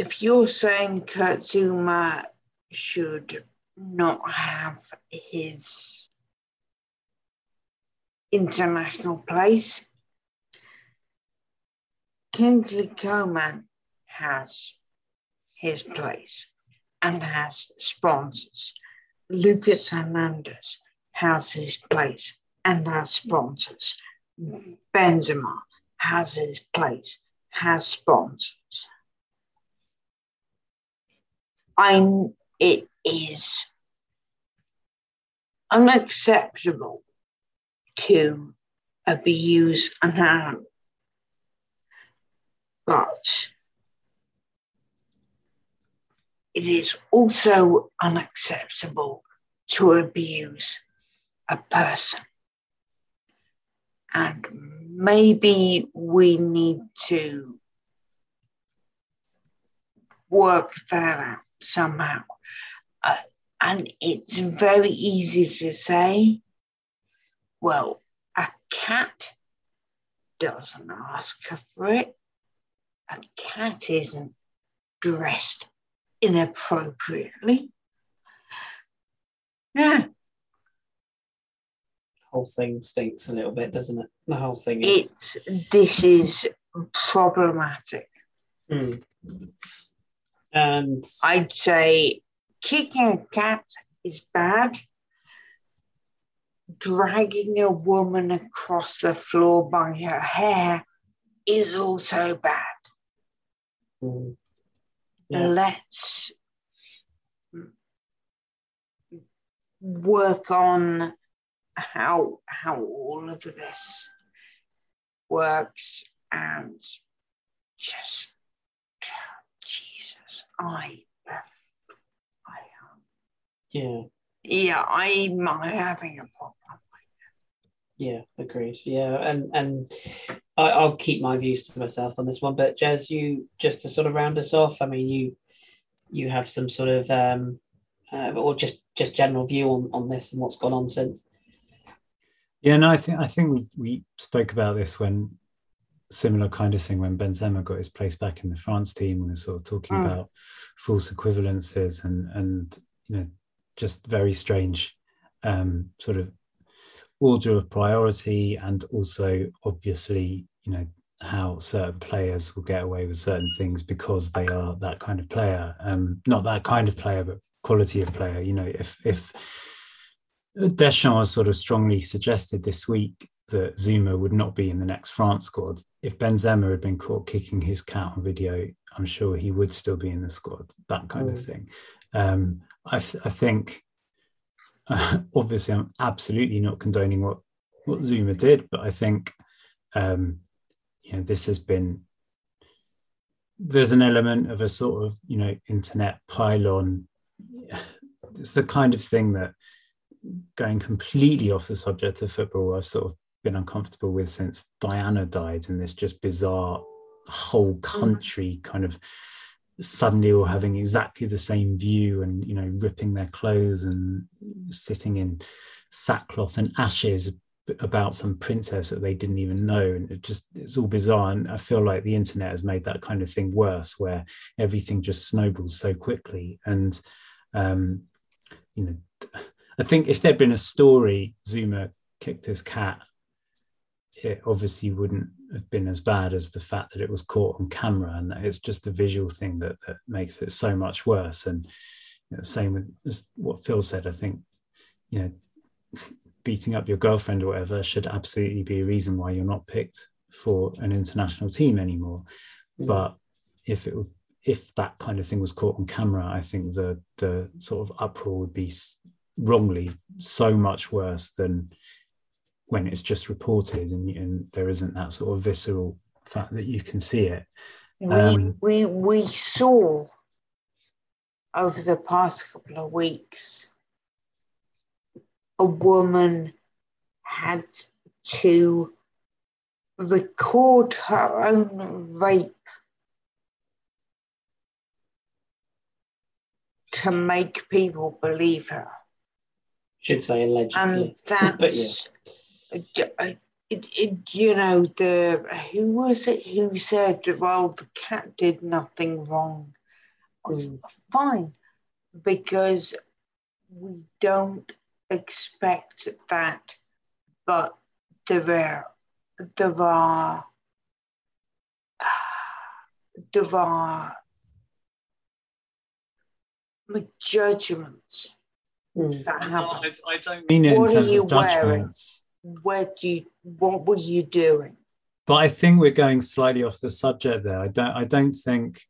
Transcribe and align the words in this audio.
if 0.00 0.22
you're 0.22 0.46
saying 0.46 1.02
Kurt 1.02 1.44
should 2.72 3.44
not 3.76 4.30
have 4.30 4.78
his 5.10 6.08
international 8.32 9.18
place, 9.18 9.84
Kingsley 12.32 12.86
Coman 12.86 13.64
has 14.06 14.72
his 15.52 15.82
place 15.82 16.46
and 17.02 17.22
has 17.22 17.70
sponsors. 17.76 18.72
Lucas 19.28 19.90
Hernandez 19.90 20.78
has 21.12 21.52
his 21.52 21.76
place 21.76 22.40
and 22.64 22.88
has 22.88 23.10
sponsors. 23.10 24.00
Benzema 24.94 25.56
has 25.98 26.36
his 26.36 26.60
place, 26.72 27.20
has 27.50 27.86
sponsors. 27.86 28.88
I 31.82 31.98
it 32.58 32.90
is 33.06 33.64
unacceptable 35.70 37.02
to 37.96 38.52
abuse 39.06 39.94
an 40.02 40.10
animal 40.20 40.66
but 42.86 43.50
it 46.52 46.68
is 46.68 46.98
also 47.10 47.90
unacceptable 48.02 49.22
to 49.68 49.92
abuse 49.92 50.82
a 51.48 51.56
person. 51.56 52.20
And 54.12 54.46
maybe 54.86 55.88
we 55.94 56.36
need 56.36 56.80
to 57.06 57.58
work 60.28 60.74
that 60.90 61.20
out 61.20 61.49
somehow. 61.60 62.22
Uh, 63.02 63.16
and 63.60 63.92
it's 64.00 64.38
very 64.38 64.90
easy 64.90 65.46
to 65.46 65.72
say, 65.72 66.40
well, 67.60 68.02
a 68.36 68.48
cat 68.70 69.32
doesn't 70.38 70.90
ask 70.90 71.42
for 71.42 71.88
it 71.88 72.16
a 73.10 73.18
cat 73.36 73.90
isn't 73.90 74.32
dressed 75.00 75.66
inappropriately. 76.20 77.70
Yeah. 79.74 79.98
The 79.98 80.12
whole 82.30 82.46
thing 82.46 82.82
stinks 82.82 83.28
a 83.28 83.32
little 83.32 83.52
bit, 83.52 83.72
doesn't 83.72 83.98
it? 83.98 84.06
The 84.26 84.36
whole 84.36 84.56
thing 84.56 84.82
is. 84.82 85.36
It's 85.44 85.68
this 85.70 86.04
is 86.04 86.48
problematic. 86.92 88.08
Mm. 88.70 89.02
And 90.52 91.04
I'd 91.22 91.52
say 91.52 92.22
kicking 92.60 93.12
a 93.12 93.34
cat 93.34 93.64
is 94.04 94.20
bad. 94.32 94.78
dragging 96.78 97.60
a 97.60 97.70
woman 97.70 98.30
across 98.30 99.00
the 99.00 99.14
floor 99.14 99.68
by 99.68 99.92
her 99.92 100.20
hair 100.20 100.84
is 101.46 101.74
also 101.74 102.36
bad. 102.36 102.80
Mm. 104.02 104.36
Yeah. 105.28 105.46
Let's 105.46 106.32
work 109.80 110.50
on 110.50 111.12
how 111.74 112.40
how 112.46 112.82
all 112.82 113.30
of 113.30 113.40
this 113.42 114.08
works 115.28 116.04
and 116.30 116.82
just 117.78 118.32
I 120.60 121.02
I 122.46 122.58
um, 122.82 123.00
Yeah. 123.72 124.02
yeah, 124.42 124.82
I'm, 124.82 125.48
I'm 125.48 125.60
having 125.62 126.18
a 126.18 126.26
problem. 126.36 126.54
Yeah, 127.96 128.22
agreed. 128.38 128.78
Yeah, 128.86 129.16
and 129.16 129.50
and 129.52 129.92
I, 130.56 130.70
I'll 130.70 130.96
keep 130.96 131.20
my 131.20 131.36
views 131.36 131.66
to 131.66 131.78
myself 131.78 132.14
on 132.18 132.24
this 132.24 132.40
one. 132.40 132.56
But 132.56 132.78
Jez, 132.78 133.10
you 133.10 133.48
just 133.58 133.82
to 133.82 133.90
sort 133.90 134.06
of 134.06 134.14
round 134.14 134.38
us 134.38 134.54
off. 134.54 134.80
I 134.80 134.86
mean, 134.86 135.06
you 135.06 135.36
you 136.10 136.30
have 136.30 136.48
some 136.48 136.70
sort 136.70 136.88
of 136.88 137.10
um, 137.10 137.60
uh, 138.10 138.32
or 138.32 138.54
just 138.54 138.80
just 138.96 139.14
general 139.14 139.46
view 139.46 139.68
on 139.68 139.90
on 139.92 140.08
this 140.08 140.32
and 140.32 140.40
what's 140.40 140.56
gone 140.56 140.72
on 140.72 140.88
since. 140.88 141.24
Yeah, 142.62 142.78
no, 142.78 142.88
I 142.88 142.96
think 142.96 143.18
I 143.18 143.26
think 143.26 143.50
we, 143.50 143.66
we 143.76 144.04
spoke 144.16 144.52
about 144.52 144.76
this 144.76 144.98
when 144.98 145.36
similar 146.10 146.48
kind 146.48 146.74
of 146.74 146.82
thing 146.82 146.98
when 146.98 147.16
Benzema 147.16 147.62
got 147.62 147.78
his 147.78 147.88
place 147.88 148.16
back 148.16 148.42
in 148.42 148.50
the 148.50 148.56
France 148.56 148.92
team. 148.92 149.18
When 149.18 149.28
We 149.28 149.32
were 149.32 149.36
sort 149.36 149.56
of 149.58 149.64
talking 149.64 149.96
Mm. 149.96 150.04
about 150.06 150.30
false 150.76 151.10
equivalences 151.12 152.04
and 152.04 152.30
and 152.32 152.78
you 153.08 153.16
know 153.16 153.26
just 153.76 154.06
very 154.06 154.32
strange 154.32 154.96
um, 155.42 155.90
sort 156.00 156.16
of 156.16 156.30
order 157.20 157.56
of 157.56 157.70
priority, 157.70 158.56
and 158.56 158.84
also 158.92 159.46
obviously 159.64 160.46
you 160.64 160.72
know 160.72 160.86
how 161.22 161.58
certain 161.58 161.98
players 162.00 162.56
will 162.56 162.62
get 162.62 162.82
away 162.82 163.06
with 163.06 163.16
certain 163.16 163.50
things 163.58 163.82
because 163.82 164.30
they 164.30 164.48
are 164.48 164.74
that 164.80 164.98
kind 164.98 165.20
of 165.20 165.28
player. 165.28 165.76
Um, 165.80 166.22
not 166.26 166.44
that 166.44 166.62
kind 166.64 166.88
of 166.88 166.96
player, 166.96 167.24
but 167.24 167.38
quality 167.62 168.00
of 168.02 168.12
player. 168.12 168.40
You 168.40 168.54
know, 168.54 168.66
if 168.66 168.98
if 169.04 169.32
Deschamps 170.56 171.30
sort 171.30 171.48
of 171.48 171.56
strongly 171.56 172.00
suggested 172.00 172.62
this 172.64 172.88
week 172.88 173.28
that 173.50 173.76
Zouma 173.76 174.18
would 174.18 174.32
not 174.32 174.54
be 174.54 174.70
in 174.70 174.78
the 174.78 174.86
next 174.86 175.10
France 175.10 175.46
squad. 175.46 175.80
If 176.02 176.18
Benzema 176.18 176.70
had 176.70 176.80
been 176.80 176.98
caught 176.98 177.26
kicking 177.26 177.60
his 177.60 177.82
cat 177.82 178.12
on 178.16 178.22
video, 178.22 178.68
I'm 178.96 179.06
sure 179.06 179.36
he 179.36 179.50
would 179.50 179.72
still 179.72 179.96
be 179.96 180.10
in 180.10 180.22
the 180.22 180.30
squad. 180.30 180.72
That 180.88 181.08
kind 181.08 181.28
of 181.28 181.38
Mm. 181.38 181.44
thing. 181.46 181.70
Um, 182.12 182.62
I, 182.84 182.98
th- 182.98 183.22
I 183.24 183.28
think, 183.28 183.84
obviously, 185.34 185.74
I'm 185.74 185.92
absolutely 186.00 186.60
not 186.60 186.78
condoning 186.80 187.22
what 187.22 187.38
what 187.86 188.00
Zouma 188.00 188.36
did, 188.36 188.68
but 188.70 188.80
I 188.80 188.90
think, 188.90 189.32
um, 189.94 190.40
you 191.02 191.12
know, 191.14 191.22
this 191.22 191.46
has 191.46 191.58
been. 191.58 192.02
There's 193.58 193.92
an 193.92 194.02
element 194.02 194.50
of 194.50 194.60
a 194.60 194.68
sort 194.68 195.04
of 195.04 195.18
you 195.26 195.36
know 195.36 195.56
internet 195.68 196.18
pylon. 196.28 197.08
It's 198.38 198.54
the 198.54 198.62
kind 198.62 198.94
of 198.94 199.02
thing 199.02 199.32
that 199.34 199.54
going 200.56 200.78
completely 200.78 201.50
off 201.50 201.68
the 201.68 201.76
subject 201.76 202.22
of 202.22 202.32
football, 202.32 202.74
I've 202.74 202.84
sort 202.84 203.06
of 203.06 203.14
been 203.42 203.56
uncomfortable 203.56 204.12
with 204.12 204.28
since 204.28 204.66
Diana 204.80 205.26
died, 205.26 205.68
and 205.68 205.80
this 205.80 205.94
just 205.94 206.20
bizarre 206.20 206.82
whole 207.26 207.76
country 207.76 208.60
kind 208.62 208.84
of 208.84 208.98
suddenly 209.80 210.32
all 210.32 210.44
having 210.44 210.76
exactly 210.76 211.26
the 211.26 211.38
same 211.38 211.78
view 211.78 212.22
and 212.22 212.44
you 212.44 212.54
know 212.54 212.70
ripping 212.78 213.14
their 213.14 213.28
clothes 213.28 213.84
and 213.84 214.24
sitting 214.68 215.16
in 215.16 215.40
sackcloth 215.90 216.58
and 216.58 216.72
ashes 216.78 217.32
about 217.78 218.14
some 218.14 218.36
princess 218.36 218.90
that 218.90 219.00
they 219.00 219.14
didn't 219.14 219.38
even 219.38 219.64
know. 219.64 219.80
And 219.80 220.10
it 220.10 220.22
just 220.22 220.46
it's 220.54 220.76
all 220.76 220.88
bizarre. 220.88 221.30
And 221.32 221.50
i 221.50 221.56
feel 221.56 221.84
like 221.84 222.02
the 222.02 222.14
internet 222.14 222.50
has 222.50 222.64
made 222.64 222.84
that 222.84 223.00
kind 223.00 223.22
of 223.22 223.30
thing 223.30 223.52
worse 223.52 223.98
where 223.98 224.24
everything 224.58 225.02
just 225.02 225.28
snowballs 225.28 225.78
so 225.78 225.94
quickly. 225.94 226.58
And 226.66 227.00
um 227.54 228.02
you 228.74 228.84
know 228.84 229.40
I 229.78 229.82
think 229.82 230.08
if 230.08 230.20
there'd 230.20 230.36
been 230.36 230.52
a 230.52 230.58
story, 230.58 231.34
Zouma 231.48 231.90
kicked 232.20 232.44
his 232.44 232.60
cat, 232.60 233.00
it 234.22 234.42
obviously 234.46 234.92
wouldn't 234.92 235.28
have 235.52 235.68
been 235.70 235.88
as 235.88 236.00
bad 236.00 236.34
as 236.34 236.50
the 236.50 236.60
fact 236.60 236.92
that 236.92 237.02
it 237.02 237.10
was 237.10 237.22
caught 237.22 237.58
on 237.60 237.68
camera, 237.68 238.14
and 238.16 238.30
that 238.30 238.44
it's 238.44 238.58
just 238.58 238.84
the 238.84 238.90
visual 238.90 239.28
thing 239.28 239.58
that, 239.60 239.76
that 239.86 239.96
makes 240.06 240.42
it 240.42 240.52
so 240.52 240.76
much 240.76 241.06
worse. 241.06 241.46
And 241.46 241.64
you 242.30 242.36
know, 242.36 242.42
same 242.42 242.72
with 242.74 243.24
what 243.36 243.64
Phil 243.64 243.82
said. 243.82 244.06
I 244.06 244.12
think 244.12 244.40
you 245.10 245.18
know, 245.20 246.00
beating 246.44 246.74
up 246.74 246.88
your 246.88 246.96
girlfriend 246.96 247.42
or 247.42 247.48
whatever 247.48 247.82
should 247.82 248.06
absolutely 248.06 248.62
be 248.62 248.80
a 248.80 248.84
reason 248.84 249.16
why 249.16 249.30
you're 249.32 249.44
not 249.44 249.66
picked 249.66 250.08
for 250.30 250.72
an 250.78 250.92
international 250.92 251.50
team 251.50 251.78
anymore. 251.78 252.22
Mm. 252.80 252.86
But 252.86 253.16
if 253.66 253.86
it 253.86 253.94
if 254.44 254.74
that 254.74 254.98
kind 254.98 255.18
of 255.18 255.26
thing 255.26 255.40
was 255.40 255.52
caught 255.52 255.78
on 255.78 255.86
camera, 255.86 256.26
I 256.26 256.40
think 256.40 256.74
the 256.74 257.00
the 257.18 257.50
sort 257.58 257.88
of 257.88 257.96
uproar 257.98 258.38
would 258.40 258.54
be 258.54 258.72
wrongly 259.36 259.92
so 260.18 260.56
much 260.56 260.92
worse 260.92 261.30
than 261.30 261.70
when 262.70 262.86
it's 262.86 263.02
just 263.02 263.28
reported 263.28 263.90
and, 263.90 264.08
and 264.16 264.46
there 264.52 264.68
isn't 264.68 264.94
that 264.94 265.12
sort 265.12 265.36
of 265.36 265.42
visceral 265.42 265.98
fact 266.24 266.54
that 266.54 266.66
you 266.66 266.80
can 266.82 267.00
see 267.00 267.26
it. 267.26 267.44
We, 267.98 268.14
Um, 268.14 268.54
we, 268.62 268.86
we 268.86 269.26
saw 269.26 270.06
over 271.54 271.82
the 271.82 271.96
past 271.96 272.50
couple 272.52 272.78
of 272.78 272.92
weeks 272.92 273.68
a 275.58 275.64
woman 275.64 276.52
had 277.22 277.64
to 278.24 278.92
record 279.98 280.94
her 280.94 281.44
own 281.44 282.14
rape 282.14 282.54
to 286.92 287.10
make 287.10 287.68
people 287.68 288.18
believe 288.22 288.68
her. 288.68 288.88
Should 289.98 290.24
say 290.24 290.44
allegedly. 290.44 290.80
And 290.80 291.14
But 291.28 291.58
that's, 291.58 292.08
it, 292.72 293.88
it, 293.98 294.34
you 294.34 294.54
know, 294.54 294.86
the 294.96 295.44
who 295.72 295.92
was 295.92 296.26
it 296.28 296.46
who 296.46 296.76
said, 296.76 297.20
well, 297.38 297.70
the 297.70 297.86
cat 297.94 298.36
did 298.36 298.62
nothing 298.62 299.24
wrong? 299.24 299.74
Was 300.46 300.66
Mm. 300.66 300.80
fine 301.12 301.52
because 302.24 302.94
we 303.68 304.02
don't 304.20 304.72
expect 305.10 306.08
that, 306.28 306.76
but 307.46 307.76
there 308.26 308.50
are, 308.50 308.86
there 309.56 309.82
are, 309.82 310.44
there 313.32 313.56
are 313.56 314.16
judgments 317.20 318.34
Mm. 318.96 319.24
that 319.24 319.40
I'm 319.40 319.50
happen. 319.50 319.92
I, 320.08 320.14
I 320.14 320.16
don't 320.16 320.48
mean 320.50 320.64
it 320.64 320.72
in 320.72 320.80
What 320.80 320.90
are 320.90 320.94
terms 320.94 321.12
of 321.12 321.28
judgments. 321.28 322.24
Where 322.24 322.29
do 322.44 323.08
you, 323.08 323.26
what 323.42 323.86
were 323.86 323.96
you 323.96 324.22
doing? 324.22 324.76
But 325.26 325.36
I 325.36 325.48
think 325.48 325.80
we're 325.80 325.90
going 325.90 326.22
slightly 326.22 326.64
off 326.64 326.80
the 326.80 326.90
subject 326.90 327.44
there. 327.44 327.60
I 327.60 327.68
don't 327.68 327.90
I 327.92 328.04
don't 328.04 328.32
think 328.32 328.82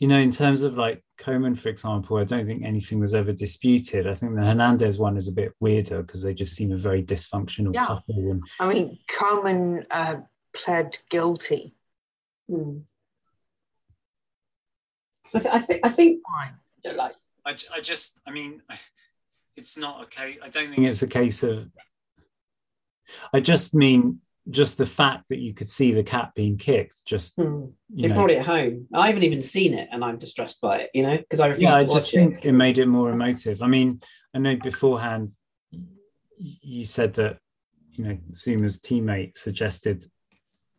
you 0.00 0.06
know, 0.06 0.18
in 0.18 0.30
terms 0.30 0.62
of 0.62 0.76
like 0.76 1.02
Coman, 1.18 1.56
for 1.56 1.70
example, 1.70 2.18
I 2.18 2.24
don't 2.24 2.46
think 2.46 2.62
anything 2.64 3.00
was 3.00 3.16
ever 3.16 3.32
disputed. 3.32 4.06
I 4.06 4.14
think 4.14 4.36
the 4.36 4.44
Hernandez 4.44 4.96
one 4.96 5.16
is 5.16 5.26
a 5.26 5.32
bit 5.32 5.52
weirder 5.58 6.02
because 6.02 6.22
they 6.22 6.34
just 6.34 6.54
seem 6.54 6.70
a 6.70 6.76
very 6.76 7.02
dysfunctional 7.02 7.74
Yeah. 7.74 7.86
couple. 7.86 8.14
And 8.30 8.42
I 8.60 8.72
mean, 8.72 8.98
Coleman 9.08 9.84
uh, 9.90 10.16
pled 10.54 10.98
guilty. 11.10 11.74
Mm. 12.48 12.82
I, 15.34 15.38
th- 15.40 15.54
I 15.54 15.58
think 15.58 15.80
I 15.84 15.88
think 15.88 16.22
Fine. 16.84 16.96
like 16.96 17.14
I, 17.44 17.56
I 17.74 17.80
just 17.80 18.20
I 18.26 18.30
mean 18.30 18.62
it's 19.58 19.76
not 19.76 20.02
okay. 20.04 20.38
I 20.42 20.48
don't 20.48 20.72
think 20.72 20.86
it's 20.86 21.02
a 21.02 21.08
case 21.08 21.42
of 21.42 21.68
I 23.32 23.40
just 23.40 23.74
mean 23.74 24.20
just 24.50 24.78
the 24.78 24.86
fact 24.86 25.28
that 25.28 25.38
you 25.38 25.52
could 25.52 25.68
see 25.68 25.92
the 25.92 26.02
cat 26.02 26.32
being 26.34 26.56
kicked, 26.56 27.04
just 27.04 27.36
mm, 27.36 27.70
they 27.90 28.08
know, 28.08 28.14
brought 28.14 28.30
it 28.30 28.46
home. 28.46 28.86
I 28.94 29.08
haven't 29.08 29.24
even 29.24 29.42
seen 29.42 29.74
it, 29.74 29.88
and 29.92 30.04
I'm 30.04 30.18
distressed 30.18 30.60
by 30.60 30.78
it. 30.78 30.90
You 30.94 31.02
know, 31.02 31.16
because 31.18 31.40
I 31.40 31.48
refuse 31.48 31.64
yeah, 31.64 31.74
I 31.74 31.84
just 31.84 32.12
think 32.12 32.44
it 32.44 32.52
made 32.52 32.78
it 32.78 32.86
more 32.86 33.10
emotive. 33.10 33.62
I 33.62 33.66
mean, 33.66 34.00
I 34.34 34.38
know 34.38 34.56
beforehand 34.56 35.30
you 36.38 36.84
said 36.84 37.14
that 37.14 37.38
you 37.92 38.04
know 38.04 38.18
Zouma's 38.32 38.78
teammate 38.78 39.36
suggested 39.36 40.04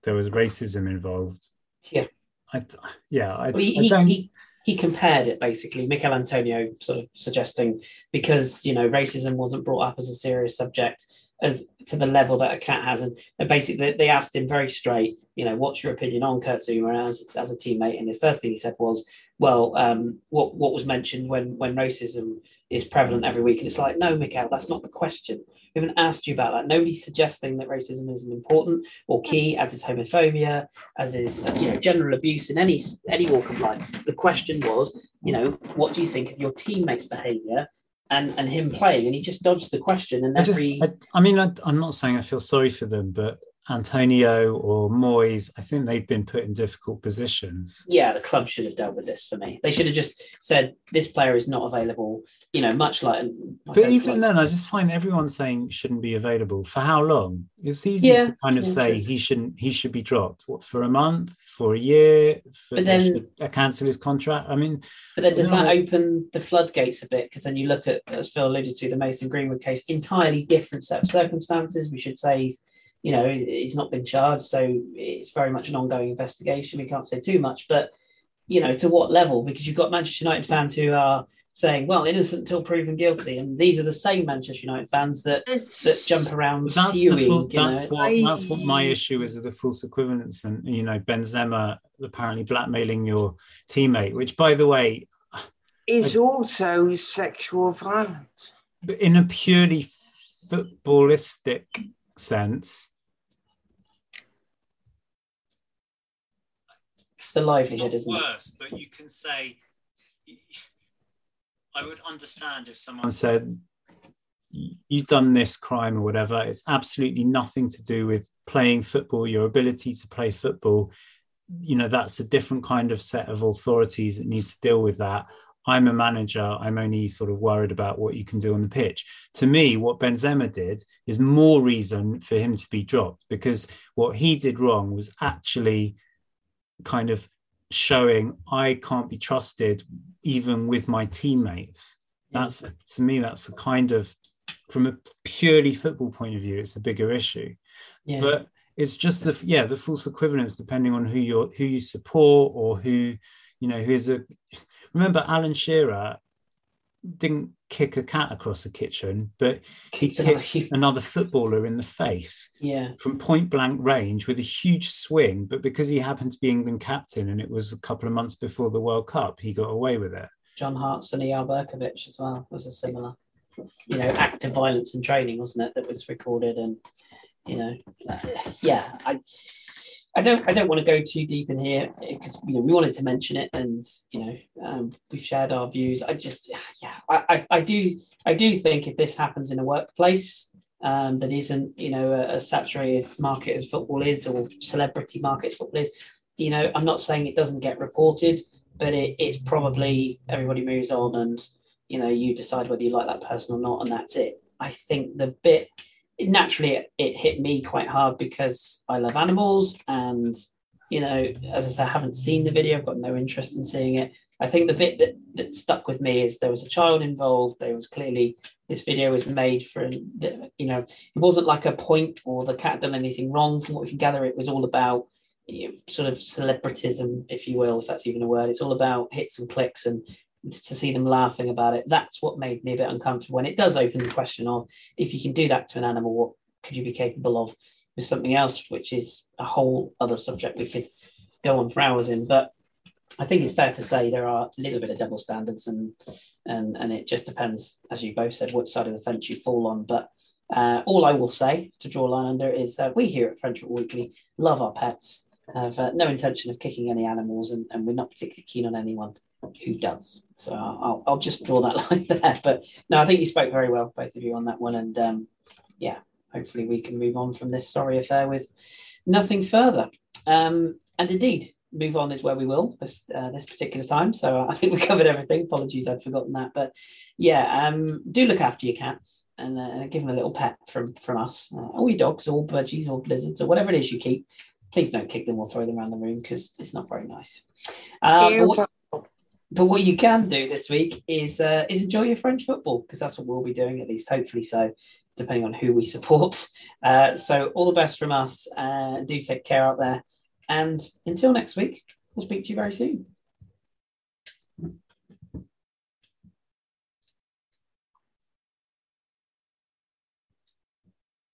there 0.03 0.15
was 0.15 0.29
racism 0.29 0.89
involved. 0.89 1.45
Yeah. 1.91 2.05
I, 2.51 2.65
yeah, 3.11 3.35
I, 3.35 3.51
Well, 3.51 3.61
he, 3.61 3.93
I 3.93 4.03
he. 4.05 4.31
He, 4.63 4.75
compared 4.75 5.27
it 5.27 5.39
basically, 5.39 5.87
Michael 5.87 6.13
Antonio 6.13 6.69
sort 6.81 6.99
of 6.99 7.05
suggesting 7.13 7.81
because 8.11 8.65
you 8.65 8.73
know 8.73 8.89
racism 8.89 9.33
wasn't 9.35 9.65
brought 9.65 9.87
up 9.87 9.95
as 9.97 10.09
a 10.09 10.15
serious 10.15 10.57
subject 10.57 11.05
as 11.41 11.67
to 11.85 11.95
the 11.95 12.05
level 12.05 12.37
that 12.39 12.53
a 12.53 12.57
cat 12.57 12.83
has. 12.83 13.01
And, 13.01 13.17
and 13.37 13.47
basically, 13.47 13.93
they 13.93 14.09
asked 14.09 14.35
him 14.35 14.47
very 14.47 14.69
straight, 14.69 15.17
you 15.35 15.45
know, 15.45 15.55
what's 15.55 15.83
your 15.83 15.93
opinion 15.93 16.23
on 16.23 16.41
Kurt 16.41 16.59
Zouma 16.59 17.07
as, 17.07 17.25
as 17.37 17.51
a 17.51 17.55
teammate? 17.55 17.97
And 17.97 18.07
the 18.07 18.17
first 18.19 18.41
thing 18.41 18.51
he 18.51 18.57
said 18.57 18.75
was, 18.77 19.05
well, 19.37 19.75
um, 19.77 20.19
what 20.29 20.55
what 20.55 20.73
was 20.73 20.85
mentioned 20.85 21.29
when 21.29 21.57
when 21.57 21.75
racism 21.75 22.39
is 22.69 22.85
prevalent 22.85 23.25
every 23.25 23.41
week, 23.41 23.59
and 23.59 23.67
it's 23.67 23.77
like, 23.77 23.97
no, 23.97 24.17
Michael, 24.17 24.47
that's 24.51 24.69
not 24.69 24.83
the 24.83 24.89
question. 24.89 25.43
We 25.75 25.81
haven't 25.81 25.97
asked 25.97 26.27
you 26.27 26.33
about 26.33 26.53
that. 26.53 26.67
Nobody's 26.67 27.03
suggesting 27.03 27.57
that 27.57 27.67
racism 27.67 28.13
isn't 28.13 28.31
important 28.31 28.85
or 29.07 29.21
key, 29.21 29.57
as 29.57 29.73
is 29.73 29.83
homophobia, 29.83 30.67
as 30.97 31.15
is 31.15 31.43
uh, 31.43 31.55
you 31.59 31.71
know 31.71 31.75
general 31.75 32.15
abuse 32.15 32.49
in 32.49 32.57
any 32.57 32.81
any 33.07 33.27
walk 33.27 33.49
of 33.49 33.59
life. 33.59 34.05
The 34.05 34.13
question 34.13 34.59
was, 34.61 34.99
you 35.23 35.33
know, 35.33 35.51
what 35.75 35.93
do 35.93 36.01
you 36.01 36.07
think 36.07 36.31
of 36.31 36.39
your 36.39 36.51
teammates' 36.51 37.05
behaviour 37.05 37.67
and 38.09 38.33
and 38.37 38.49
him 38.49 38.71
playing, 38.71 39.05
and 39.05 39.15
he 39.15 39.21
just 39.21 39.43
dodged 39.43 39.71
the 39.71 39.79
question. 39.79 40.25
And 40.25 40.37
I, 40.37 40.41
every, 40.41 40.79
just, 40.79 41.07
I, 41.13 41.19
I 41.19 41.21
mean, 41.21 41.39
I, 41.39 41.51
I'm 41.63 41.79
not 41.79 41.95
saying 41.95 42.17
I 42.17 42.21
feel 42.21 42.39
sorry 42.39 42.69
for 42.69 42.85
them, 42.85 43.11
but 43.11 43.39
Antonio 43.69 44.55
or 44.55 44.89
Moyes, 44.89 45.51
I 45.57 45.61
think 45.61 45.85
they've 45.85 46.05
been 46.05 46.25
put 46.25 46.43
in 46.43 46.53
difficult 46.53 47.03
positions. 47.03 47.85
yeah, 47.87 48.13
the 48.13 48.19
club 48.19 48.47
should 48.47 48.65
have 48.65 48.75
dealt 48.75 48.95
with 48.95 49.05
this 49.05 49.27
for 49.27 49.37
me. 49.37 49.59
They 49.61 49.71
should 49.71 49.85
have 49.85 49.95
just 49.95 50.21
said 50.41 50.73
this 50.91 51.07
player 51.07 51.35
is 51.35 51.47
not 51.47 51.65
available. 51.71 52.23
You 52.51 52.61
know, 52.61 52.71
much 52.71 53.03
like. 53.03 53.27
But 53.67 53.77
even 53.89 54.13
like- 54.13 54.21
then, 54.21 54.39
I 54.39 54.47
just 54.47 54.67
find 54.67 54.91
everyone 54.91 55.29
saying 55.29 55.69
shouldn't 55.69 56.01
be 56.01 56.15
available 56.15 56.63
for 56.63 56.79
how 56.79 57.03
long? 57.03 57.47
It's 57.63 57.85
easy 57.85 58.07
Yeah, 58.07 58.25
to 58.27 58.37
kind 58.43 58.57
of 58.57 58.65
say 58.65 58.93
true. 58.93 59.01
he 59.07 59.17
shouldn't, 59.19 59.53
he 59.59 59.71
should 59.71 59.91
be 59.91 60.01
dropped. 60.01 60.45
What 60.47 60.63
for 60.63 60.81
a 60.81 60.89
month, 60.89 61.37
for 61.37 61.75
a 61.75 61.79
year, 61.79 62.41
for 62.51 62.75
But 62.77 62.85
then- 62.85 63.27
uh, 63.39 63.49
cancel 63.49 63.85
his 63.85 63.97
contract? 63.97 64.49
I 64.49 64.55
mean, 64.55 64.81
But 65.15 65.21
then 65.21 65.35
does 65.35 65.51
No. 65.51 65.57
that 65.57 65.77
open 65.77 66.27
the 66.33 66.39
floodgates 66.39 67.03
a 67.03 67.07
bit? 67.07 67.25
Because 67.29 67.43
then 67.43 67.55
you 67.55 67.67
look 67.67 67.85
at, 67.85 68.01
as 68.07 68.31
Phil 68.31 68.47
alluded 68.47 68.75
to, 68.77 68.89
the 68.89 68.97
Mason 68.97 69.29
Greenwood 69.29 69.61
case, 69.61 69.83
entirely 69.85 70.43
different 70.43 70.83
set 70.83 71.03
of 71.03 71.09
circumstances. 71.09 71.91
We 71.91 71.99
should 71.99 72.17
say 72.17 72.43
he's, 72.45 72.63
you 73.03 73.11
know, 73.11 73.29
he's 73.29 73.75
not 73.75 73.91
been 73.91 74.05
charged, 74.05 74.45
so 74.45 74.67
it's 74.95 75.33
very 75.33 75.51
much 75.51 75.69
an 75.69 75.75
ongoing 75.75 76.09
investigation. 76.09 76.79
We 76.81 76.89
can't 76.89 77.07
say 77.07 77.19
too 77.19 77.37
much, 77.37 77.67
but 77.67 77.91
you 78.47 78.59
know, 78.59 78.75
to 78.77 78.89
what 78.89 79.11
level? 79.11 79.43
Because 79.43 79.67
you've 79.67 79.75
got 79.75 79.91
Manchester 79.91 80.25
United 80.25 80.47
fans 80.47 80.73
who 80.73 80.91
are 80.93 81.27
saying, 81.51 81.87
"Well, 81.87 82.05
innocent 82.05 82.41
until 82.41 82.61
proven 82.61 82.95
guilty," 82.95 83.37
and 83.37 83.57
these 83.57 83.79
are 83.79 83.83
the 83.83 83.91
same 83.91 84.25
Manchester 84.25 84.65
United 84.65 84.89
fans 84.89 85.23
that 85.23 85.45
that 85.45 86.03
jump 86.07 86.33
around 86.33 86.65
But 86.65 86.75
that's 86.75 86.93
the 86.93 87.25
full, 87.27 87.47
that's 87.47 87.83
know. 87.83 87.89
what 87.89 88.23
that's 88.23 88.45
what 88.49 88.61
my 88.65 88.83
issue 88.83 89.21
is 89.21 89.35
with 89.35 89.43
the 89.45 89.51
false 89.51 89.83
equivalence 89.83 90.43
and 90.45 90.65
you 90.67 90.83
know 90.83 90.99
Benzema 90.99 91.79
apparently 92.01 92.43
blackmailing 92.43 93.05
your 93.05 93.35
teammate, 93.67 94.13
which 94.13 94.37
by 94.37 94.53
the 94.53 94.67
way, 94.67 95.07
is 95.87 96.15
also 96.15 96.95
sexual 96.95 97.71
violence. 97.71 98.53
but 98.83 98.99
in 99.01 99.15
a 99.17 99.23
purely 99.25 99.89
footballistic 100.49 101.65
sense, 102.17 102.89
It's 107.17 107.31
the 107.33 107.41
livelihood, 107.41 107.91
not 107.91 107.93
isn't 107.93 108.15
it? 108.15 108.21
worse, 108.21 108.55
but 108.57 108.71
you 108.79 108.87
can 108.87 109.09
say 109.09 109.57
I 111.79 111.85
would 111.85 111.99
understand 112.05 112.67
if 112.67 112.77
someone 112.77 113.11
said 113.11 113.57
you've 114.51 115.07
done 115.07 115.33
this 115.33 115.55
crime 115.55 115.97
or 115.97 116.01
whatever. 116.01 116.43
It's 116.43 116.63
absolutely 116.67 117.23
nothing 117.23 117.69
to 117.69 117.83
do 117.83 118.07
with 118.07 118.29
playing 118.47 118.81
football, 118.81 119.27
your 119.27 119.45
ability 119.45 119.93
to 119.93 120.07
play 120.07 120.31
football. 120.31 120.91
You 121.61 121.75
know, 121.75 121.87
that's 121.87 122.19
a 122.19 122.27
different 122.27 122.63
kind 122.63 122.91
of 122.91 123.01
set 123.01 123.29
of 123.29 123.43
authorities 123.43 124.17
that 124.17 124.27
need 124.27 124.45
to 124.45 124.57
deal 124.61 124.81
with 124.81 124.97
that. 124.97 125.27
I'm 125.65 125.87
a 125.87 125.93
manager. 125.93 126.41
I'm 126.41 126.77
only 126.77 127.07
sort 127.07 127.31
of 127.31 127.39
worried 127.39 127.71
about 127.71 127.99
what 127.99 128.15
you 128.15 128.25
can 128.25 128.39
do 128.39 128.55
on 128.55 128.61
the 128.61 128.69
pitch. 128.69 129.05
To 129.35 129.47
me, 129.47 129.77
what 129.77 129.99
Benzema 129.99 130.51
did 130.51 130.83
is 131.05 131.19
more 131.19 131.61
reason 131.61 132.19
for 132.19 132.35
him 132.35 132.55
to 132.55 132.67
be 132.69 132.83
dropped 132.83 133.23
because 133.29 133.67
what 133.95 134.15
he 134.15 134.35
did 134.35 134.59
wrong 134.59 134.91
was 134.91 135.13
actually 135.21 135.95
kind 136.83 137.09
of 137.09 137.29
showing 137.71 138.37
I 138.51 138.79
can't 138.81 139.09
be 139.09 139.17
trusted 139.17 139.83
even 140.23 140.67
with 140.67 140.87
my 140.87 141.05
teammates. 141.05 141.97
That's 142.31 142.63
to 142.95 143.01
me, 143.01 143.19
that's 143.19 143.49
a 143.49 143.53
kind 143.53 143.91
of 143.91 144.15
from 144.69 144.87
a 144.87 144.97
purely 145.23 145.73
football 145.73 146.11
point 146.11 146.35
of 146.35 146.41
view, 146.41 146.59
it's 146.59 146.75
a 146.75 146.79
bigger 146.79 147.11
issue. 147.11 147.55
Yeah. 148.05 148.21
But 148.21 148.47
it's 148.77 148.95
just 148.95 149.23
the 149.23 149.37
yeah, 149.45 149.65
the 149.65 149.77
false 149.77 150.07
equivalence 150.07 150.55
depending 150.55 150.93
on 150.93 151.05
who 151.05 151.19
you're 151.19 151.49
who 151.57 151.65
you 151.65 151.79
support 151.79 152.53
or 152.55 152.77
who, 152.77 153.15
you 153.59 153.67
know, 153.67 153.81
who's 153.81 154.09
a 154.09 154.21
remember 154.93 155.23
Alan 155.27 155.53
Shearer 155.53 156.17
didn't 157.17 157.51
kick 157.69 157.97
a 157.97 158.03
cat 158.03 158.31
across 158.31 158.63
the 158.63 158.69
kitchen, 158.69 159.31
but 159.37 159.61
he 159.93 160.09
Kicked 160.09 160.19
another 160.19 160.35
kicked 160.37 160.45
huge- 160.45 160.69
another 160.71 161.01
footballer 161.01 161.65
in 161.65 161.77
the 161.77 161.83
face 161.83 162.49
yeah. 162.59 162.93
from 162.99 163.17
point 163.17 163.49
blank 163.49 163.79
range 163.81 164.27
with 164.27 164.39
a 164.39 164.43
huge 164.43 164.89
swing, 164.89 165.45
but 165.45 165.61
because 165.61 165.87
he 165.87 165.99
happened 165.99 166.31
to 166.31 166.39
be 166.39 166.49
England 166.49 166.81
captain 166.81 167.29
and 167.29 167.39
it 167.39 167.49
was 167.49 167.71
a 167.71 167.79
couple 167.79 168.07
of 168.07 168.13
months 168.13 168.35
before 168.35 168.69
the 168.71 168.79
World 168.79 169.07
Cup, 169.07 169.39
he 169.39 169.53
got 169.53 169.69
away 169.69 169.97
with 169.97 170.13
it. 170.13 170.29
John 170.57 170.75
Hartson 170.75 171.21
and 171.21 171.29
Eyal 171.29 171.47
Berkovic 171.47 172.07
as 172.07 172.17
well 172.19 172.47
was 172.49 172.67
a 172.67 172.71
similar, 172.71 173.13
you 173.87 173.97
know, 173.97 174.09
act 174.09 174.43
of 174.43 174.51
violence 174.53 174.93
and 174.93 175.03
training, 175.03 175.37
wasn't 175.37 175.67
it? 175.67 175.73
That 175.75 175.87
was 175.87 176.09
recorded, 176.09 176.57
and 176.57 176.77
you 177.47 177.57
know, 177.57 177.75
yeah, 178.61 178.91
I, 179.05 179.19
I 180.15 180.21
don't, 180.21 180.47
I 180.47 180.53
don't 180.53 180.67
want 180.67 180.79
to 180.79 180.85
go 180.85 181.01
too 181.01 181.25
deep 181.25 181.49
in 181.49 181.59
here 181.59 181.89
because 181.99 182.39
you 182.45 182.55
know 182.55 182.61
we 182.61 182.73
wanted 182.73 182.93
to 182.93 183.03
mention 183.03 183.37
it, 183.37 183.49
and 183.53 183.83
you 184.11 184.25
know, 184.25 184.37
um, 184.65 184.95
we've 185.11 185.23
shared 185.23 185.51
our 185.51 185.69
views. 185.69 186.01
I 186.01 186.13
just, 186.13 186.51
yeah, 186.81 186.95
I, 187.09 187.23
I, 187.29 187.47
I 187.51 187.61
do, 187.61 187.99
I 188.25 188.33
do 188.33 188.57
think 188.57 188.87
if 188.87 188.97
this 188.97 189.15
happens 189.15 189.51
in 189.51 189.59
a 189.59 189.63
workplace. 189.63 190.49
Um, 190.81 191.19
that 191.19 191.33
isn't, 191.33 191.77
you 191.77 191.89
know, 191.89 192.13
a, 192.13 192.35
a 192.35 192.39
saturated 192.39 193.09
market 193.19 193.53
as 193.57 193.69
football 193.69 194.01
is, 194.01 194.25
or 194.25 194.47
celebrity 194.61 195.19
market 195.19 195.47
as 195.47 195.55
football 195.55 195.81
is. 195.81 195.91
You 196.37 196.51
know, 196.51 196.71
I'm 196.73 196.85
not 196.85 197.01
saying 197.01 197.27
it 197.27 197.35
doesn't 197.35 197.59
get 197.59 197.79
reported, 197.79 198.39
but 198.77 198.93
it, 198.93 199.17
it's 199.19 199.37
probably 199.37 200.21
everybody 200.29 200.63
moves 200.63 200.89
on 200.89 201.15
and 201.15 201.45
you 201.89 201.99
know 201.99 202.07
you 202.07 202.33
decide 202.33 202.69
whether 202.69 202.83
you 202.83 202.91
like 202.91 203.07
that 203.07 203.27
person 203.27 203.55
or 203.55 203.59
not 203.59 203.81
and 203.81 203.91
that's 203.91 204.15
it 204.15 204.41
i 204.59 204.69
think 204.69 205.17
the 205.17 205.35
bit 205.43 205.69
naturally 206.21 206.75
it, 206.75 206.91
it 206.97 207.15
hit 207.15 207.39
me 207.39 207.61
quite 207.61 207.87
hard 207.87 208.17
because 208.17 208.83
i 208.89 208.97
love 208.97 209.15
animals 209.15 209.77
and 209.87 210.35
you 210.89 210.99
know 210.99 211.27
as 211.53 211.67
i 211.67 211.69
said 211.69 211.87
i 211.87 211.89
haven't 211.89 212.15
seen 212.15 212.43
the 212.43 212.51
video 212.51 212.77
i've 212.77 212.85
got 212.85 212.97
no 212.97 213.15
interest 213.15 213.55
in 213.55 213.63
seeing 213.63 213.95
it. 213.95 214.11
I 214.41 214.47
think 214.47 214.67
the 214.67 214.73
bit 214.73 214.99
that, 214.99 215.17
that 215.35 215.53
stuck 215.53 215.87
with 215.87 215.99
me 215.99 216.23
is 216.23 216.39
there 216.39 216.49
was 216.49 216.63
a 216.63 216.69
child 216.69 217.01
involved. 217.01 217.59
There 217.59 217.75
was 217.75 217.87
clearly 217.87 218.37
this 218.69 218.83
video 218.83 219.11
was 219.11 219.27
made 219.27 219.65
for 219.65 219.89
you 219.89 220.65
know 220.65 220.79
it 220.79 221.19
wasn't 221.19 221.47
like 221.47 221.65
a 221.65 221.73
point 221.73 222.21
or 222.23 222.45
the 222.45 222.53
cat 222.53 222.81
done 222.81 222.95
anything 222.95 223.31
wrong. 223.31 223.59
From 223.59 223.75
what 223.75 223.83
we 223.83 223.89
can 223.89 223.97
gather 223.97 224.23
it 224.25 224.37
was 224.37 224.47
all 224.47 224.63
about 224.63 225.07
you 225.45 225.69
know, 225.69 225.75
sort 225.89 226.07
of 226.07 226.17
celebritism, 226.17 227.25
if 227.27 227.47
you 227.47 227.57
will, 227.57 227.79
if 227.79 227.87
that's 227.87 228.07
even 228.07 228.21
a 228.21 228.27
word. 228.27 228.49
It's 228.49 228.61
all 228.61 228.71
about 228.71 229.13
hits 229.13 229.39
and 229.39 229.49
clicks 229.49 229.85
and 229.85 230.07
to 230.51 230.75
see 230.75 230.93
them 230.93 231.05
laughing 231.05 231.49
about 231.49 231.75
it. 231.75 231.85
That's 231.87 232.21
what 232.21 232.39
made 232.39 232.63
me 232.63 232.73
a 232.73 232.77
bit 232.77 232.89
uncomfortable. 232.89 233.39
And 233.39 233.47
it 233.47 233.57
does 233.57 233.75
open 233.75 233.99
the 233.99 234.09
question 234.09 234.47
of 234.47 234.67
if 234.97 235.13
you 235.13 235.21
can 235.21 235.33
do 235.33 235.47
that 235.49 235.67
to 235.69 235.77
an 235.77 235.83
animal, 235.83 236.13
what 236.13 236.31
could 236.63 236.77
you 236.77 236.83
be 236.83 236.93
capable 236.93 237.41
of 237.41 237.55
with 237.95 238.05
something 238.05 238.33
else, 238.33 238.63
which 238.69 238.93
is 238.93 239.25
a 239.37 239.43
whole 239.43 239.93
other 239.99 240.17
subject 240.17 240.57
we 240.57 240.69
could 240.69 240.87
go 241.43 241.59
on 241.59 241.69
for 241.69 241.81
hours 241.81 242.09
in. 242.09 242.25
But 242.25 242.53
I 243.17 243.25
think 243.25 243.41
it's 243.41 243.53
fair 243.53 243.73
to 243.73 243.83
say 243.83 244.09
there 244.09 244.27
are 244.27 244.47
a 244.57 244.61
little 244.61 244.79
bit 244.79 244.89
of 244.89 244.97
double 244.97 245.17
standards 245.17 245.67
and 245.67 245.91
and 246.45 246.77
and 246.77 246.91
it 246.93 247.07
just 247.07 247.25
depends, 247.25 247.81
as 247.91 248.01
you 248.01 248.15
both 248.15 248.33
said, 248.33 248.53
what 248.53 248.69
side 248.69 248.87
of 248.87 248.93
the 248.93 248.99
fence 248.99 249.29
you 249.29 249.35
fall 249.35 249.67
on. 249.67 249.83
But 249.83 250.09
uh, 250.53 250.81
all 250.85 251.05
I 251.05 251.11
will 251.11 251.27
say 251.27 251.71
to 251.79 251.89
draw 251.89 252.07
a 252.07 252.09
line 252.09 252.27
under 252.27 252.49
is 252.49 252.79
uh, 252.79 252.91
we 252.95 253.07
here 253.07 253.27
at 253.27 253.39
Football 253.39 253.75
Weekly 253.75 254.13
love 254.37 254.61
our 254.61 254.71
pets 254.71 255.27
have 255.53 255.77
uh, 255.77 255.91
no 255.93 256.07
intention 256.07 256.51
of 256.51 256.59
kicking 256.59 256.89
any 256.89 257.05
animals, 257.05 257.51
and, 257.51 257.65
and 257.71 257.85
we're 257.85 257.93
not 257.93 258.11
particularly 258.11 258.45
keen 258.47 258.65
on 258.65 258.75
anyone 258.75 259.15
who 259.65 259.75
does. 259.75 260.21
So 260.35 260.53
I'll, 260.53 261.03
I'll 261.05 261.17
just 261.17 261.45
draw 261.45 261.61
that 261.61 261.91
line 261.91 262.05
there. 262.09 262.39
But 262.43 262.63
no, 262.89 262.99
I 262.99 263.05
think 263.05 263.19
you 263.19 263.25
spoke 263.25 263.51
very 263.51 263.69
well, 263.69 263.93
both 263.95 264.15
of 264.15 264.23
you, 264.23 264.35
on 264.35 264.45
that 264.45 264.61
one. 264.61 264.75
And 264.75 264.97
um, 264.97 265.27
yeah, 265.77 265.97
hopefully 266.33 266.67
we 266.67 266.81
can 266.81 266.99
move 266.99 267.17
on 267.17 267.33
from 267.33 267.51
this 267.51 267.69
sorry 267.69 267.97
affair 267.97 268.27
with 268.27 268.51
nothing 269.05 269.43
further. 269.43 269.89
Um, 270.27 270.79
and 270.97 271.09
indeed, 271.11 271.53
move 271.71 271.95
on 271.95 272.11
is 272.11 272.23
where 272.23 272.35
we 272.35 272.47
will 272.47 272.75
this 272.81 273.05
uh, 273.13 273.29
this 273.31 273.45
particular 273.45 273.85
time. 273.85 274.13
So 274.13 274.45
I 274.49 274.55
think 274.55 274.73
we 274.73 274.79
covered 274.87 275.07
everything. 275.07 275.43
Apologies, 275.43 275.87
I'd 275.87 276.03
forgotten 276.03 276.33
that. 276.33 276.51
But 276.53 276.75
yeah, 277.17 277.67
um, 277.67 278.01
do 278.09 278.25
look 278.27 278.41
after 278.41 278.65
your 278.65 278.75
cats 278.75 279.25
and 279.37 279.57
uh, 279.57 279.87
give 279.87 280.01
them 280.01 280.09
a 280.09 280.15
little 280.15 280.31
pet 280.31 280.57
from 280.67 280.93
from 280.95 281.17
us, 281.17 281.51
uh, 281.53 281.57
or 281.57 281.89
your 281.89 281.99
dogs, 281.99 282.27
all 282.27 282.47
budgies, 282.47 282.87
all 282.87 283.03
lizards, 283.07 283.41
or 283.41 283.47
whatever 283.47 283.71
it 283.71 283.79
is 283.79 283.91
you 283.91 283.99
keep 283.99 284.25
please 284.71 284.91
don't 284.91 285.09
kick 285.09 285.25
them 285.25 285.39
or 285.39 285.49
throw 285.49 285.65
them 285.65 285.77
around 285.77 285.91
the 285.91 285.97
room 285.97 286.19
because 286.19 286.53
it's 286.57 286.73
not 286.73 286.89
very 286.89 287.07
nice. 287.07 287.43
What, 288.45 288.69
but, 289.51 289.65
what, 289.65 289.81
you 289.81 289.97
can 289.97 290.29
do 290.29 290.47
this 290.47 290.69
week 290.69 291.03
is 291.07 291.39
uh, 291.39 291.65
is 291.69 291.83
enjoy 291.83 292.03
your 292.03 292.15
French 292.15 292.45
football 292.45 292.79
because 292.79 292.99
that's 292.99 293.17
what 293.17 293.27
we'll 293.27 293.43
be 293.43 293.53
doing 293.53 293.81
at 293.81 293.87
least, 293.87 294.09
hopefully. 294.09 294.43
So, 294.43 294.71
depending 295.17 295.45
on 295.45 295.53
who 295.53 295.73
we 295.73 295.85
support. 295.85 296.47
Uh, 296.81 297.17
so, 297.17 297.47
all 297.55 297.65
the 297.65 297.73
best 297.73 297.99
from 297.99 298.09
us. 298.09 298.47
Uh, 298.55 299.01
do 299.01 299.21
take 299.21 299.43
care 299.43 299.65
out 299.65 299.77
there, 299.79 300.01
and 300.47 300.79
until 301.05 301.33
next 301.33 301.57
week, 301.57 301.83
we'll 302.15 302.25
speak 302.25 302.43
to 302.45 302.49
you 302.49 302.55
very 302.55 302.71
soon. 302.71 303.05